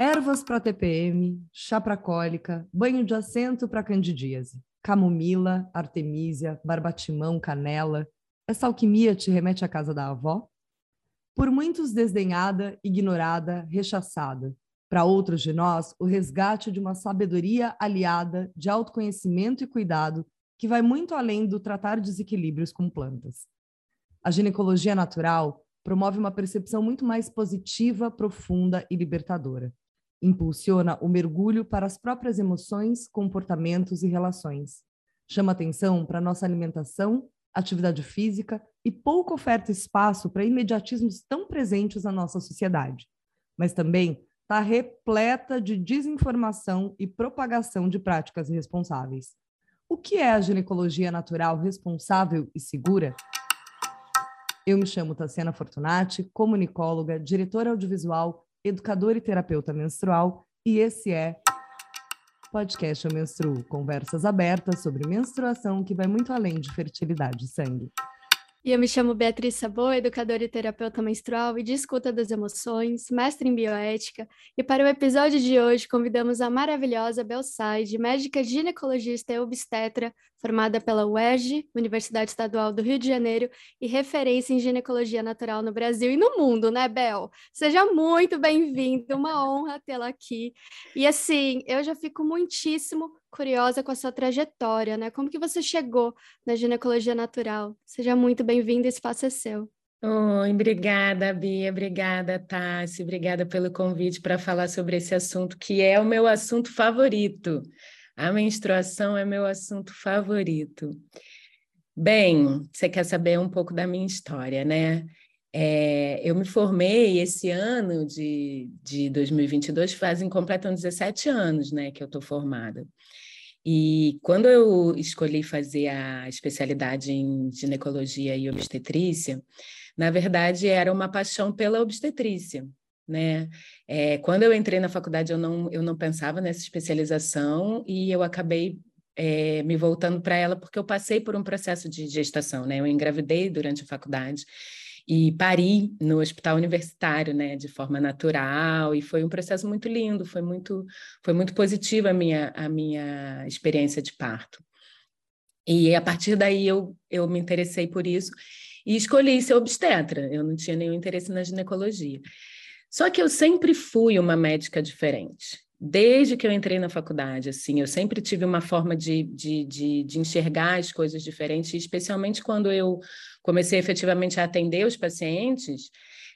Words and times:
Ervas 0.00 0.44
para 0.44 0.60
TPM, 0.60 1.44
chá 1.52 1.80
para 1.80 1.96
cólica, 1.96 2.68
banho 2.72 3.04
de 3.04 3.12
assento 3.14 3.66
para 3.66 3.82
candidíase, 3.82 4.62
camomila, 4.80 5.68
artemísia, 5.74 6.60
barbatimão, 6.64 7.40
canela. 7.40 8.06
Essa 8.46 8.68
alquimia 8.68 9.16
te 9.16 9.28
remete 9.28 9.64
à 9.64 9.68
casa 9.68 9.92
da 9.92 10.06
avó? 10.06 10.48
Por 11.34 11.50
muitos 11.50 11.92
desdenhada, 11.92 12.78
ignorada, 12.84 13.66
rechaçada. 13.68 14.54
Para 14.88 15.02
outros 15.02 15.42
de 15.42 15.52
nós, 15.52 15.92
o 15.98 16.04
resgate 16.04 16.70
de 16.70 16.78
uma 16.78 16.94
sabedoria 16.94 17.74
aliada 17.80 18.52
de 18.54 18.70
autoconhecimento 18.70 19.64
e 19.64 19.66
cuidado 19.66 20.24
que 20.56 20.68
vai 20.68 20.80
muito 20.80 21.12
além 21.12 21.44
do 21.44 21.58
tratar 21.58 21.98
desequilíbrios 21.98 22.70
com 22.72 22.88
plantas. 22.88 23.48
A 24.22 24.30
ginecologia 24.30 24.94
natural 24.94 25.60
promove 25.82 26.20
uma 26.20 26.30
percepção 26.30 26.80
muito 26.80 27.04
mais 27.04 27.28
positiva, 27.28 28.12
profunda 28.12 28.86
e 28.88 28.94
libertadora. 28.94 29.74
Impulsiona 30.20 30.98
o 31.00 31.08
mergulho 31.08 31.64
para 31.64 31.86
as 31.86 31.96
próprias 31.96 32.38
emoções, 32.38 33.08
comportamentos 33.08 34.02
e 34.02 34.08
relações. 34.08 34.82
Chama 35.30 35.52
atenção 35.52 36.04
para 36.04 36.20
nossa 36.20 36.44
alimentação, 36.44 37.28
atividade 37.54 38.02
física 38.02 38.62
e 38.84 38.90
pouco 38.90 39.34
oferta 39.34 39.70
espaço 39.70 40.30
para 40.30 40.44
imediatismos 40.44 41.22
tão 41.28 41.46
presentes 41.46 42.04
na 42.04 42.12
nossa 42.12 42.40
sociedade. 42.40 43.06
Mas 43.56 43.72
também 43.72 44.24
está 44.42 44.60
repleta 44.60 45.60
de 45.60 45.76
desinformação 45.76 46.94
e 46.98 47.06
propagação 47.06 47.88
de 47.88 47.98
práticas 47.98 48.48
irresponsáveis. 48.48 49.36
O 49.88 49.96
que 49.96 50.16
é 50.16 50.30
a 50.32 50.40
ginecologia 50.40 51.12
natural 51.12 51.58
responsável 51.58 52.50
e 52.54 52.60
segura? 52.60 53.14
Eu 54.66 54.78
me 54.78 54.86
chamo 54.86 55.14
Tassiana 55.14 55.52
Fortunati, 55.52 56.24
comunicóloga, 56.32 57.18
diretora 57.18 57.70
audiovisual, 57.70 58.46
educadora 58.68 59.18
e 59.18 59.20
terapeuta 59.20 59.72
menstrual, 59.72 60.46
e 60.64 60.78
esse 60.78 61.10
é 61.10 61.36
Podcast 62.52 63.06
Eu 63.06 63.12
Menstruo, 63.12 63.62
conversas 63.64 64.24
abertas 64.24 64.80
sobre 64.80 65.06
menstruação 65.06 65.84
que 65.84 65.94
vai 65.94 66.06
muito 66.06 66.32
além 66.32 66.58
de 66.58 66.72
fertilidade 66.72 67.44
e 67.44 67.48
sangue. 67.48 67.92
E 68.64 68.72
eu 68.72 68.78
me 68.78 68.88
chamo 68.88 69.14
Beatriz 69.14 69.54
Sabô, 69.54 69.92
educadora 69.92 70.42
e 70.42 70.48
terapeuta 70.48 71.00
menstrual 71.00 71.56
e 71.56 71.62
de 71.62 71.72
escuta 71.72 72.12
das 72.12 72.30
emoções, 72.32 73.08
mestre 73.08 73.48
em 73.48 73.54
bioética. 73.54 74.28
E 74.56 74.64
para 74.64 74.82
o 74.82 74.86
episódio 74.86 75.38
de 75.38 75.60
hoje, 75.60 75.86
convidamos 75.86 76.40
a 76.40 76.50
maravilhosa 76.50 77.22
Belsaide, 77.22 77.96
médica 77.98 78.42
ginecologista 78.42 79.32
e 79.32 79.38
obstetra, 79.38 80.12
formada 80.40 80.80
pela 80.80 81.06
UERJ, 81.06 81.68
Universidade 81.74 82.30
Estadual 82.30 82.72
do 82.72 82.82
Rio 82.82 82.98
de 82.98 83.06
Janeiro, 83.06 83.48
e 83.80 83.86
referência 83.86 84.52
em 84.52 84.58
ginecologia 84.58 85.22
natural 85.22 85.62
no 85.62 85.72
Brasil 85.72 86.10
e 86.10 86.16
no 86.16 86.36
mundo, 86.36 86.70
né, 86.70 86.88
Bel? 86.88 87.30
Seja 87.52 87.84
muito 87.86 88.40
bem-vinda, 88.40 89.16
uma 89.16 89.48
honra 89.48 89.80
tê-la 89.86 90.08
aqui. 90.08 90.52
E 90.96 91.06
assim, 91.06 91.62
eu 91.64 91.82
já 91.84 91.94
fico 91.94 92.24
muitíssimo 92.24 93.10
curiosa 93.30 93.82
com 93.82 93.90
a 93.90 93.94
sua 93.94 94.12
trajetória, 94.12 94.96
né? 94.96 95.10
Como 95.10 95.30
que 95.30 95.38
você 95.38 95.62
chegou 95.62 96.14
na 96.46 96.54
ginecologia 96.54 97.14
natural? 97.14 97.76
Seja 97.84 98.16
muito 98.16 98.42
bem-vinda, 98.42 98.88
espaço 98.88 99.26
é 99.26 99.30
seu. 99.30 99.70
Oi, 100.00 100.50
obrigada, 100.52 101.32
Bia, 101.34 101.70
obrigada, 101.70 102.38
Tassi, 102.38 103.02
obrigada 103.02 103.44
pelo 103.44 103.72
convite 103.72 104.20
para 104.20 104.38
falar 104.38 104.68
sobre 104.68 104.96
esse 104.96 105.12
assunto 105.12 105.58
que 105.58 105.80
é 105.80 105.98
o 105.98 106.04
meu 106.04 106.26
assunto 106.26 106.72
favorito. 106.72 107.62
A 108.16 108.32
menstruação 108.32 109.16
é 109.16 109.24
meu 109.24 109.44
assunto 109.44 109.92
favorito. 109.92 110.90
Bem, 111.96 112.62
você 112.72 112.88
quer 112.88 113.04
saber 113.04 113.40
um 113.40 113.48
pouco 113.48 113.74
da 113.74 113.88
minha 113.88 114.06
história, 114.06 114.64
né? 114.64 115.04
É, 115.60 116.20
eu 116.22 116.36
me 116.36 116.44
formei 116.44 117.18
esse 117.18 117.50
ano 117.50 118.06
de, 118.06 118.70
de 118.80 119.10
2022, 119.10 119.92
fazem 119.92 120.28
completam 120.28 120.72
17 120.72 121.28
anos 121.28 121.72
né, 121.72 121.90
que 121.90 122.00
eu 122.00 122.04
estou 122.04 122.22
formada. 122.22 122.86
E 123.66 124.20
quando 124.22 124.46
eu 124.48 124.94
escolhi 124.96 125.42
fazer 125.42 125.88
a 125.88 126.28
especialidade 126.28 127.10
em 127.10 127.50
ginecologia 127.50 128.36
e 128.36 128.48
obstetrícia, 128.48 129.42
na 129.96 130.12
verdade 130.12 130.68
era 130.68 130.92
uma 130.92 131.08
paixão 131.08 131.52
pela 131.52 131.80
obstetrícia. 131.80 132.64
Né? 133.08 133.48
É, 133.88 134.16
quando 134.18 134.44
eu 134.44 134.54
entrei 134.54 134.78
na 134.78 134.88
faculdade, 134.88 135.32
eu 135.32 135.38
não, 135.38 135.68
eu 135.72 135.82
não 135.82 135.96
pensava 135.96 136.40
nessa 136.40 136.60
especialização 136.60 137.84
e 137.84 138.12
eu 138.12 138.22
acabei 138.22 138.78
é, 139.16 139.64
me 139.64 139.76
voltando 139.76 140.20
para 140.20 140.36
ela 140.36 140.54
porque 140.54 140.78
eu 140.78 140.84
passei 140.84 141.18
por 141.18 141.34
um 141.34 141.42
processo 141.42 141.88
de 141.88 142.06
gestação, 142.06 142.64
né? 142.64 142.78
Eu 142.78 142.86
engravidei 142.86 143.50
durante 143.50 143.82
a 143.82 143.86
faculdade 143.86 144.44
e 145.08 145.32
pari 145.32 145.96
no 145.98 146.20
hospital 146.20 146.56
universitário, 146.56 147.32
né, 147.32 147.56
de 147.56 147.66
forma 147.66 147.98
natural, 147.98 148.94
e 148.94 149.00
foi 149.00 149.24
um 149.24 149.28
processo 149.28 149.66
muito 149.66 149.88
lindo, 149.88 150.26
foi 150.26 150.42
muito, 150.42 150.84
foi 151.24 151.32
muito 151.32 151.54
positiva 151.54 152.10
a 152.10 152.12
minha, 152.12 152.52
a 152.54 152.68
minha 152.68 153.46
experiência 153.46 154.02
de 154.02 154.12
parto. 154.12 154.62
E 155.66 155.94
a 155.94 156.00
partir 156.02 156.36
daí 156.36 156.66
eu, 156.66 156.94
eu 157.10 157.26
me 157.26 157.38
interessei 157.38 157.86
por 157.86 158.06
isso 158.06 158.32
e 158.84 158.96
escolhi 158.96 159.40
ser 159.40 159.54
obstetra, 159.54 160.28
eu 160.32 160.44
não 160.44 160.54
tinha 160.54 160.76
nenhum 160.76 160.92
interesse 160.92 161.32
na 161.32 161.42
ginecologia. 161.42 162.20
Só 162.90 163.08
que 163.08 163.20
eu 163.20 163.28
sempre 163.30 163.72
fui 163.72 164.18
uma 164.18 164.36
médica 164.36 164.82
diferente. 164.82 165.58
Desde 165.80 166.36
que 166.36 166.44
eu 166.44 166.50
entrei 166.50 166.78
na 166.78 166.88
faculdade, 166.88 167.48
assim, 167.48 167.80
eu 167.80 167.86
sempre 167.86 168.20
tive 168.20 168.44
uma 168.44 168.60
forma 168.60 168.96
de, 168.96 169.22
de, 169.22 169.64
de, 169.64 170.02
de 170.02 170.18
enxergar 170.18 170.78
as 170.78 170.90
coisas 170.90 171.22
diferentes, 171.22 171.72
especialmente 171.72 172.42
quando 172.42 172.72
eu 172.72 172.98
comecei 173.42 173.78
efetivamente 173.78 174.40
a 174.40 174.44
atender 174.44 174.84
os 174.84 174.96
pacientes, 174.96 175.90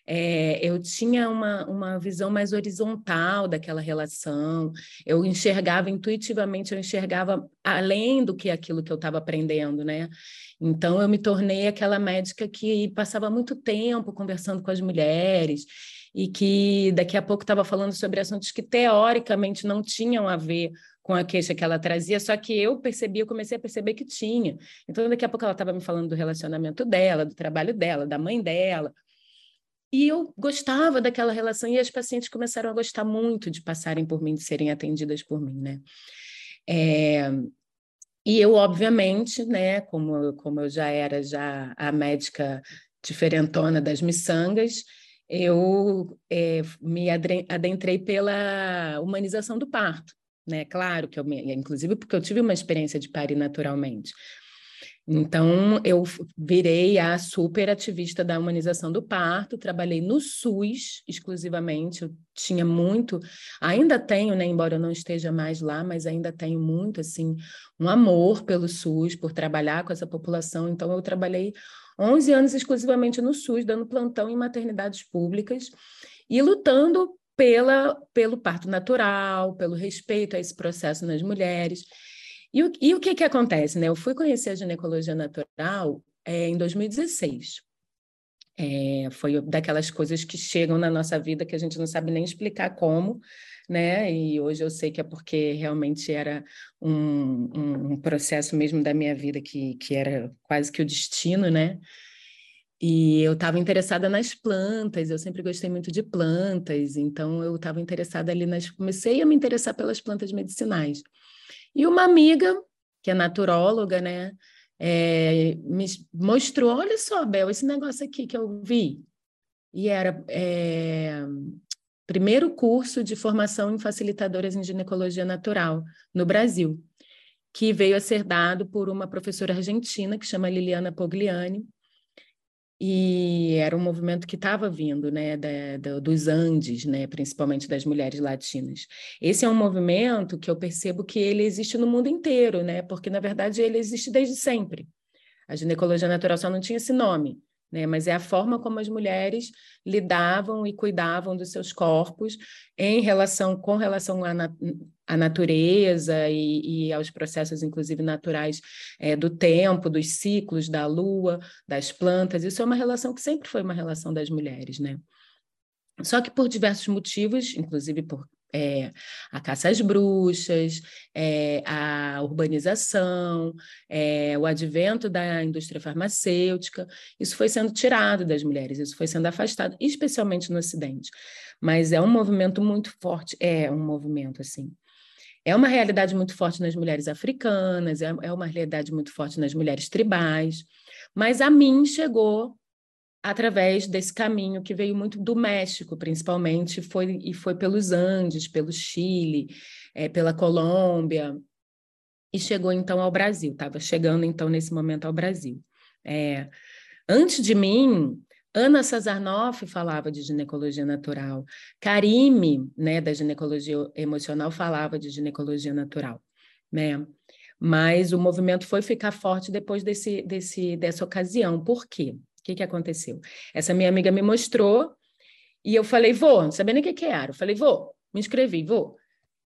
é, 0.06 0.64
eu 0.64 0.80
tinha 0.80 1.28
uma, 1.28 1.64
uma 1.66 1.98
visão 1.98 2.30
mais 2.30 2.52
horizontal 2.52 3.46
daquela 3.46 3.80
relação, 3.80 4.72
eu 5.06 5.24
enxergava 5.24 5.90
intuitivamente, 5.90 6.72
eu 6.72 6.78
enxergava 6.78 7.48
além 7.62 8.24
do 8.24 8.34
que 8.34 8.50
aquilo 8.50 8.82
que 8.82 8.92
eu 8.92 8.96
estava 8.96 9.18
aprendendo, 9.18 9.84
né? 9.84 10.08
Então, 10.60 11.00
eu 11.00 11.08
me 11.08 11.18
tornei 11.18 11.66
aquela 11.66 11.98
médica 11.98 12.48
que 12.48 12.88
passava 12.90 13.30
muito 13.30 13.56
tempo 13.56 14.12
conversando 14.12 14.62
com 14.62 14.70
as 14.70 14.80
mulheres 14.80 15.64
e 16.14 16.28
que 16.28 16.92
daqui 16.92 17.16
a 17.16 17.22
pouco 17.22 17.42
estava 17.42 17.64
falando 17.64 17.92
sobre 17.92 18.20
assuntos 18.20 18.50
que 18.50 18.62
teoricamente 18.62 19.66
não 19.66 19.80
tinham 19.80 20.28
a 20.28 20.36
ver 20.36 20.70
com 21.02 21.14
a 21.14 21.24
queixa 21.24 21.54
que 21.54 21.64
ela 21.64 21.78
trazia, 21.78 22.20
só 22.20 22.36
que 22.36 22.56
eu 22.56 22.78
percebi, 22.78 23.20
eu 23.20 23.26
comecei 23.26 23.56
a 23.56 23.60
perceber 23.60 23.94
que 23.94 24.04
tinha. 24.04 24.56
Então, 24.88 25.08
daqui 25.08 25.24
a 25.24 25.28
pouco 25.28 25.44
ela 25.44 25.52
estava 25.52 25.72
me 25.72 25.80
falando 25.80 26.10
do 26.10 26.14
relacionamento 26.14 26.84
dela, 26.84 27.24
do 27.24 27.34
trabalho 27.34 27.74
dela, 27.74 28.06
da 28.06 28.18
mãe 28.18 28.40
dela. 28.40 28.92
E 29.92 30.08
eu 30.08 30.32
gostava 30.38 31.00
daquela 31.00 31.32
relação 31.32 31.68
e 31.68 31.78
as 31.78 31.90
pacientes 31.90 32.28
começaram 32.28 32.70
a 32.70 32.72
gostar 32.72 33.04
muito 33.04 33.50
de 33.50 33.60
passarem 33.60 34.06
por 34.06 34.22
mim, 34.22 34.34
de 34.34 34.42
serem 34.42 34.70
atendidas 34.70 35.22
por 35.22 35.40
mim, 35.40 35.60
né? 35.60 35.80
É... 36.68 37.30
E 38.24 38.40
eu, 38.40 38.54
obviamente, 38.54 39.44
né, 39.44 39.80
como, 39.80 40.32
como 40.34 40.60
eu 40.60 40.70
já 40.70 40.86
era 40.86 41.22
já 41.22 41.74
a 41.76 41.90
médica 41.90 42.62
diferentona 43.04 43.80
das 43.80 44.00
miçangas, 44.00 44.84
eu 45.34 46.18
é, 46.30 46.62
me 46.80 47.08
adentrei 47.10 47.98
pela 47.98 49.00
humanização 49.00 49.58
do 49.58 49.66
parto 49.66 50.12
né? 50.46 50.64
Claro 50.64 51.08
que 51.08 51.18
eu, 51.18 51.24
inclusive 51.28 51.96
porque 51.96 52.14
eu 52.14 52.20
tive 52.20 52.40
uma 52.40 52.52
experiência 52.52 52.98
de 52.98 53.08
parir 53.08 53.36
naturalmente. 53.36 54.12
Então, 55.04 55.80
eu 55.84 56.04
virei 56.38 56.96
a 56.96 57.18
super 57.18 57.68
ativista 57.68 58.22
da 58.22 58.38
humanização 58.38 58.92
do 58.92 59.02
parto, 59.02 59.58
trabalhei 59.58 60.00
no 60.00 60.20
SUS 60.20 61.02
exclusivamente, 61.08 62.02
eu 62.02 62.14
tinha 62.32 62.64
muito, 62.64 63.18
ainda 63.60 63.98
tenho, 63.98 64.36
né, 64.36 64.44
embora 64.44 64.76
eu 64.76 64.80
não 64.80 64.92
esteja 64.92 65.32
mais 65.32 65.60
lá, 65.60 65.82
mas 65.82 66.06
ainda 66.06 66.32
tenho 66.32 66.60
muito, 66.60 67.00
assim, 67.00 67.34
um 67.80 67.88
amor 67.88 68.44
pelo 68.44 68.68
SUS, 68.68 69.16
por 69.16 69.32
trabalhar 69.32 69.84
com 69.84 69.92
essa 69.92 70.06
população, 70.06 70.68
então 70.68 70.92
eu 70.92 71.02
trabalhei 71.02 71.52
11 72.02 72.32
anos 72.32 72.54
exclusivamente 72.54 73.20
no 73.20 73.32
SUS, 73.32 73.64
dando 73.64 73.86
plantão 73.86 74.28
em 74.28 74.36
maternidades 74.36 75.02
públicas 75.04 75.70
e 76.28 76.42
lutando 76.42 77.16
pela, 77.36 77.94
pelo 78.12 78.36
parto 78.36 78.68
natural, 78.68 79.54
pelo 79.54 79.74
respeito 79.74 80.36
a 80.36 80.40
esse 80.40 80.54
processo 80.54 81.06
nas 81.06 81.22
mulheres. 81.22 81.84
E 82.52 82.62
o, 82.62 82.72
e 82.80 82.94
o 82.94 83.00
que, 83.00 83.14
que 83.14 83.24
acontece? 83.24 83.78
Né? 83.78 83.88
Eu 83.88 83.96
fui 83.96 84.14
conhecer 84.14 84.50
a 84.50 84.54
ginecologia 84.54 85.14
natural 85.14 86.02
é, 86.24 86.48
em 86.48 86.56
2016. 86.56 87.62
É, 88.58 89.08
foi 89.10 89.40
daquelas 89.40 89.90
coisas 89.90 90.24
que 90.24 90.36
chegam 90.36 90.76
na 90.76 90.90
nossa 90.90 91.18
vida 91.18 91.46
que 91.46 91.54
a 91.54 91.58
gente 91.58 91.78
não 91.78 91.86
sabe 91.86 92.10
nem 92.10 92.22
explicar 92.22 92.74
como, 92.74 93.20
né? 93.72 94.12
E 94.12 94.40
hoje 94.40 94.62
eu 94.62 94.70
sei 94.70 94.90
que 94.92 95.00
é 95.00 95.04
porque 95.04 95.52
realmente 95.52 96.12
era 96.12 96.44
um, 96.80 97.50
um, 97.58 97.92
um 97.92 98.00
processo 98.00 98.54
mesmo 98.54 98.82
da 98.82 98.92
minha 98.92 99.14
vida 99.14 99.40
que, 99.40 99.74
que 99.76 99.94
era 99.94 100.32
quase 100.42 100.70
que 100.70 100.82
o 100.82 100.84
destino, 100.84 101.50
né? 101.50 101.80
E 102.80 103.22
eu 103.22 103.34
estava 103.34 103.58
interessada 103.58 104.08
nas 104.08 104.34
plantas, 104.34 105.08
eu 105.08 105.18
sempre 105.18 105.40
gostei 105.42 105.70
muito 105.70 105.90
de 105.90 106.02
plantas, 106.02 106.96
então 106.96 107.42
eu 107.42 107.54
estava 107.56 107.80
interessada 107.80 108.32
ali 108.32 108.44
nas. 108.44 108.70
Comecei 108.70 109.22
a 109.22 109.26
me 109.26 109.34
interessar 109.34 109.74
pelas 109.74 110.00
plantas 110.00 110.32
medicinais. 110.32 111.02
E 111.74 111.86
uma 111.86 112.02
amiga, 112.02 112.60
que 113.00 113.10
é 113.10 113.14
naturóloga, 113.14 114.00
né, 114.00 114.32
é, 114.78 115.54
me 115.64 115.86
mostrou: 116.12 116.76
olha 116.76 116.98
só, 116.98 117.24
Bel, 117.24 117.48
esse 117.48 117.64
negócio 117.64 118.04
aqui 118.04 118.26
que 118.26 118.36
eu 118.36 118.60
vi. 118.62 119.02
E 119.72 119.88
era 119.88 120.22
é, 120.28 121.24
primeiro 122.12 122.50
curso 122.50 123.02
de 123.02 123.16
formação 123.16 123.74
em 123.74 123.78
facilitadoras 123.78 124.54
em 124.54 124.62
ginecologia 124.62 125.24
natural 125.24 125.82
no 126.12 126.26
Brasil, 126.26 126.78
que 127.54 127.72
veio 127.72 127.96
a 127.96 128.00
ser 128.00 128.22
dado 128.22 128.66
por 128.66 128.90
uma 128.90 129.08
professora 129.08 129.54
argentina 129.54 130.18
que 130.18 130.26
chama 130.26 130.50
Liliana 130.50 130.92
Pogliani, 130.92 131.66
e 132.78 133.54
era 133.54 133.74
um 133.74 133.80
movimento 133.80 134.26
que 134.26 134.36
estava 134.36 134.68
vindo, 134.68 135.10
né, 135.10 135.38
da, 135.38 135.78
da, 135.80 136.00
dos 136.00 136.28
Andes, 136.28 136.84
né, 136.84 137.06
principalmente 137.06 137.66
das 137.66 137.86
mulheres 137.86 138.20
latinas. 138.20 138.86
Esse 139.18 139.46
é 139.46 139.48
um 139.48 139.54
movimento 139.54 140.38
que 140.38 140.50
eu 140.50 140.56
percebo 140.56 141.04
que 141.04 141.18
ele 141.18 141.44
existe 141.44 141.78
no 141.78 141.86
mundo 141.86 142.08
inteiro, 142.08 142.62
né, 142.62 142.82
porque 142.82 143.08
na 143.08 143.20
verdade 143.20 143.62
ele 143.62 143.78
existe 143.78 144.10
desde 144.10 144.36
sempre. 144.36 144.86
A 145.48 145.56
ginecologia 145.56 146.08
natural 146.08 146.36
só 146.36 146.50
não 146.50 146.60
tinha 146.60 146.76
esse 146.76 146.92
nome, 146.92 147.40
né? 147.72 147.86
Mas 147.86 148.06
é 148.06 148.12
a 148.12 148.20
forma 148.20 148.58
como 148.58 148.78
as 148.78 148.88
mulheres 148.88 149.50
lidavam 149.84 150.66
e 150.66 150.74
cuidavam 150.74 151.36
dos 151.36 151.50
seus 151.50 151.72
corpos 151.72 152.36
em 152.76 153.00
relação 153.00 153.56
com 153.56 153.76
relação 153.76 154.24
à, 154.24 154.34
na, 154.34 154.52
à 155.06 155.16
natureza 155.16 156.28
e, 156.28 156.88
e, 156.88 156.92
aos 156.92 157.10
processos, 157.10 157.62
inclusive 157.62 158.02
naturais 158.02 158.60
é, 159.00 159.16
do 159.16 159.30
tempo, 159.30 159.88
dos 159.88 160.18
ciclos 160.18 160.68
da 160.68 160.86
lua, 160.86 161.40
das 161.66 161.90
plantas. 161.90 162.44
Isso 162.44 162.60
é 162.60 162.64
uma 162.64 162.76
relação 162.76 163.14
que 163.14 163.22
sempre 163.22 163.48
foi 163.48 163.62
uma 163.62 163.74
relação 163.74 164.12
das 164.12 164.28
mulheres, 164.28 164.78
né? 164.78 164.98
Só 166.02 166.20
que 166.20 166.30
por 166.30 166.48
diversos 166.48 166.88
motivos, 166.88 167.56
inclusive 167.56 168.02
por 168.02 168.26
é, 168.52 168.92
a 169.30 169.40
caça 169.40 169.68
às 169.68 169.80
bruxas, 169.80 170.80
é, 171.14 171.62
a 171.64 172.20
urbanização, 172.22 173.54
é, 173.88 174.36
o 174.38 174.44
advento 174.44 175.08
da 175.08 175.42
indústria 175.42 175.80
farmacêutica, 175.80 176.86
isso 177.18 177.36
foi 177.36 177.48
sendo 177.48 177.72
tirado 177.72 178.24
das 178.24 178.42
mulheres, 178.42 178.78
isso 178.78 178.96
foi 178.96 179.06
sendo 179.06 179.26
afastado, 179.26 179.76
especialmente 179.80 180.50
no 180.50 180.58
Ocidente. 180.58 181.10
Mas 181.60 181.92
é 181.92 182.00
um 182.00 182.06
movimento 182.06 182.62
muito 182.62 182.92
forte, 183.00 183.36
é 183.40 183.70
um 183.70 183.78
movimento 183.78 184.42
assim. 184.42 184.72
É 185.44 185.56
uma 185.56 185.66
realidade 185.66 186.14
muito 186.14 186.34
forte 186.36 186.60
nas 186.60 186.76
mulheres 186.76 187.08
africanas, 187.08 188.00
é, 188.00 188.14
é 188.22 188.32
uma 188.32 188.46
realidade 188.46 188.92
muito 188.92 189.12
forte 189.12 189.40
nas 189.40 189.54
mulheres 189.54 189.88
tribais, 189.88 190.64
mas 191.14 191.40
a 191.40 191.50
mim 191.50 191.84
chegou 191.84 192.56
através 193.22 193.86
desse 193.86 194.12
caminho 194.12 194.62
que 194.62 194.74
veio 194.74 194.96
muito 194.96 195.18
do 195.18 195.36
México, 195.36 195.96
principalmente, 195.96 196.82
foi, 196.82 197.18
e 197.22 197.32
foi 197.32 197.54
pelos 197.54 197.92
Andes, 197.92 198.48
pelo 198.48 198.72
Chile, 198.72 199.54
é, 199.94 200.08
pela 200.08 200.34
Colômbia, 200.34 201.38
e 202.32 202.38
chegou 202.38 202.72
então 202.72 203.00
ao 203.00 203.10
Brasil, 203.10 203.52
estava 203.52 203.78
chegando 203.78 204.24
então 204.24 204.48
nesse 204.48 204.72
momento 204.72 205.04
ao 205.04 205.12
Brasil. 205.12 205.62
É, 206.04 206.48
antes 207.08 207.44
de 207.44 207.54
mim, 207.54 208.20
Ana 208.54 208.82
Sazarnoff 208.82 209.66
falava 209.66 210.10
de 210.10 210.22
ginecologia 210.22 210.84
natural, 210.84 211.44
Karime, 211.80 212.70
né, 212.76 213.00
da 213.00 213.12
ginecologia 213.12 213.76
emocional, 213.94 214.50
falava 214.50 214.98
de 214.98 215.10
ginecologia 215.10 215.72
natural, 215.72 216.20
né? 216.70 217.06
Mas 217.58 218.12
o 218.12 218.18
movimento 218.18 218.66
foi 218.66 218.82
ficar 218.82 219.12
forte 219.12 219.52
depois 219.52 219.84
desse, 219.84 220.20
desse, 220.22 220.76
dessa 220.76 221.04
ocasião. 221.04 221.62
Por 221.62 221.86
quê? 221.86 222.16
O 222.42 222.44
que, 222.44 222.56
que 222.56 222.62
aconteceu? 222.62 223.20
Essa 223.54 223.72
minha 223.72 223.88
amiga 223.88 224.10
me 224.10 224.20
mostrou 224.20 224.92
e 225.64 225.74
eu 225.74 225.84
falei, 225.84 226.12
vou, 226.12 226.42
não 226.42 226.50
sabia 226.50 226.74
nem 226.74 226.82
o 226.82 226.84
que, 226.84 226.92
que 226.92 227.04
era. 227.04 227.30
Eu 227.30 227.34
falei, 227.34 227.54
vou, 227.54 227.94
me 228.12 228.18
inscrevi, 228.18 228.64
vou. 228.64 228.96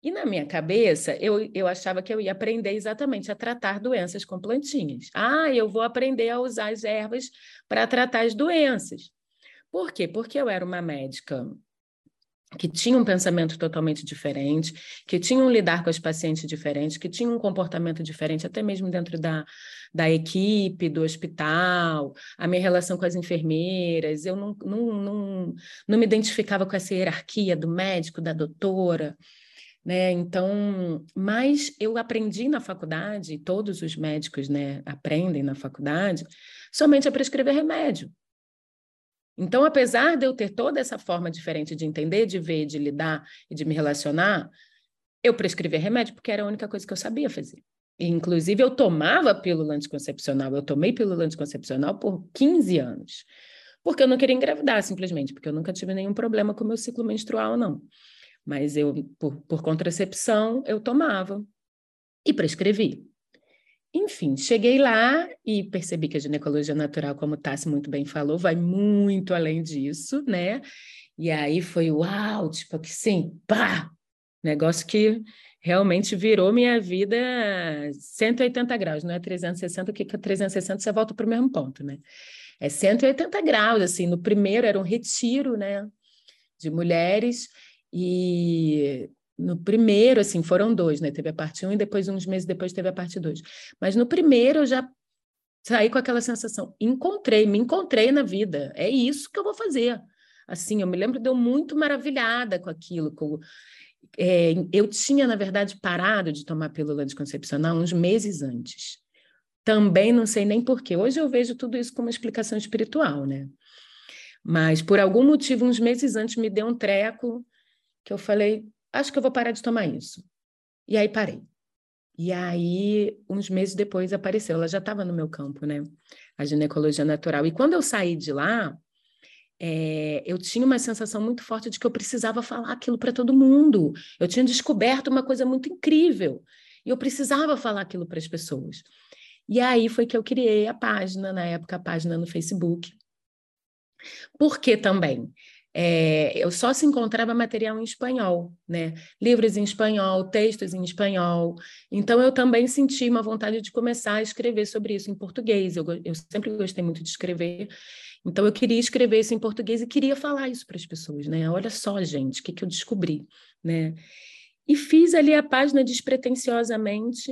E 0.02 0.11
na 0.11 0.25
minha 0.25 0.46
cabeça, 0.46 1.17
eu, 1.17 1.50
eu 1.52 1.67
achava 1.67 2.00
que 2.00 2.12
eu 2.14 2.20
ia 2.20 2.32
aprender 2.32 2.73
exatamente 2.73 3.31
a 3.31 3.35
tratar 3.35 3.79
doenças 3.79 4.25
com 4.25 4.40
plantinhas. 4.40 5.11
Ah, 5.12 5.52
eu 5.52 5.69
vou 5.69 5.82
aprender 5.82 6.31
a 6.31 6.40
usar 6.40 6.73
as 6.73 6.82
ervas 6.85 7.31
para 7.69 7.87
tratar 7.87 8.25
as 8.25 8.35
doenças. 8.35 9.11
Por 9.70 9.93
quê? 9.93 10.08
Porque 10.08 10.38
eu 10.38 10.49
era 10.49 10.64
uma 10.64 10.81
médica 10.81 11.46
que 12.56 12.68
tinha 12.68 12.96
um 12.96 13.04
pensamento 13.04 13.58
totalmente 13.58 14.04
diferente, 14.04 14.72
que 15.06 15.18
tinham 15.18 15.46
um 15.46 15.50
lidar 15.50 15.84
com 15.84 15.90
as 15.90 15.98
pacientes 15.98 16.46
diferentes, 16.46 16.96
que 16.96 17.08
tinham 17.08 17.34
um 17.34 17.38
comportamento 17.38 18.02
diferente, 18.02 18.46
até 18.46 18.62
mesmo 18.62 18.90
dentro 18.90 19.18
da, 19.18 19.44
da 19.92 20.08
equipe, 20.10 20.88
do 20.88 21.02
hospital, 21.02 22.14
a 22.38 22.46
minha 22.46 22.62
relação 22.62 22.96
com 22.96 23.04
as 23.04 23.14
enfermeiras, 23.14 24.24
eu 24.24 24.34
não, 24.34 24.56
não, 24.64 24.92
não, 24.94 25.54
não 25.86 25.98
me 25.98 26.06
identificava 26.06 26.64
com 26.64 26.74
essa 26.74 26.94
hierarquia 26.94 27.54
do 27.54 27.68
médico, 27.68 28.20
da 28.20 28.32
doutora, 28.32 29.16
né? 29.84 30.10
Então, 30.12 31.04
mas 31.14 31.74
eu 31.78 31.96
aprendi 31.98 32.48
na 32.48 32.60
faculdade, 32.60 33.38
todos 33.38 33.82
os 33.82 33.96
médicos, 33.96 34.48
né, 34.48 34.82
aprendem 34.84 35.42
na 35.42 35.54
faculdade, 35.54 36.24
somente 36.72 37.08
a 37.08 37.12
prescrever 37.12 37.54
remédio. 37.54 38.10
Então, 39.38 39.64
apesar 39.64 40.17
de 40.17 40.26
eu 40.26 40.35
ter 40.35 40.50
toda 40.50 40.81
essa 40.81 40.99
forma 40.99 41.31
diferente 41.31 41.76
de 41.76 41.87
entender, 41.87 42.26
de 42.26 42.40
ver, 42.40 42.67
de 42.67 42.76
lidar 42.76 43.25
e 43.49 43.55
de 43.55 43.64
me 43.64 43.73
relacionar, 43.73 44.50
eu 45.23 45.32
prescrevia 45.32 45.79
remédio 45.79 46.14
porque 46.14 46.32
era 46.32 46.43
a 46.43 46.46
única 46.46 46.67
coisa 46.67 46.85
que 46.85 46.93
eu 46.93 46.96
sabia 46.96 47.31
fazer. 47.31 47.62
E, 48.00 48.06
inclusive, 48.06 48.61
eu 48.62 48.70
tomava 48.70 49.32
pílula 49.35 49.75
anticoncepcional. 49.75 50.55
Eu 50.55 50.62
tomei 50.62 50.93
pílula 50.93 51.25
anticoncepcional 51.25 51.99
por 51.99 52.29
15 52.35 52.79
anos. 52.79 53.25
Porque 53.82 54.02
eu 54.02 54.08
não 54.08 54.19
queria 54.19 54.35
engravidar, 54.35 54.82
simplesmente, 54.82 55.32
porque 55.32 55.49
eu 55.49 55.52
nunca 55.52 55.73
tive 55.73 55.94
nenhum 55.94 56.12
problema 56.12 56.52
com 56.52 56.64
o 56.64 56.67
meu 56.67 56.76
ciclo 56.76 57.05
menstrual, 57.05 57.56
não. 57.56 57.81
Mas 58.44 58.76
eu, 58.76 59.05
por, 59.19 59.37
por 59.43 59.62
contracepção, 59.62 60.64
eu 60.67 60.81
tomava 60.81 61.44
e 62.26 62.32
prescrevi. 62.32 63.08
Enfim, 63.94 64.37
cheguei 64.37 64.79
lá 64.79 65.29
e 65.44 65.64
percebi 65.64 66.08
que 66.08 66.17
a 66.17 66.20
ginecologia 66.20 66.75
natural, 66.75 67.14
como 67.14 67.35
o 67.35 67.37
Tassi 67.38 67.69
muito 67.69 67.88
bem 67.90 68.05
falou, 68.05 68.37
vai 68.37 68.55
muito 68.55 69.32
além 69.32 69.62
disso, 69.62 70.23
né? 70.26 70.61
E 71.17 71.31
aí 71.31 71.62
foi 71.62 71.90
uau, 71.90 72.50
tipo 72.50 72.79
que 72.79 72.90
sim, 72.90 73.40
pá! 73.46 73.90
Negócio 74.43 74.87
que 74.87 75.23
realmente 75.61 76.14
virou 76.14 76.52
minha 76.52 76.81
vida 76.81 77.17
180 77.93 78.76
graus, 78.76 79.02
não 79.02 79.14
é 79.14 79.19
360, 79.19 79.93
que 79.93 80.05
360 80.05 80.81
você 80.81 80.93
volta 80.93 81.14
para 81.14 81.26
o 81.26 81.29
mesmo 81.29 81.50
ponto, 81.50 81.82
né? 81.82 81.99
É 82.61 82.69
180 82.69 83.41
graus, 83.43 83.82
assim, 83.82 84.06
no 84.06 84.19
primeiro 84.19 84.67
era 84.67 84.79
um 84.79 84.82
retiro, 84.82 85.56
né, 85.56 85.87
de 86.58 86.70
mulheres, 86.70 87.49
e 87.93 89.11
no 89.38 89.56
primeiro, 89.56 90.20
assim, 90.20 90.43
foram 90.43 90.75
dois, 90.75 91.00
né? 91.00 91.11
Teve 91.11 91.29
a 91.29 91.32
parte 91.32 91.64
1 91.64 91.69
um, 91.69 91.73
e 91.73 91.76
depois, 91.76 92.08
uns 92.08 92.26
meses 92.26 92.46
depois, 92.46 92.73
teve 92.73 92.88
a 92.88 92.93
parte 92.93 93.20
2. 93.20 93.40
Mas 93.81 93.94
no 93.94 94.05
primeiro 94.05 94.61
eu 94.61 94.67
já 94.67 94.88
saí 95.62 95.88
com 95.90 95.99
aquela 95.99 96.20
sensação, 96.20 96.75
encontrei, 96.81 97.46
me 97.46 97.58
encontrei 97.58 98.11
na 98.11 98.23
vida, 98.23 98.73
é 98.75 98.88
isso 98.88 99.31
que 99.31 99.38
eu 99.38 99.44
vou 99.44 99.55
fazer. 99.55 100.00
Assim, 100.46 100.81
eu 100.81 100.87
me 100.87 100.96
lembro 100.96 101.20
de 101.20 101.29
eu 101.29 101.35
muito 101.35 101.76
maravilhada 101.76 102.58
com 102.58 102.70
aquilo, 102.70 103.12
com... 103.12 103.39
É, 104.17 104.55
eu 104.72 104.89
tinha, 104.89 105.27
na 105.27 105.36
verdade, 105.36 105.79
parado 105.81 106.32
de 106.32 106.44
tomar 106.44 106.70
pílula 106.70 107.03
anticoncepcional 107.03 107.77
uns 107.77 107.93
meses 107.93 108.41
antes. 108.41 108.98
Também 109.62 110.12
não 110.12 110.24
sei 110.24 110.46
nem 110.46 110.62
porquê. 110.62 110.96
Hoje 110.96 111.20
eu 111.20 111.29
vejo 111.29 111.55
tudo 111.55 111.77
isso 111.77 111.93
como 111.93 112.06
uma 112.06 112.10
explicação 112.10 112.56
espiritual, 112.56 113.27
né? 113.27 113.46
Mas 114.43 114.81
por 114.81 114.98
algum 114.98 115.22
motivo, 115.22 115.67
uns 115.67 115.79
meses 115.79 116.17
antes, 116.17 116.36
me 116.36 116.48
deu 116.48 116.67
um 116.67 116.74
treco 116.74 117.44
que 118.03 118.12
eu 118.12 118.17
falei, 118.17 118.65
acho 118.92 119.12
que 119.12 119.18
eu 119.18 119.22
vou 119.22 119.30
parar 119.30 119.52
de 119.52 119.62
tomar 119.62 119.86
isso. 119.86 120.24
E 120.86 120.96
aí 120.96 121.08
parei. 121.08 121.42
E 122.16 122.32
aí, 122.32 123.16
uns 123.28 123.48
meses 123.48 123.76
depois, 123.76 124.12
apareceu. 124.12 124.56
Ela 124.56 124.66
já 124.66 124.78
estava 124.78 125.04
no 125.04 125.12
meu 125.12 125.28
campo, 125.28 125.64
né? 125.64 125.84
A 126.36 126.44
ginecologia 126.44 127.04
natural. 127.04 127.46
E 127.46 127.52
quando 127.52 127.74
eu 127.74 127.82
saí 127.82 128.16
de 128.16 128.32
lá, 128.32 128.76
é, 129.60 130.22
eu 130.26 130.36
tinha 130.36 130.66
uma 130.66 130.80
sensação 130.80 131.20
muito 131.20 131.44
forte 131.44 131.70
de 131.70 131.78
que 131.78 131.86
eu 131.86 131.90
precisava 131.90 132.42
falar 132.42 132.72
aquilo 132.72 132.98
para 132.98 133.12
todo 133.12 133.32
mundo. 133.32 133.92
Eu 134.18 134.26
tinha 134.26 134.44
descoberto 134.44 135.08
uma 135.08 135.22
coisa 135.22 135.46
muito 135.46 135.72
incrível. 135.72 136.42
E 136.84 136.90
eu 136.90 136.96
precisava 136.96 137.56
falar 137.56 137.82
aquilo 137.82 138.06
para 138.06 138.18
as 138.18 138.26
pessoas. 138.26 138.82
E 139.48 139.60
aí 139.60 139.88
foi 139.88 140.04
que 140.04 140.16
eu 140.16 140.22
criei 140.22 140.66
a 140.66 140.74
página, 140.74 141.32
na 141.32 141.44
época, 141.44 141.76
a 141.76 141.80
página 141.80 142.18
no 142.18 142.26
Facebook. 142.26 142.92
Por 144.38 144.58
que 144.58 144.76
também? 144.76 145.32
É, 145.75 146.37
eu 146.37 146.51
só 146.51 146.72
se 146.72 146.87
encontrava 146.87 147.34
material 147.34 147.79
em 147.79 147.84
espanhol, 147.84 148.53
né? 148.67 148.94
Livros 149.20 149.56
em 149.56 149.63
espanhol, 149.63 150.25
textos 150.25 150.75
em 150.75 150.82
espanhol. 150.82 151.56
Então 151.91 152.20
eu 152.20 152.32
também 152.32 152.67
senti 152.67 153.08
uma 153.08 153.22
vontade 153.22 153.60
de 153.60 153.70
começar 153.70 154.15
a 154.15 154.22
escrever 154.22 154.67
sobre 154.67 154.94
isso 154.94 155.10
em 155.10 155.15
português. 155.15 155.77
Eu, 155.77 155.84
eu 156.05 156.15
sempre 156.15 156.51
gostei 156.56 156.82
muito 156.82 157.03
de 157.03 157.08
escrever. 157.08 157.69
Então 158.27 158.44
eu 158.44 158.53
queria 158.53 158.79
escrever 158.79 159.20
isso 159.20 159.34
em 159.34 159.39
português 159.39 159.82
e 159.82 159.87
queria 159.87 160.17
falar 160.17 160.48
isso 160.48 160.67
para 160.67 160.77
as 160.77 160.87
pessoas, 160.87 161.27
né? 161.27 161.48
Olha 161.51 161.70
só, 161.70 162.03
gente, 162.03 162.41
o 162.41 162.44
que, 162.44 162.53
que 162.53 162.65
eu 162.65 162.69
descobri, 162.69 163.27
né? 163.63 163.94
E 164.67 164.75
fiz 164.75 165.15
ali 165.15 165.34
a 165.34 165.43
página 165.43 165.84
despretensiosamente 165.84 167.31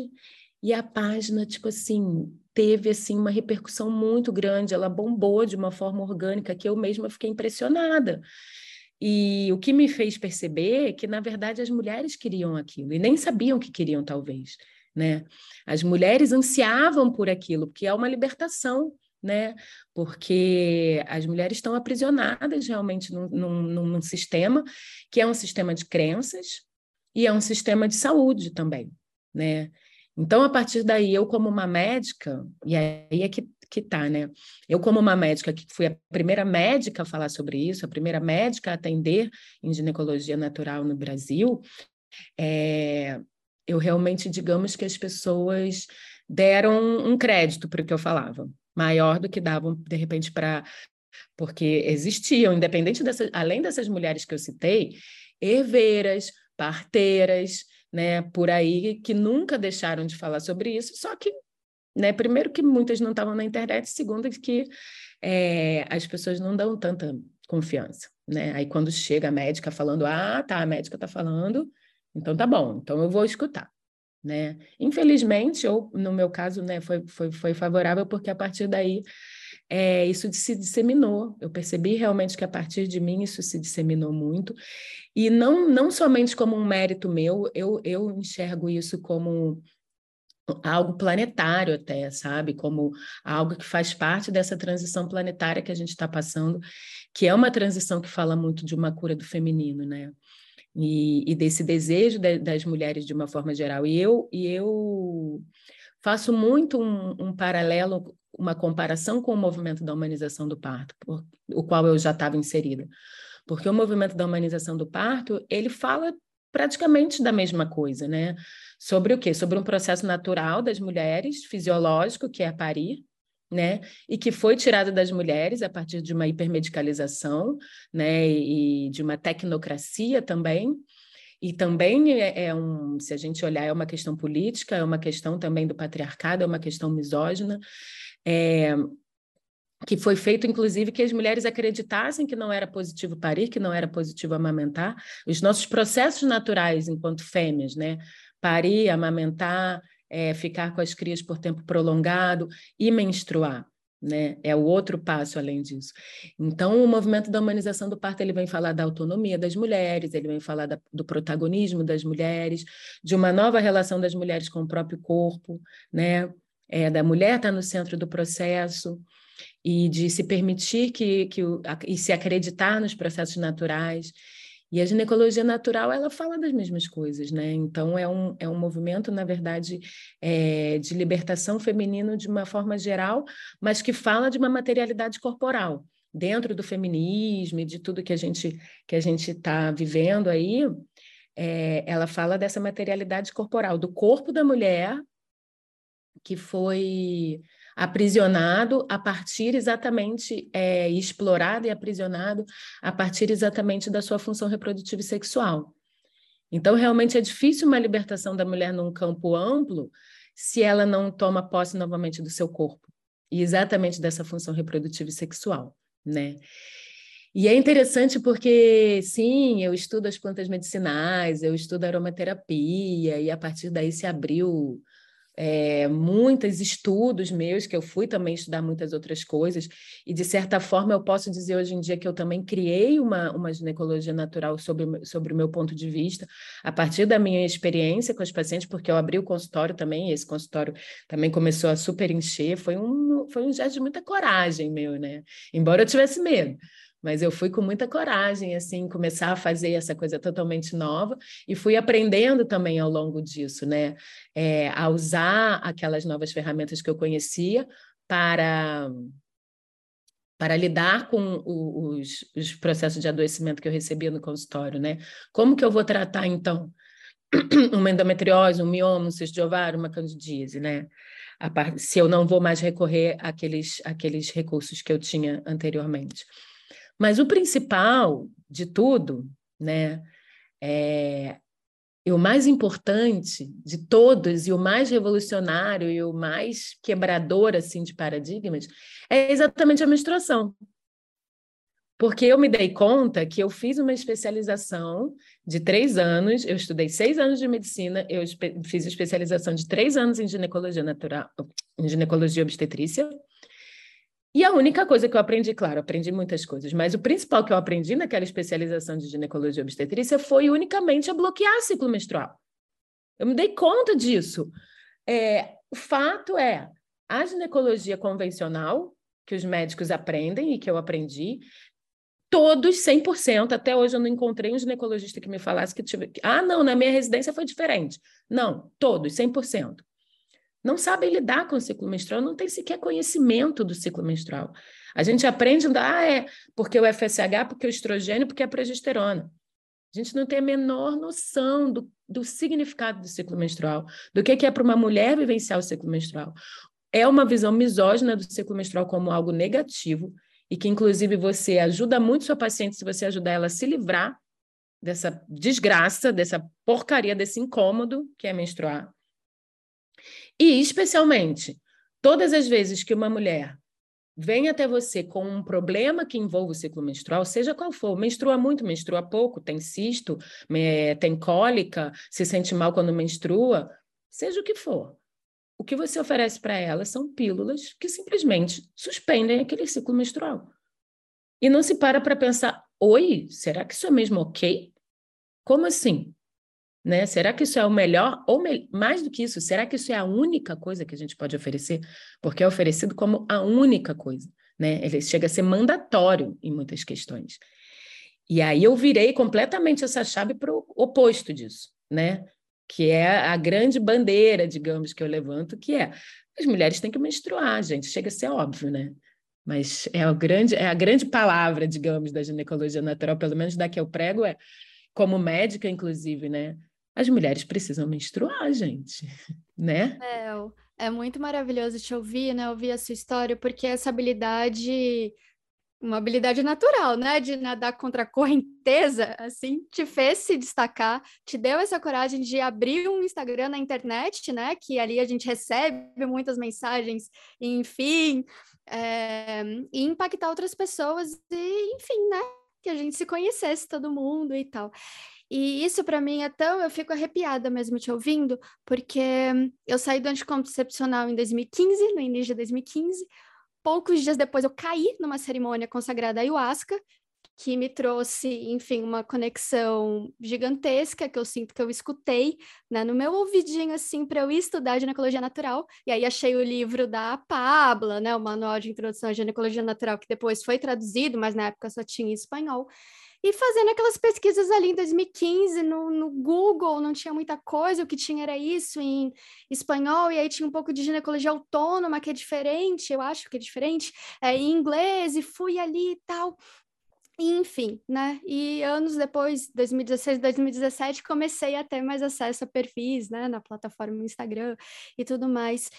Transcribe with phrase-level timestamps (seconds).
[0.62, 5.70] e a página, tipo assim, teve assim uma repercussão muito grande, ela bombou de uma
[5.70, 8.22] forma orgânica que eu mesma fiquei impressionada.
[8.98, 12.98] E o que me fez perceber é que, na verdade, as mulheres queriam aquilo e
[12.98, 14.56] nem sabiam que queriam, talvez.
[14.94, 15.24] Né?
[15.66, 18.90] As mulheres ansiavam por aquilo, porque é uma libertação
[19.22, 19.56] né?
[19.92, 24.62] Porque as mulheres estão aprisionadas realmente num, num, num sistema
[25.10, 26.62] que é um sistema de crenças
[27.12, 28.92] e é um sistema de saúde também,
[29.34, 29.70] né?
[30.16, 34.30] Então, a partir daí, eu como uma médica, e aí é que, que tá, né?
[34.68, 38.18] Eu como uma médica que fui a primeira médica a falar sobre isso, a primeira
[38.18, 39.28] médica a atender
[39.62, 41.60] em ginecologia natural no Brasil,
[42.38, 43.20] é,
[43.66, 45.86] eu realmente, digamos que as pessoas
[46.28, 50.64] deram um crédito para o que eu falava, maior do que davam, de repente, para.
[51.36, 54.96] Porque existiam, independente dessas, além dessas mulheres que eu citei,
[55.40, 61.32] herveiras, parteiras, né, por aí, que nunca deixaram de falar sobre isso, só que,
[61.96, 64.64] né, primeiro que muitas não estavam na internet, segundo que
[65.22, 67.16] é, as pessoas não dão tanta
[67.48, 68.52] confiança, né?
[68.52, 71.70] Aí quando chega a médica falando, ah, tá, a médica tá falando,
[72.14, 73.70] então tá bom, então eu vou escutar
[74.26, 74.56] né?
[74.80, 79.02] Infelizmente, ou no meu caso, né, foi, foi, foi favorável porque a partir daí
[79.68, 81.36] é, isso se disseminou.
[81.40, 84.54] Eu percebi realmente que a partir de mim isso se disseminou muito
[85.14, 89.62] e não não somente como um mérito meu, eu, eu enxergo isso como
[90.62, 92.54] algo planetário até, sabe?
[92.54, 92.92] Como
[93.24, 96.60] algo que faz parte dessa transição planetária que a gente está passando,
[97.12, 100.12] que é uma transição que fala muito de uma cura do feminino, né?
[100.76, 103.86] e, e desse desejo de, das mulheres de uma forma geral.
[103.86, 105.42] E eu, e eu
[106.02, 111.24] faço muito um, um paralelo, uma comparação com o movimento da humanização do parto, por,
[111.48, 112.86] o qual eu já estava inserida.
[113.46, 116.12] Porque o movimento da humanização do parto, ele fala
[116.52, 118.34] praticamente da mesma coisa, né?
[118.78, 119.34] Sobre o quê?
[119.34, 123.04] Sobre um processo natural das mulheres, fisiológico, que é parir,
[123.50, 123.80] né?
[124.08, 127.56] E que foi tirada das mulheres a partir de uma hipermedicalização,
[127.92, 128.28] né?
[128.28, 130.74] E de uma tecnocracia também.
[131.40, 134.98] E também é, é um, se a gente olhar, é uma questão política, é uma
[134.98, 137.60] questão também do patriarcado, é uma questão misógina.
[138.26, 138.74] É,
[139.86, 143.72] que foi feito, inclusive, que as mulheres acreditassem que não era positivo parir, que não
[143.72, 144.96] era positivo amamentar.
[145.26, 147.98] Os nossos processos naturais enquanto fêmeas, né?
[148.40, 153.66] Parir, amamentar, é, ficar com as crias por tempo prolongado e menstruar.
[154.00, 154.36] Né?
[154.42, 155.92] É o outro passo além disso.
[156.38, 160.28] Então, o movimento da humanização do parto ele vem falar da autonomia das mulheres, ele
[160.28, 162.64] vem falar da, do protagonismo das mulheres,
[163.02, 165.60] de uma nova relação das mulheres com o próprio corpo,
[165.92, 166.30] né?
[166.68, 169.00] É, da mulher estar tá no centro do processo
[169.64, 171.42] e de se permitir que, que
[171.86, 174.12] e se acreditar nos processos naturais
[174.70, 177.52] e a ginecologia natural, ela fala das mesmas coisas, né?
[177.52, 179.78] Então, é um, é um movimento, na verdade,
[180.20, 183.24] é, de libertação feminino de uma forma geral,
[183.60, 185.84] mas que fala de uma materialidade corporal.
[186.12, 190.62] Dentro do feminismo e de tudo que a gente que a gente está vivendo aí,
[191.36, 194.98] é, ela fala dessa materialidade corporal, do corpo da mulher
[196.22, 197.40] que foi
[197.76, 202.44] aprisionado a partir exatamente, é, explorado e aprisionado
[202.80, 205.74] a partir exatamente da sua função reprodutiva e sexual.
[206.50, 209.90] Então, realmente é difícil uma libertação da mulher num campo amplo
[210.34, 212.86] se ela não toma posse novamente do seu corpo
[213.30, 216.36] e exatamente dessa função reprodutiva e sexual, né?
[217.34, 223.36] E é interessante porque, sim, eu estudo as plantas medicinais, eu estudo aromaterapia, e a
[223.36, 224.80] partir daí se abriu
[225.36, 229.68] é, muitos estudos meus, que eu fui também estudar muitas outras coisas,
[230.06, 233.30] e de certa forma eu posso dizer hoje em dia que eu também criei uma,
[233.32, 236.26] uma ginecologia natural sobre, sobre o meu ponto de vista,
[236.64, 240.12] a partir da minha experiência com os pacientes, porque eu abri o consultório também, e
[240.12, 240.74] esse consultório
[241.06, 245.22] também começou a super encher, foi um, foi um gesto de muita coragem meu, né?
[245.52, 246.56] Embora eu tivesse medo
[247.06, 251.54] mas eu fui com muita coragem, assim, começar a fazer essa coisa totalmente nova e
[251.54, 253.94] fui aprendendo também ao longo disso, né?
[254.34, 257.64] É, a usar aquelas novas ferramentas que eu conhecia
[258.08, 258.90] para
[260.36, 264.98] para lidar com os, os processos de adoecimento que eu recebia no consultório, né?
[265.32, 266.72] Como que eu vou tratar, então,
[267.72, 270.88] uma endometriose, um mioma, um cisto de ovário, uma candidíase, né?
[271.76, 276.24] se eu não vou mais recorrer àqueles, àqueles recursos que eu tinha anteriormente.
[276.98, 279.28] Mas o principal de tudo,
[279.60, 280.02] né,
[280.62, 281.38] é,
[282.06, 287.82] e o mais importante de todos, e o mais revolucionário, e o mais quebrador assim,
[287.82, 288.68] de paradigmas,
[289.10, 290.54] é exatamente a menstruação.
[291.98, 296.88] Porque eu me dei conta que eu fiz uma especialização de três anos, eu estudei
[296.88, 298.22] seis anos de medicina, eu
[298.64, 301.28] fiz especialização de três anos em ginecologia natural,
[301.78, 303.08] em ginecologia obstetrícia,
[304.36, 307.54] e a única coisa que eu aprendi, claro, aprendi muitas coisas, mas o principal que
[307.54, 312.38] eu aprendi naquela especialização de ginecologia obstetrícia foi unicamente a bloquear ciclo menstrual.
[313.18, 314.50] Eu me dei conta disso.
[315.06, 316.70] É, o fato é,
[317.08, 321.38] a ginecologia convencional, que os médicos aprendem e que eu aprendi,
[322.28, 323.52] todos 100%.
[323.52, 326.12] Até hoje eu não encontrei um ginecologista que me falasse que tive.
[326.22, 327.98] Ah, não, na minha residência foi diferente.
[328.28, 329.76] Não, todos, 100%.
[330.66, 334.52] Não sabem lidar com o ciclo menstrual, não tem sequer conhecimento do ciclo menstrual.
[334.96, 339.30] A gente aprende, ah, é porque o FSH, porque o estrogênio, porque a progesterona.
[339.94, 344.44] A gente não tem a menor noção do, do significado do ciclo menstrual, do que
[344.44, 346.34] é para uma mulher vivenciar o ciclo menstrual.
[346.92, 350.12] É uma visão misógina do ciclo menstrual como algo negativo,
[350.50, 354.18] e que, inclusive, você ajuda muito sua paciente se você ajudar ela a se livrar
[354.82, 358.95] dessa desgraça, dessa porcaria, desse incômodo que é menstruar.
[360.38, 361.58] E, especialmente,
[362.02, 363.56] todas as vezes que uma mulher
[364.16, 368.38] vem até você com um problema que envolve o ciclo menstrual, seja qual for, menstrua
[368.38, 370.16] muito, menstrua pouco, tem cisto,
[370.98, 373.70] tem cólica, se sente mal quando menstrua,
[374.10, 374.96] seja o que for.
[375.58, 380.50] O que você oferece para ela são pílulas que simplesmente suspendem aquele ciclo menstrual.
[381.40, 384.72] E não se para para pensar: oi, será que isso é mesmo ok?
[385.44, 386.14] Como assim?
[386.86, 387.04] Né?
[387.04, 388.22] Será que isso é o melhor?
[388.28, 388.68] Ou me...
[388.72, 391.34] mais do que isso, será que isso é a única coisa que a gente pode
[391.34, 391.80] oferecer?
[392.22, 394.28] Porque é oferecido como a única coisa.
[394.56, 394.80] Né?
[394.84, 397.40] Ele chega a ser mandatório em muitas questões.
[398.30, 402.24] E aí eu virei completamente essa chave para o oposto disso, né?
[402.68, 405.92] que é a grande bandeira, digamos, que eu levanto, que é
[406.38, 408.92] as mulheres têm que menstruar, gente, chega a ser óbvio, né?
[409.44, 413.68] Mas é, o grande, é a grande palavra, digamos, da ginecologia natural, pelo menos da
[413.68, 414.36] que eu prego, é
[414.92, 416.56] como médica, inclusive, né?
[416.96, 419.06] As mulheres precisam menstruar, gente,
[419.56, 419.98] né?
[420.00, 422.48] É, é muito maravilhoso te ouvir, né?
[422.48, 425.12] Ouvir a sua história, porque essa habilidade
[425.80, 431.36] uma habilidade natural, né, de nadar contra a correnteza, assim, te fez se destacar, te
[431.36, 436.06] deu essa coragem de abrir um Instagram na internet, né, que ali a gente recebe
[436.06, 437.10] muitas mensagens,
[437.40, 438.24] enfim,
[438.66, 442.22] é, e impactar outras pessoas e, enfim, né,
[442.62, 444.72] que a gente se conhecesse todo mundo e tal.
[445.30, 449.00] E isso para mim é tão, eu fico arrepiada mesmo te ouvindo, porque
[449.66, 453.06] eu saí do anticoncepcional em 2015, no início de 2015,
[453.62, 456.80] poucos dias depois eu caí numa cerimônia consagrada ayahuasca,
[457.36, 462.38] que me trouxe, enfim, uma conexão gigantesca que eu sinto que eu escutei,
[462.70, 465.66] né, no meu ouvidinho assim para eu estudar ginecologia natural.
[465.86, 469.98] E aí achei o livro da Pabla, né, o Manual de Introdução à Ginecologia Natural
[469.98, 472.68] que depois foi traduzido, mas na época só tinha em espanhol.
[473.22, 477.86] E fazendo aquelas pesquisas ali em 2015 no, no, Google, não tinha muita coisa, o
[477.86, 479.12] que tinha era isso em
[479.50, 483.36] espanhol, e aí tinha um pouco de ginecologia autônoma, que é diferente, eu acho que
[483.36, 486.36] é diferente, é, em inglês, e fui ali e tal.
[487.18, 488.20] Enfim, né?
[488.26, 494.04] E anos depois, 2016, 2017, comecei a ter mais acesso a perfis, né, na plataforma
[494.04, 494.56] Instagram
[494.98, 495.70] e tudo mais.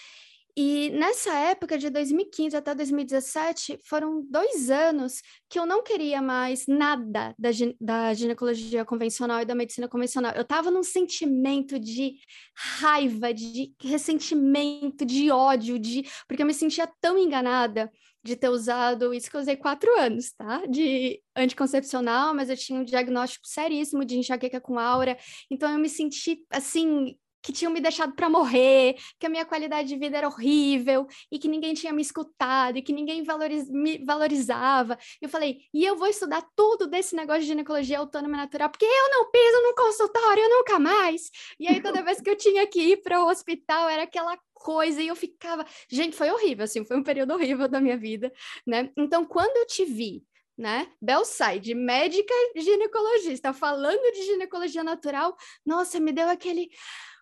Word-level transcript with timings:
E 0.59 0.89
nessa 0.89 1.31
época, 1.35 1.77
de 1.77 1.87
2015 1.87 2.57
até 2.57 2.73
2017, 2.73 3.77
foram 3.83 4.23
dois 4.27 4.71
anos 4.71 5.21
que 5.47 5.59
eu 5.59 5.67
não 5.67 5.83
queria 5.83 6.19
mais 6.19 6.65
nada 6.67 7.35
da, 7.37 7.49
da 7.79 8.13
ginecologia 8.15 8.83
convencional 8.83 9.39
e 9.39 9.45
da 9.45 9.53
medicina 9.53 9.87
convencional. 9.87 10.33
Eu 10.33 10.41
estava 10.41 10.71
num 10.71 10.81
sentimento 10.81 11.77
de 11.77 12.15
raiva, 12.55 13.31
de 13.31 13.71
ressentimento, 13.79 15.05
de 15.05 15.29
ódio, 15.29 15.77
de 15.77 16.03
porque 16.27 16.41
eu 16.41 16.47
me 16.47 16.55
sentia 16.55 16.89
tão 16.99 17.19
enganada 17.19 17.91
de 18.27 18.35
ter 18.35 18.49
usado 18.49 19.13
isso 19.13 19.29
que 19.29 19.37
eu 19.37 19.41
usei 19.41 19.55
quatro 19.55 19.89
anos, 19.99 20.31
tá? 20.33 20.65
De 20.65 21.21
anticoncepcional, 21.35 22.33
mas 22.35 22.49
eu 22.49 22.57
tinha 22.57 22.79
um 22.79 22.83
diagnóstico 22.83 23.47
seríssimo 23.47 24.03
de 24.03 24.17
enxaqueca 24.17 24.59
com 24.59 24.77
aura, 24.77 25.17
então 25.49 25.71
eu 25.71 25.79
me 25.79 25.89
senti 25.89 26.45
assim 26.49 27.17
que 27.47 27.53
tinham 27.53 27.71
me 27.71 27.79
deixado 27.79 28.13
para 28.13 28.29
morrer, 28.29 28.97
que 29.17 29.25
a 29.25 29.29
minha 29.29 29.45
qualidade 29.45 29.87
de 29.87 29.95
vida 29.95 30.17
era 30.17 30.27
horrível 30.27 31.07
e 31.31 31.39
que 31.39 31.47
ninguém 31.47 31.73
tinha 31.73 31.93
me 31.93 32.01
escutado 32.01 32.77
e 32.77 32.81
que 32.81 32.91
ninguém 32.91 33.23
valoriz 33.23 33.69
me 33.69 34.03
valorizava. 34.03 34.97
E 35.21 35.23
eu 35.23 35.29
falei, 35.29 35.61
e 35.73 35.85
eu 35.85 35.95
vou 35.95 36.09
estudar 36.09 36.45
tudo 36.57 36.87
desse 36.87 37.15
negócio 37.15 37.43
de 37.43 37.47
ginecologia 37.47 37.99
autônoma 37.99 38.35
natural, 38.35 38.69
porque 38.69 38.83
eu 38.83 39.11
não 39.11 39.31
piso 39.31 39.63
no 39.63 39.75
consultório 39.75 40.43
nunca 40.49 40.77
mais. 40.77 41.31
E 41.57 41.69
aí 41.69 41.81
toda 41.81 42.03
vez 42.03 42.19
que 42.19 42.29
eu 42.29 42.35
tinha 42.35 42.67
que 42.67 42.81
ir 42.81 42.97
para 42.97 43.23
o 43.23 43.29
hospital 43.29 43.87
era 43.87 44.03
aquela 44.03 44.37
coisa 44.53 45.01
e 45.01 45.07
eu 45.07 45.15
ficava, 45.15 45.65
gente, 45.89 46.17
foi 46.17 46.29
horrível 46.29 46.65
assim, 46.65 46.83
foi 46.83 46.97
um 46.97 47.03
período 47.03 47.33
horrível 47.33 47.69
da 47.69 47.79
minha 47.79 47.97
vida, 47.97 48.29
né? 48.65 48.91
Então, 48.97 49.23
quando 49.23 49.55
eu 49.55 49.65
te 49.65 49.85
vi 49.85 50.21
né? 50.57 50.87
Belside, 50.99 51.75
médica 51.75 52.33
ginecologista, 52.55 53.53
falando 53.53 54.11
de 54.11 54.23
ginecologia 54.23 54.83
natural, 54.83 55.37
nossa, 55.63 55.99
me 55.99 56.11
deu 56.11 56.27
aquele 56.27 56.69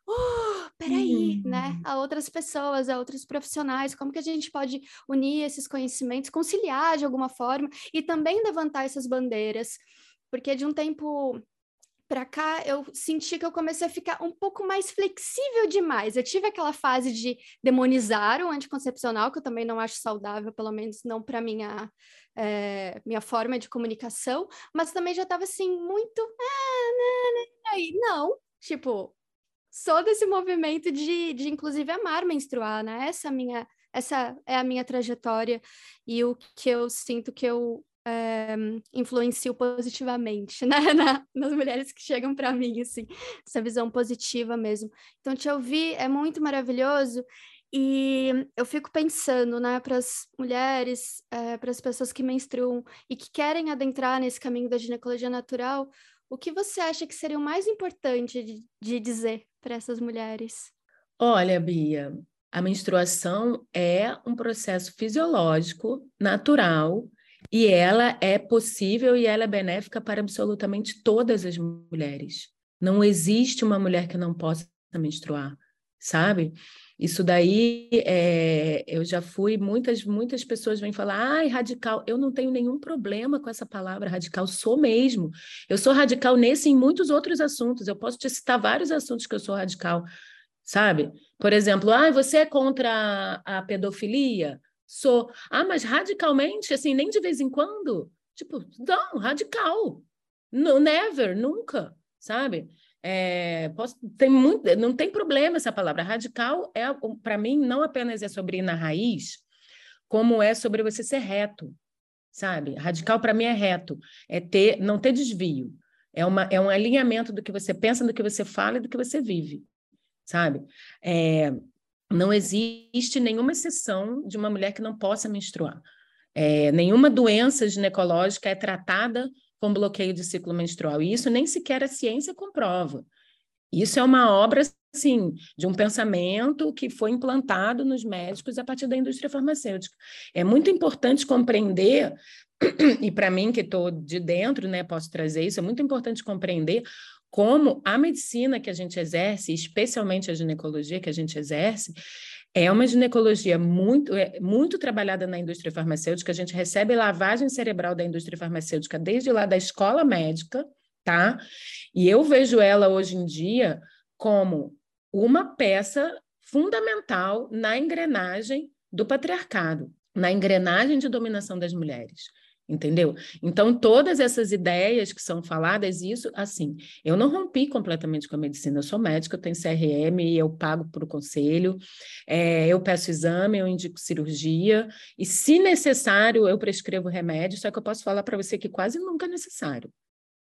oh, 0.07 0.69
peraí, 0.77 1.41
uhum. 1.43 1.49
né? 1.49 1.81
A 1.83 1.97
outras 1.97 2.29
pessoas, 2.29 2.89
a 2.89 2.97
outros 2.97 3.25
profissionais, 3.25 3.95
como 3.95 4.11
que 4.11 4.19
a 4.19 4.23
gente 4.23 4.51
pode 4.51 4.81
unir 5.07 5.43
esses 5.43 5.67
conhecimentos, 5.67 6.29
conciliar 6.29 6.97
de 6.97 7.05
alguma 7.05 7.29
forma 7.29 7.69
e 7.93 8.01
também 8.01 8.43
levantar 8.43 8.85
essas 8.85 9.07
bandeiras, 9.07 9.77
porque 10.31 10.55
de 10.55 10.65
um 10.65 10.73
tempo 10.73 11.41
para 12.07 12.23
cá 12.23 12.61
eu 12.65 12.85
senti 12.93 13.39
que 13.39 13.45
eu 13.45 13.51
comecei 13.51 13.87
a 13.87 13.89
ficar 13.89 14.21
um 14.21 14.31
pouco 14.31 14.65
mais 14.65 14.91
flexível 14.91 15.67
demais. 15.67 16.15
Eu 16.15 16.23
tive 16.23 16.47
aquela 16.47 16.71
fase 16.71 17.11
de 17.11 17.37
demonizar 17.63 18.41
o 18.41 18.49
anticoncepcional, 18.49 19.31
que 19.31 19.39
eu 19.39 19.43
também 19.43 19.65
não 19.65 19.79
acho 19.79 19.95
saudável, 19.99 20.53
pelo 20.53 20.71
menos 20.71 21.01
não 21.03 21.21
para 21.21 21.41
minha 21.41 21.89
é, 22.37 23.01
minha 23.05 23.21
forma 23.21 23.57
de 23.57 23.69
comunicação, 23.69 24.47
mas 24.73 24.91
também 24.91 25.13
já 25.13 25.23
estava 25.23 25.45
assim 25.45 25.79
muito, 25.79 26.21
ah, 26.21 26.91
não, 26.97 27.79
não, 27.79 28.27
não, 28.29 28.37
tipo, 28.59 29.15
sou 29.75 30.01
desse 30.05 30.25
movimento 30.25 30.89
de, 30.89 31.33
de 31.33 31.49
inclusive 31.49 31.91
amar 31.91 32.23
menstruar, 32.23 32.81
né? 32.81 33.07
Essa 33.09 33.29
minha 33.29 33.67
essa 33.91 34.37
é 34.45 34.57
a 34.57 34.63
minha 34.63 34.83
trajetória 34.83 35.61
e 36.07 36.23
o 36.23 36.35
que 36.55 36.69
eu 36.69 36.89
sinto 36.89 37.31
que 37.31 37.45
eu 37.45 37.83
é, 38.07 38.55
influencio 38.93 39.53
positivamente 39.53 40.63
né? 40.67 40.93
Na, 40.93 41.25
nas 41.33 41.51
mulheres 41.51 41.91
que 41.91 42.01
chegam 42.01 42.33
para 42.33 42.53
mim, 42.53 42.79
assim, 42.79 43.05
essa 43.45 43.61
visão 43.61 43.89
positiva 43.91 44.55
mesmo. 44.55 44.89
Então, 45.19 45.35
te 45.35 45.49
ouvir 45.49 45.95
é 45.95 46.07
muito 46.07 46.41
maravilhoso 46.41 47.25
e 47.73 48.47
eu 48.55 48.65
fico 48.65 48.89
pensando, 48.89 49.59
né, 49.59 49.81
para 49.81 49.97
as 49.97 50.27
mulheres, 50.39 51.21
é, 51.29 51.57
para 51.57 51.71
as 51.71 51.81
pessoas 51.81 52.13
que 52.13 52.23
menstruam 52.23 52.83
e 53.09 53.15
que 53.17 53.29
querem 53.29 53.71
adentrar 53.71 54.21
nesse 54.21 54.39
caminho 54.39 54.69
da 54.69 54.77
ginecologia 54.77 55.29
natural, 55.29 55.89
o 56.29 56.37
que 56.37 56.51
você 56.51 56.81
acha 56.81 57.05
que 57.05 57.15
seria 57.15 57.37
o 57.37 57.41
mais 57.41 57.67
importante 57.67 58.43
de, 58.43 58.63
de 58.81 58.99
dizer 58.99 59.45
para 59.61 59.75
essas 59.75 59.99
mulheres? 59.99 60.71
Olha, 61.19 61.59
Bia, 61.59 62.11
A 62.51 62.61
menstruação 62.61 63.67
é 63.73 64.15
um 64.25 64.33
processo 64.33 64.93
fisiológico, 64.97 66.09
natural, 66.17 67.05
e 67.51 67.67
ela 67.67 68.17
é 68.21 68.39
possível 68.39 69.15
e 69.15 69.25
ela 69.25 69.43
é 69.43 69.47
benéfica 69.47 69.99
para 69.99 70.21
absolutamente 70.21 71.03
todas 71.03 71.45
as 71.45 71.57
mulheres. 71.57 72.49
Não 72.79 73.03
existe 73.03 73.65
uma 73.65 73.77
mulher 73.77 74.07
que 74.07 74.17
não 74.17 74.33
possa 74.33 74.67
menstruar, 74.93 75.57
sabe? 75.99 76.53
Isso 76.97 77.25
daí, 77.25 77.89
é, 77.91 78.85
eu 78.87 79.03
já 79.03 79.21
fui, 79.21 79.57
muitas, 79.57 80.05
muitas 80.05 80.45
pessoas 80.45 80.79
vêm 80.79 80.93
falar, 80.93 81.17
ai, 81.17 81.47
radical. 81.47 82.01
Eu 82.07 82.17
não 82.17 82.31
tenho 82.31 82.49
nenhum 82.49 82.79
problema 82.79 83.37
com 83.37 83.49
essa 83.49 83.65
palavra 83.65 84.09
radical, 84.09 84.47
sou 84.47 84.77
mesmo. 84.77 85.29
Eu 85.67 85.77
sou 85.77 85.91
radical 85.91 86.37
nesse 86.37 86.69
e 86.69 86.71
em 86.71 86.75
muitos 86.75 87.09
outros 87.09 87.41
assuntos. 87.41 87.87
Eu 87.87 87.97
posso 87.97 88.17
te 88.17 88.29
citar 88.29 88.59
vários 88.59 88.91
assuntos 88.91 89.27
que 89.27 89.35
eu 89.35 89.39
sou 89.39 89.55
radical, 89.55 90.05
sabe? 90.63 91.11
Por 91.37 91.51
exemplo, 91.51 91.91
ah, 91.91 92.11
você 92.11 92.37
é 92.37 92.45
contra 92.45 93.41
a, 93.45 93.61
pedofilia? 93.63 94.61
Sou. 94.87 95.29
Ah, 95.51 95.65
mas 95.65 95.83
radicalmente, 95.83 96.73
assim, 96.73 96.93
nem 96.93 97.09
de 97.09 97.19
vez 97.19 97.41
em 97.41 97.49
quando? 97.49 98.09
Tipo, 98.35 98.63
não, 98.79 99.19
radical. 99.19 100.01
No, 100.49 100.79
never, 100.79 101.35
nunca, 101.35 101.93
sabe? 102.17 102.69
É, 103.07 103.69
posso, 103.75 103.95
tem 104.17 104.31
muito, 104.31 104.75
não 104.77 104.91
tem 104.91 105.11
problema 105.11 105.57
essa 105.57 105.71
palavra. 105.71 106.01
Radical 106.01 106.71
é, 106.73 106.85
para 107.21 107.37
mim, 107.37 107.55
não 107.55 107.83
apenas 107.83 108.23
é 108.23 108.27
sobre 108.27 108.57
ir 108.57 108.61
na 108.63 108.73
raiz, 108.73 109.37
como 110.07 110.41
é 110.41 110.55
sobre 110.55 110.81
você 110.81 111.03
ser 111.03 111.19
reto, 111.19 111.71
sabe? 112.31 112.73
Radical 112.73 113.19
para 113.19 113.31
mim 113.31 113.43
é 113.43 113.53
reto, 113.53 113.95
é 114.27 114.39
ter, 114.39 114.79
não 114.79 114.97
ter 114.97 115.13
desvio. 115.13 115.71
É, 116.15 116.25
uma, 116.25 116.49
é 116.49 116.59
um 116.59 116.67
alinhamento 116.67 117.31
do 117.31 117.43
que 117.43 117.51
você 117.51 117.75
pensa, 117.75 118.03
do 118.03 118.11
que 118.11 118.23
você 118.23 118.43
fala 118.43 118.77
e 118.77 118.81
do 118.81 118.89
que 118.89 118.97
você 118.97 119.21
vive, 119.21 119.63
sabe? 120.25 120.63
É, 120.99 121.53
não 122.11 122.33
existe 122.33 123.19
nenhuma 123.19 123.51
exceção 123.51 124.27
de 124.27 124.35
uma 124.35 124.49
mulher 124.49 124.71
que 124.71 124.81
não 124.81 124.97
possa 124.97 125.29
menstruar. 125.29 125.79
É, 126.33 126.71
nenhuma 126.71 127.07
doença 127.07 127.69
ginecológica 127.69 128.49
é 128.49 128.55
tratada 128.55 129.29
com 129.59 129.73
bloqueio 129.73 130.13
de 130.13 130.23
ciclo 130.23 130.53
menstrual. 130.53 131.01
E 131.01 131.13
isso 131.13 131.29
nem 131.29 131.45
sequer 131.45 131.83
a 131.83 131.87
ciência 131.87 132.33
comprova. 132.33 133.05
Isso 133.71 133.99
é 133.99 134.03
uma 134.03 134.31
obra, 134.31 134.61
assim, 134.93 135.33
de 135.57 135.67
um 135.67 135.73
pensamento 135.73 136.71
que 136.73 136.89
foi 136.89 137.11
implantado 137.11 137.83
nos 137.83 138.03
médicos 138.03 138.57
a 138.57 138.63
partir 138.63 138.87
da 138.87 138.95
indústria 138.95 139.29
farmacêutica. 139.29 139.95
É 140.33 140.43
muito 140.43 140.69
importante 140.69 141.25
compreender, 141.25 142.13
e 143.01 143.11
para 143.11 143.29
mim 143.29 143.51
que 143.51 143.61
estou 143.61 143.91
de 143.91 144.19
dentro, 144.19 144.67
né, 144.67 144.83
posso 144.83 145.09
trazer 145.09 145.45
isso, 145.45 145.59
é 145.59 145.63
muito 145.63 145.81
importante 145.81 146.23
compreender 146.23 146.83
como 147.29 147.81
a 147.83 147.97
medicina 147.97 148.61
que 148.61 148.69
a 148.69 148.73
gente 148.73 148.97
exerce, 148.97 149.53
especialmente 149.53 150.31
a 150.31 150.33
ginecologia 150.33 151.01
que 151.01 151.09
a 151.09 151.13
gente 151.13 151.37
exerce, 151.37 151.93
é 152.55 152.71
uma 152.71 152.87
ginecologia 152.87 153.59
muito, 153.59 154.15
é, 154.15 154.39
muito 154.39 154.79
trabalhada 154.79 155.27
na 155.27 155.37
indústria 155.37 155.71
farmacêutica. 155.71 156.31
A 156.31 156.35
gente 156.35 156.53
recebe 156.53 156.95
lavagem 156.95 157.49
cerebral 157.49 157.93
da 157.93 158.03
indústria 158.03 158.37
farmacêutica 158.37 158.97
desde 158.97 159.29
lá 159.29 159.45
da 159.45 159.57
escola 159.57 160.05
médica, 160.05 160.65
tá? 161.03 161.37
E 161.93 162.07
eu 162.07 162.23
vejo 162.23 162.61
ela 162.61 162.87
hoje 162.87 163.17
em 163.17 163.25
dia 163.25 163.81
como 164.17 164.73
uma 165.11 165.53
peça 165.55 166.17
fundamental 166.47 167.49
na 167.51 167.77
engrenagem 167.77 168.71
do 168.89 169.05
patriarcado, 169.05 169.93
na 170.15 170.31
engrenagem 170.31 170.97
de 170.97 171.09
dominação 171.09 171.59
das 171.59 171.73
mulheres 171.73 172.31
entendeu? 172.67 173.15
Então, 173.41 173.77
todas 173.77 174.19
essas 174.19 174.51
ideias 174.51 175.13
que 175.13 175.21
são 175.21 175.41
faladas, 175.43 176.01
isso, 176.01 176.31
assim, 176.33 176.75
eu 177.03 177.15
não 177.15 177.29
rompi 177.29 177.67
completamente 177.67 178.27
com 178.27 178.35
a 178.35 178.39
medicina, 178.39 178.79
eu 178.79 178.83
sou 178.83 178.97
médica, 178.97 179.35
eu 179.35 179.41
tenho 179.41 179.55
CRM, 179.55 180.19
eu 180.35 180.49
pago 180.49 180.89
para 180.89 181.03
o 181.03 181.07
conselho, 181.07 181.77
é, 182.27 182.67
eu 182.67 182.81
peço 182.81 183.11
exame, 183.11 183.59
eu 183.59 183.67
indico 183.67 183.99
cirurgia, 183.99 184.87
e 185.17 185.25
se 185.25 185.59
necessário, 185.59 186.47
eu 186.47 186.57
prescrevo 186.57 187.07
remédio, 187.07 187.59
só 187.59 187.69
que 187.69 187.77
eu 187.77 187.83
posso 187.83 188.03
falar 188.03 188.23
para 188.23 188.37
você 188.37 188.57
que 188.57 188.69
quase 188.69 188.99
nunca 188.99 189.25
é 189.25 189.29
necessário. 189.29 189.91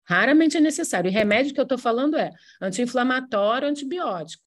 Raramente 0.05 0.57
é 0.57 0.61
necessário. 0.61 1.11
E 1.11 1.13
remédio 1.13 1.53
que 1.53 1.61
eu 1.61 1.65
estou 1.65 1.77
falando 1.77 2.17
é 2.17 2.31
anti-inflamatório, 2.63 3.69
antibiótico. 3.69 4.43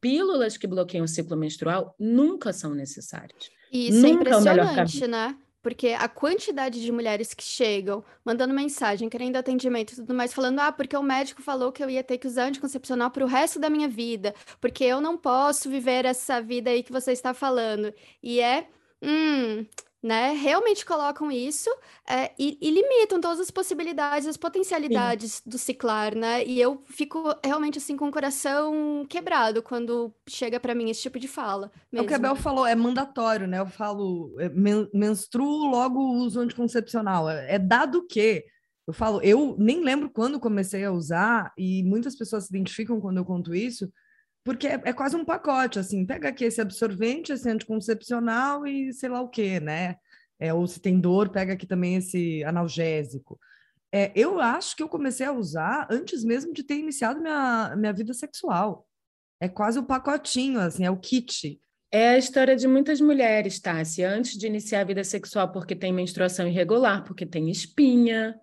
Pílulas 0.00 0.56
que 0.56 0.66
bloqueiam 0.66 1.04
o 1.04 1.08
ciclo 1.08 1.36
menstrual 1.36 1.94
nunca 1.98 2.50
são 2.50 2.74
necessárias. 2.74 3.50
Isso 3.70 3.98
é 3.98 4.08
nunca 4.08 4.08
é 4.08 4.10
impressionante, 4.12 5.04
é 5.04 5.08
né? 5.08 5.38
Porque 5.62 5.88
a 5.88 6.08
quantidade 6.08 6.80
de 6.80 6.90
mulheres 6.90 7.34
que 7.34 7.42
chegam, 7.42 8.02
mandando 8.24 8.54
mensagem, 8.54 9.08
querendo 9.08 9.36
atendimento 9.36 9.92
e 9.92 9.96
tudo 9.96 10.14
mais, 10.14 10.32
falando: 10.32 10.60
ah, 10.60 10.72
porque 10.72 10.96
o 10.96 11.02
médico 11.02 11.42
falou 11.42 11.70
que 11.72 11.82
eu 11.82 11.90
ia 11.90 12.02
ter 12.02 12.18
que 12.18 12.26
usar 12.26 12.44
anticoncepcional 12.44 13.10
para 13.10 13.24
o 13.24 13.28
resto 13.28 13.58
da 13.58 13.68
minha 13.68 13.88
vida, 13.88 14.34
porque 14.60 14.84
eu 14.84 15.00
não 15.00 15.18
posso 15.18 15.68
viver 15.68 16.04
essa 16.04 16.40
vida 16.40 16.70
aí 16.70 16.82
que 16.82 16.92
você 16.92 17.12
está 17.12 17.34
falando. 17.34 17.92
E 18.22 18.40
é. 18.40 18.68
Hum, 19.02 19.66
né, 20.02 20.32
realmente 20.32 20.84
colocam 20.84 21.30
isso 21.30 21.68
é, 22.08 22.32
e, 22.38 22.56
e, 22.60 22.70
limitam 22.70 23.20
todas 23.20 23.38
as 23.38 23.50
possibilidades, 23.50 24.26
as 24.26 24.36
potencialidades 24.36 25.34
Sim. 25.34 25.50
do 25.50 25.58
ciclar, 25.58 26.16
né? 26.16 26.42
E 26.44 26.58
eu 26.58 26.82
fico 26.86 27.22
realmente 27.44 27.76
assim 27.76 27.96
com 27.96 28.08
o 28.08 28.12
coração 28.12 29.04
quebrado 29.08 29.62
quando 29.62 30.14
chega 30.26 30.58
para 30.58 30.74
mim 30.74 30.88
esse 30.88 31.02
tipo 31.02 31.18
de 31.18 31.28
fala. 31.28 31.70
Mesmo. 31.92 32.02
É 32.02 32.02
o 32.02 32.08
que 32.08 32.14
a 32.14 32.18
Bel 32.18 32.34
falou, 32.34 32.66
é 32.66 32.74
mandatório, 32.74 33.46
né? 33.46 33.58
Eu 33.58 33.66
falo, 33.66 34.34
é, 34.38 34.48
men 34.48 34.88
menstruo, 34.94 35.66
logo 35.66 36.00
uso 36.14 36.40
anticoncepcional. 36.40 37.28
É, 37.28 37.56
é 37.56 37.58
dado 37.58 38.06
que 38.06 38.42
eu 38.86 38.94
falo, 38.94 39.20
eu 39.22 39.54
nem 39.58 39.84
lembro 39.84 40.10
quando 40.10 40.40
comecei 40.40 40.84
a 40.84 40.90
usar, 40.90 41.52
e 41.56 41.82
muitas 41.84 42.16
pessoas 42.16 42.44
se 42.44 42.50
identificam 42.50 43.00
quando 43.00 43.18
eu 43.18 43.24
conto 43.24 43.54
isso, 43.54 43.88
porque 44.44 44.66
é, 44.66 44.80
é, 44.84 44.92
quase 44.92 45.16
um 45.16 45.24
pacote, 45.24 45.78
assim, 45.78 46.04
pega 46.06 46.28
aqui 46.28 46.44
esse 46.44 46.60
absorvente, 46.60 47.32
esse 47.32 47.48
anticoncepcional 47.48 48.66
e 48.66 48.92
sei 48.92 49.08
lá 49.08 49.20
o 49.20 49.28
quê, 49.28 49.60
né? 49.60 49.96
É, 50.38 50.54
ou 50.54 50.66
se 50.66 50.80
tem 50.80 50.98
dor, 50.98 51.28
pega 51.28 51.52
aqui 51.52 51.66
também 51.66 51.96
esse 51.96 52.42
analgésico. 52.44 53.38
É, 53.92 54.12
eu 54.14 54.40
acho 54.40 54.76
que 54.76 54.82
eu 54.82 54.88
comecei 54.88 55.26
a 55.26 55.32
usar 55.32 55.86
antes 55.90 56.24
mesmo 56.24 56.52
de 56.52 56.62
ter 56.62 56.78
iniciado 56.78 57.20
minha, 57.20 57.74
minha 57.76 57.92
vida 57.92 58.14
sexual. 58.14 58.86
É 59.40 59.48
quase 59.48 59.78
o 59.78 59.82
um 59.82 59.84
pacotinho, 59.84 60.60
assim, 60.60 60.84
é 60.84 60.90
o 60.90 60.96
kit. 60.96 61.60
É 61.92 62.10
a 62.10 62.18
história 62.18 62.54
de 62.54 62.68
muitas 62.68 63.00
mulheres, 63.00 63.60
Tássia, 63.60 64.08
antes 64.08 64.38
de 64.38 64.46
iniciar 64.46 64.82
a 64.82 64.84
vida 64.84 65.02
sexual, 65.02 65.50
porque 65.50 65.74
tem 65.74 65.92
menstruação 65.92 66.46
irregular, 66.46 67.02
porque 67.02 67.26
tem 67.26 67.50
espinha, 67.50 68.38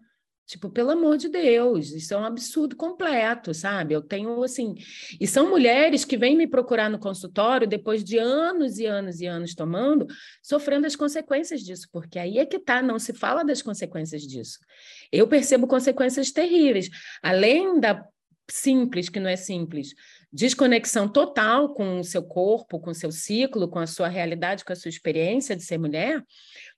Tipo, 0.47 0.69
pelo 0.69 0.91
amor 0.91 1.17
de 1.17 1.27
Deus, 1.27 1.91
isso 1.91 2.13
é 2.13 2.17
um 2.17 2.23
absurdo 2.23 2.73
completo, 2.77 3.53
sabe? 3.53 3.93
Eu 3.93 4.01
tenho 4.01 4.41
assim. 4.41 4.75
E 5.19 5.27
são 5.27 5.49
mulheres 5.49 6.05
que 6.05 6.17
vêm 6.17 6.37
me 6.37 6.47
procurar 6.47 6.89
no 6.89 6.97
consultório 6.97 7.67
depois 7.67 8.01
de 8.01 8.17
anos 8.17 8.79
e 8.79 8.85
anos 8.85 9.19
e 9.19 9.25
anos 9.25 9.53
tomando, 9.53 10.07
sofrendo 10.41 10.87
as 10.87 10.95
consequências 10.95 11.61
disso, 11.61 11.89
porque 11.91 12.17
aí 12.17 12.37
é 12.37 12.45
que 12.45 12.59
tá, 12.59 12.81
não 12.81 12.97
se 12.97 13.11
fala 13.11 13.43
das 13.43 13.61
consequências 13.61 14.21
disso. 14.21 14.57
Eu 15.11 15.27
percebo 15.27 15.67
consequências 15.67 16.31
terríveis. 16.31 16.89
Além 17.21 17.77
da 17.77 18.07
simples, 18.49 19.09
que 19.09 19.19
não 19.19 19.29
é 19.29 19.35
simples, 19.35 19.93
desconexão 20.31 21.07
total 21.07 21.73
com 21.73 21.99
o 21.99 22.03
seu 22.03 22.23
corpo, 22.23 22.79
com 22.79 22.91
o 22.91 22.95
seu 22.95 23.11
ciclo, 23.11 23.67
com 23.67 23.79
a 23.79 23.87
sua 23.87 24.07
realidade, 24.07 24.63
com 24.63 24.71
a 24.71 24.75
sua 24.75 24.89
experiência 24.89 25.55
de 25.55 25.63
ser 25.63 25.77
mulher, 25.77 26.23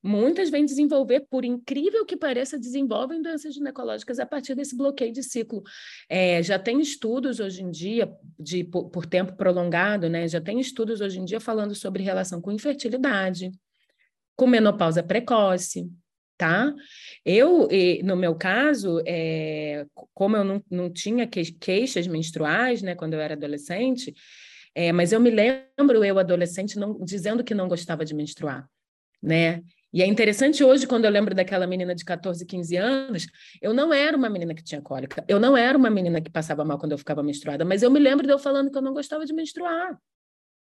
muitas 0.02 0.50
vêm 0.50 0.66
desenvolver, 0.66 1.26
por 1.30 1.44
incrível 1.44 2.06
que 2.06 2.16
pareça, 2.16 2.58
desenvolvem 2.58 3.22
doenças 3.22 3.54
ginecológicas 3.54 4.20
a 4.20 4.26
partir 4.26 4.56
desse 4.56 4.76
bloqueio 4.76 5.12
de 5.12 5.24
ciclo. 5.24 5.62
É, 6.08 6.42
já 6.42 6.58
tem 6.58 6.80
estudos 6.80 7.40
hoje 7.40 7.64
em 7.64 7.70
dia, 7.70 8.12
de, 8.40 8.64
por, 8.64 8.90
por 8.90 9.06
tempo 9.06 9.34
prolongado, 9.34 10.10
né? 10.10 10.28
Já 10.28 10.40
tem 10.40 10.60
estudos 10.60 11.02
hoje 11.02 11.20
em 11.20 11.26
dia 11.26 11.40
falando 11.40 11.76
sobre 11.76 12.04
relação 12.04 12.42
com 12.42 12.52
infertilidade, 12.52 13.52
com 14.36 14.48
menopausa 14.48 15.04
precoce, 15.04 15.90
tá? 16.38 16.74
Eu, 17.26 17.68
no 18.02 18.16
meu 18.16 18.34
caso, 18.34 19.02
é, 19.06 19.86
como 20.14 20.38
eu 20.38 20.44
não, 20.46 20.64
não 20.72 20.90
tinha 20.90 21.28
queixas 21.28 22.08
menstruais, 22.08 22.82
né, 22.82 22.96
quando 22.96 23.14
eu 23.14 23.20
era 23.20 23.34
adolescente, 23.34 24.14
é, 24.74 24.94
mas 24.94 25.12
eu 25.12 25.20
me 25.20 25.30
lembro, 25.30 26.04
eu 26.06 26.18
adolescente, 26.18 26.80
não, 26.80 26.98
dizendo 27.04 27.44
que 27.44 27.54
não 27.54 27.68
gostava 27.68 28.06
de 28.06 28.16
menstruar, 28.16 28.66
né? 29.22 29.62
E 29.92 30.04
é 30.04 30.06
interessante 30.06 30.64
hoje, 30.64 30.86
quando 30.86 31.06
eu 31.06 31.12
lembro 31.12 31.34
daquela 31.34 31.66
menina 31.66 31.96
de 31.96 32.06
14, 32.06 32.46
15 32.46 32.76
anos, 32.76 33.28
eu 33.60 33.74
não 33.74 33.92
era 33.92 34.16
uma 34.16 34.30
menina 34.30 34.54
que 34.54 34.64
tinha 34.64 34.82
cólica, 34.82 35.26
eu 35.28 35.40
não 35.40 35.58
era 35.58 35.76
uma 35.76 35.90
menina 35.90 36.22
que 36.22 36.30
passava 36.30 36.64
mal 36.64 36.78
quando 36.78 36.92
eu 36.92 36.98
ficava 36.98 37.24
menstruada, 37.24 37.66
mas 37.66 37.82
eu 37.82 37.90
me 37.90 38.00
lembro 38.00 38.28
de 38.28 38.32
eu 38.32 38.38
falando 38.38 38.70
que 38.70 38.78
eu 38.78 38.82
não 38.82 38.94
gostava 38.94 39.26
de 39.26 39.34
menstruar. 39.34 40.00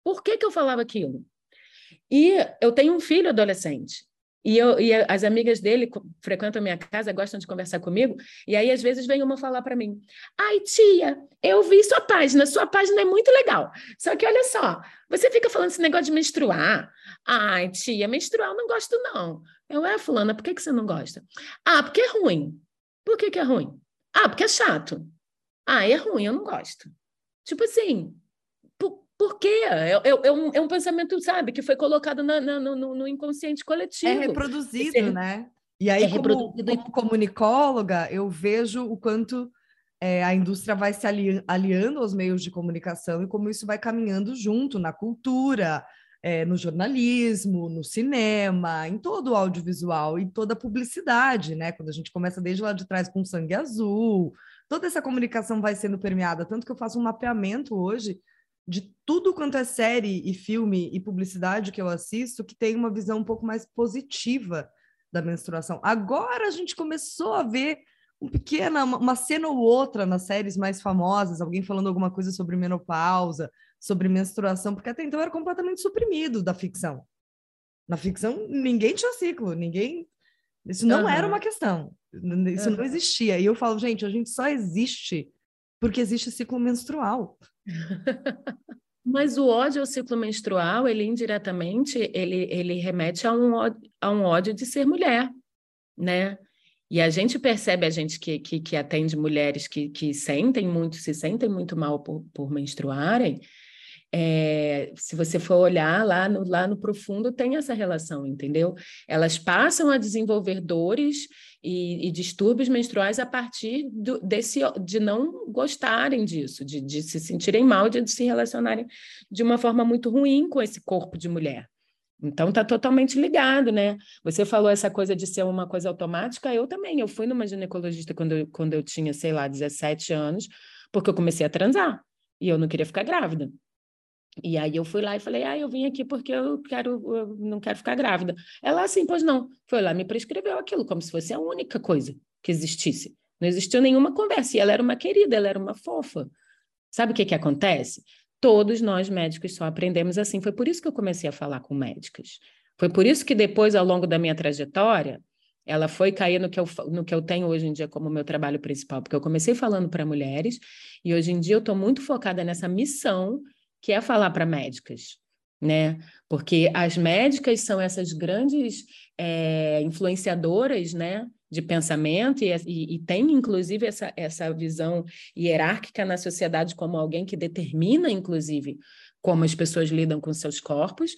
Por 0.03 0.23
que, 0.23 0.39
que 0.39 0.47
eu 0.47 0.51
falava 0.51 0.81
aquilo? 0.81 1.25
E 2.11 2.33
eu 2.61 2.73
tenho 2.73 2.95
um 2.95 3.01
filho 3.01 3.29
adolescente, 3.29 4.07
e, 4.45 4.59
eu, 4.59 4.79
e 4.81 4.93
as 4.93 5.25
amigas 5.25 5.61
dele 5.61 5.91
frequentam 6.21 6.61
minha 6.61 6.77
casa, 6.77 7.13
gostam 7.13 7.39
de 7.39 7.47
conversar 7.47 7.81
comigo, 7.81 8.17
e 8.47 8.57
aí 8.57 8.71
às 8.71 8.83
vezes 8.83 9.07
vem 9.07 9.23
uma 9.23 9.37
falar 9.37 9.63
para 9.63 9.77
mim: 9.77 10.01
Ai, 10.39 10.61
tia, 10.61 11.19
eu 11.43 11.63
vi 11.63 11.83
sua 11.85 12.01
página, 12.01 12.45
sua 12.47 12.67
página 12.67 13.03
é 13.03 13.05
muito 13.05 13.31
legal. 13.31 13.71
Só 13.99 14.17
que 14.17 14.27
olha 14.27 14.45
só, 14.45 14.81
você 15.09 15.31
fica 15.31 15.49
falando 15.49 15.71
esse 15.71 15.81
negócio 15.81 16.07
de 16.07 16.13
menstruar. 16.13 16.93
Ai, 17.27 17.69
tia, 17.71 18.09
menstruar 18.09 18.51
eu 18.51 18.57
não 18.57 18.67
gosto, 18.67 18.97
não. 19.03 19.43
Eu, 19.69 19.87
é, 19.87 19.99
Fulana, 19.99 20.35
por 20.35 20.43
que, 20.43 20.55
que 20.55 20.63
você 20.63 20.73
não 20.73 20.85
gosta? 20.85 21.25
Ah, 21.65 21.83
porque 21.83 22.01
é 22.01 22.09
ruim. 22.19 22.61
Por 23.05 23.17
que, 23.17 23.31
que 23.31 23.39
é 23.39 23.43
ruim? 23.43 23.81
Ah, 24.13 24.29
porque 24.29 24.45
é 24.45 24.49
chato. 24.49 25.07
Ah, 25.67 25.89
é 25.89 25.95
ruim, 25.95 26.27
eu 26.27 26.33
não 26.33 26.45
gosto. 26.45 26.91
Tipo 27.45 27.65
assim, 27.65 28.15
Por 29.23 29.39
quê? 29.39 29.67
É, 29.69 29.93
é, 29.93 30.09
é, 30.09 30.33
um, 30.33 30.51
é 30.53 30.61
um 30.61 30.67
pensamento, 30.67 31.21
sabe, 31.23 31.53
que 31.53 31.63
foi 31.63 31.77
colocado 31.77 32.25
na, 32.25 32.41
na, 32.41 32.59
no, 32.59 32.93
no, 32.93 33.07
inconsciente 33.07 33.65
coletivo. 33.65 34.11
É 34.11 34.27
reproduzido, 34.27 34.99
Esse... 34.99 35.13
né? 35.13 35.47
E 35.81 35.89
aí, 35.89 36.03
é 36.03 36.09
como, 36.09 36.53
como 36.53 36.91
comunicóloga, 36.91 38.09
eu 38.11 38.29
vejo 38.29 38.85
o 38.85 38.97
quanto 38.97 39.49
é, 40.01 40.25
a 40.25 40.35
indústria 40.35 40.75
vai 40.75 40.93
se 40.93 41.07
ali, 41.07 41.41
aliando 41.47 42.01
aos 42.01 42.13
meios 42.13 42.43
de 42.43 42.51
comunicação 42.51 43.23
e 43.23 43.29
como 43.29 43.49
isso 43.49 43.65
vai 43.65 43.79
caminhando 43.79 44.35
junto 44.35 44.77
na 44.81 44.93
cultura, 44.93 45.87
é, 46.21 46.45
no 46.45 46.57
jornalismo, 46.57 47.69
no 47.69 47.85
cinema, 47.85 48.89
em 48.89 48.99
todo 48.99 49.31
o 49.31 49.37
audiovisual 49.37 50.19
e 50.19 50.29
toda 50.33 50.55
a 50.55 50.59
publicidade, 50.59 51.55
né? 51.55 51.71
Quando 51.71 51.91
a 51.91 51.93
gente 51.93 52.11
começa 52.11 52.41
desde 52.41 52.61
lá 52.61 52.73
de 52.73 52.89
trás 52.89 53.09
com 53.09 53.25
sangue 53.25 53.55
azul, 53.55 54.33
toda 54.69 54.89
essa 54.89 55.01
comunicação 55.01 55.61
vai 55.61 55.77
sendo 55.77 55.97
permeada. 55.97 56.45
Tanto 56.45 56.67
que 56.67 56.73
eu 56.73 56.77
faço 56.77 56.99
um 56.99 57.03
mapeamento 57.05 57.77
hoje 57.77 58.21
de 58.67 58.95
tudo 59.05 59.35
quanto 59.35 59.57
é 59.57 59.65
série 59.65 60.23
e 60.29 60.35
filme 60.35 60.91
e 60.93 61.01
publicidade 61.01 61.73
que 61.73 61.81
eu 61.81 61.89
assisto 61.89 62.45
que 62.45 62.55
tem 62.55 62.77
uma 62.77 62.93
visão 62.93 63.19
um 63.19 63.25
pouco 63.25 63.45
mais 63.45 63.67
positiva 63.67 64.71
da 65.13 65.21
menstruação. 65.21 65.81
Agora 65.83 66.47
a 66.47 66.51
gente 66.51 66.75
começou 66.75 67.35
a 67.35 67.43
ver 67.43 67.79
um 68.21 68.29
pequena, 68.29 68.85
uma 68.85 69.17
cena 69.17 69.49
ou 69.49 69.59
outra 69.59 70.07
nas 70.07 70.23
séries 70.23 70.57
mais 70.57 70.81
famosas, 70.81 71.41
alguém 71.41 71.61
falando 71.61 71.89
alguma 71.89 72.11
coisa 72.11 72.31
sobre 72.31 72.57
menopausa, 72.57 73.51
sobre 73.81 74.09
menstruação, 74.09 74.75
porque 74.75 74.91
até 74.91 75.03
então 75.03 75.21
era 75.21 75.31
completamente 75.31 75.81
suprimido 75.81 76.41
da 76.41 76.55
ficção. 76.55 77.05
Na 77.89 77.97
ficção, 77.97 78.47
ninguém 78.49 78.95
tinha 78.95 79.13
ciclo, 79.15 79.55
ninguém. 79.55 80.09
Isso 80.65 80.87
não 80.87 81.03
uhum. 81.03 81.09
era 81.09 81.27
uma 81.27 81.41
questão, 81.41 81.93
isso 82.13 82.71
uhum. 82.71 82.77
não 82.77 82.85
existia. 82.85 83.41
E 83.41 83.45
eu 83.45 83.57
falo, 83.57 83.77
gente, 83.81 84.07
a 84.07 84.09
gente 84.09 84.31
só 84.31 84.47
existe 84.47 85.29
porque 85.83 86.01
existe 86.01 86.31
ciclo 86.31 86.61
menstrual. 86.61 87.37
Mas 89.05 89.37
o 89.37 89.49
ódio 89.49 89.81
ao 89.81 89.87
ciclo 89.87 90.17
menstrual, 90.17 90.87
ele 90.87 91.03
indiretamente, 91.03 91.99
ele, 92.15 92.47
ele 92.53 92.75
remete 92.75 93.27
a 93.27 93.33
um, 93.33 93.53
ódio, 93.55 93.91
a 94.01 94.13
um 94.13 94.23
ódio 94.23 94.55
de 94.55 94.65
ser 94.65 94.87
mulher, 94.87 95.29
né? 95.99 96.39
E 96.89 97.01
a 97.01 97.11
gente 97.11 97.37
percebe, 97.37 97.85
a 97.85 97.91
gente 97.91 98.21
que, 98.21 98.39
que, 98.39 98.61
que 98.61 98.77
atende 98.77 99.17
mulheres 99.17 99.67
que, 99.67 99.89
que 99.89 100.15
sentem 100.15 100.69
muito, 100.69 100.95
se 100.95 101.13
sentem 101.13 101.49
muito 101.49 101.77
mal 101.77 101.99
por, 101.99 102.25
por 102.33 102.49
menstruarem, 102.49 103.41
é, 104.15 104.93
se 104.95 105.17
você 105.17 105.39
for 105.39 105.57
olhar 105.57 106.05
lá 106.05 106.29
no, 106.29 106.47
lá 106.47 106.67
no 106.67 106.77
profundo, 106.77 107.33
tem 107.33 107.57
essa 107.57 107.73
relação, 107.73 108.27
entendeu? 108.27 108.75
Elas 109.09 109.39
passam 109.39 109.91
a 109.91 109.97
desenvolver 109.97 110.61
dores 110.61 111.29
e, 111.63 112.09
e 112.09 112.13
distúrbios 112.13 112.69
menstruais 112.69 113.19
a 113.19 113.25
partir 113.25 113.89
do, 113.91 114.21
desse, 114.21 114.61
de 114.85 115.01
não 115.01 115.51
gostarem 115.51 116.27
disso, 116.27 116.63
de, 116.63 116.81
de 116.83 117.03
se 117.03 117.19
sentirem 117.19 117.65
mal, 117.65 117.89
de, 117.89 118.03
de 118.03 118.11
se 118.11 118.25
relacionarem 118.25 118.87
de 119.31 119.43
uma 119.43 119.57
forma 119.57 119.83
muito 119.83 120.11
ruim 120.11 120.47
com 120.47 120.61
esse 120.61 120.83
corpo 120.83 121.17
de 121.17 121.29
mulher. 121.29 121.67
Então 122.23 122.51
está 122.51 122.65
totalmente 122.65 123.19
ligado, 123.19 123.73
né? 123.73 123.97
Você 124.23 124.45
falou 124.45 124.71
essa 124.71 124.91
coisa 124.91 125.17
de 125.17 125.27
ser 125.27 125.45
uma 125.45 125.67
coisa 125.67 125.89
automática, 125.89 126.55
eu 126.55 126.69
também. 126.69 127.01
Eu 127.01 127.09
fui 127.09 127.27
numa 127.27 127.47
ginecologista 127.47 128.15
quando 128.15 128.47
quando 128.53 128.75
eu 128.75 128.83
tinha, 128.83 129.13
sei 129.13 129.33
lá, 129.33 129.49
17 129.49 130.13
anos, 130.13 130.49
porque 130.93 131.11
eu 131.11 131.15
comecei 131.15 131.45
a 131.45 131.51
transar 131.51 132.01
e 132.41 132.49
eu 132.49 132.59
não 132.59 132.69
queria 132.69 132.87
ficar 132.87 133.03
grávida. 133.03 133.51
E 134.43 134.57
aí 134.57 134.77
eu 134.77 134.85
fui 134.85 135.03
lá 135.03 135.17
e 135.17 135.21
falei, 135.21 135.43
ah, 135.43 135.59
eu 135.59 135.69
vim 135.69 135.85
aqui 135.85 136.05
porque 136.05 136.33
eu 136.33 136.63
quero, 136.63 137.17
eu 137.17 137.37
não 137.39 137.61
quero 137.61 137.77
ficar 137.77 137.95
grávida. 137.95 138.35
Ela 138.63 138.85
assim, 138.85 139.05
pois 139.05 139.23
não. 139.23 139.49
Foi 139.67 139.83
lá, 139.83 139.93
me 139.93 140.05
prescreveu 140.05 140.59
aquilo, 140.59 140.87
como 140.87 141.03
se 141.03 141.11
fosse 141.11 141.35
a 141.35 141.39
única 141.39 141.79
coisa 141.79 142.17
que 142.43 142.51
existisse. 142.51 143.15
Não 143.41 143.47
existiu 143.49 143.83
nenhuma 143.83 144.15
conversa. 144.15 144.57
E 144.57 144.61
ela 144.61 144.73
era 144.73 144.83
uma 144.83 144.97
querida, 144.97 145.37
ela 145.37 145.49
era 145.49 145.59
uma 145.59 145.75
fofa. 145.75 146.31
Sabe 146.91 147.13
o 147.13 147.15
que 147.15 147.27
que 147.27 147.35
acontece? 147.35 148.03
Todos 148.41 148.81
nós 148.81 149.09
médicos 149.09 149.55
só 149.55 149.65
aprendemos 149.65 150.17
assim. 150.17 150.41
Foi 150.41 150.53
por 150.53 150.67
isso 150.67 150.81
que 150.81 150.89
eu 150.89 150.93
comecei 150.93 151.29
a 151.29 151.33
falar 151.33 151.61
com 151.61 151.75
médicas. 151.75 152.39
Foi 152.79 152.89
por 152.89 153.05
isso 153.05 153.25
que 153.25 153.35
depois, 153.35 153.75
ao 153.75 153.85
longo 153.85 154.07
da 154.07 154.19
minha 154.19 154.35
trajetória, 154.35 155.21
ela 155.65 155.89
foi 155.89 156.11
cair 156.11 156.41
no 156.41 156.49
que 156.49 156.59
eu, 156.59 156.67
no 156.91 157.05
que 157.05 157.15
eu 157.15 157.23
tenho 157.23 157.47
hoje 157.47 157.67
em 157.67 157.73
dia 157.73 157.87
como 157.87 158.11
meu 158.11 158.25
trabalho 158.25 158.59
principal, 158.59 159.01
porque 159.03 159.15
eu 159.15 159.21
comecei 159.21 159.55
falando 159.55 159.89
para 159.89 160.05
mulheres 160.05 160.59
e 161.05 161.15
hoje 161.15 161.31
em 161.31 161.39
dia 161.39 161.55
eu 161.55 161.61
estou 161.61 161.77
muito 161.77 162.03
focada 162.03 162.43
nessa 162.43 162.67
missão 162.67 163.41
que 163.83 163.93
é 163.93 164.01
falar 164.01 164.31
para 164.31 164.47
médicas, 164.47 165.19
né? 165.61 165.99
Porque 166.29 166.71
as 166.73 166.97
médicas 166.97 167.61
são 167.61 167.81
essas 167.81 168.13
grandes 168.13 168.85
é, 169.19 169.83
influenciadoras, 169.83 170.95
né? 170.95 171.27
De 171.51 171.61
pensamento 171.61 172.43
e, 172.43 172.55
e, 172.67 172.95
e, 172.95 172.99
tem, 173.01 173.31
inclusive, 173.31 173.85
essa, 173.85 174.11
essa 174.17 174.51
visão 174.55 175.05
hierárquica 175.37 176.05
na 176.05 176.17
sociedade 176.17 176.75
como 176.75 176.97
alguém 176.97 177.27
que 177.27 177.37
determina, 177.37 178.11
inclusive, 178.11 178.79
como 179.21 179.45
as 179.45 179.55
pessoas 179.55 179.91
lidam 179.91 180.19
com 180.19 180.33
seus 180.33 180.61
corpos. 180.61 181.13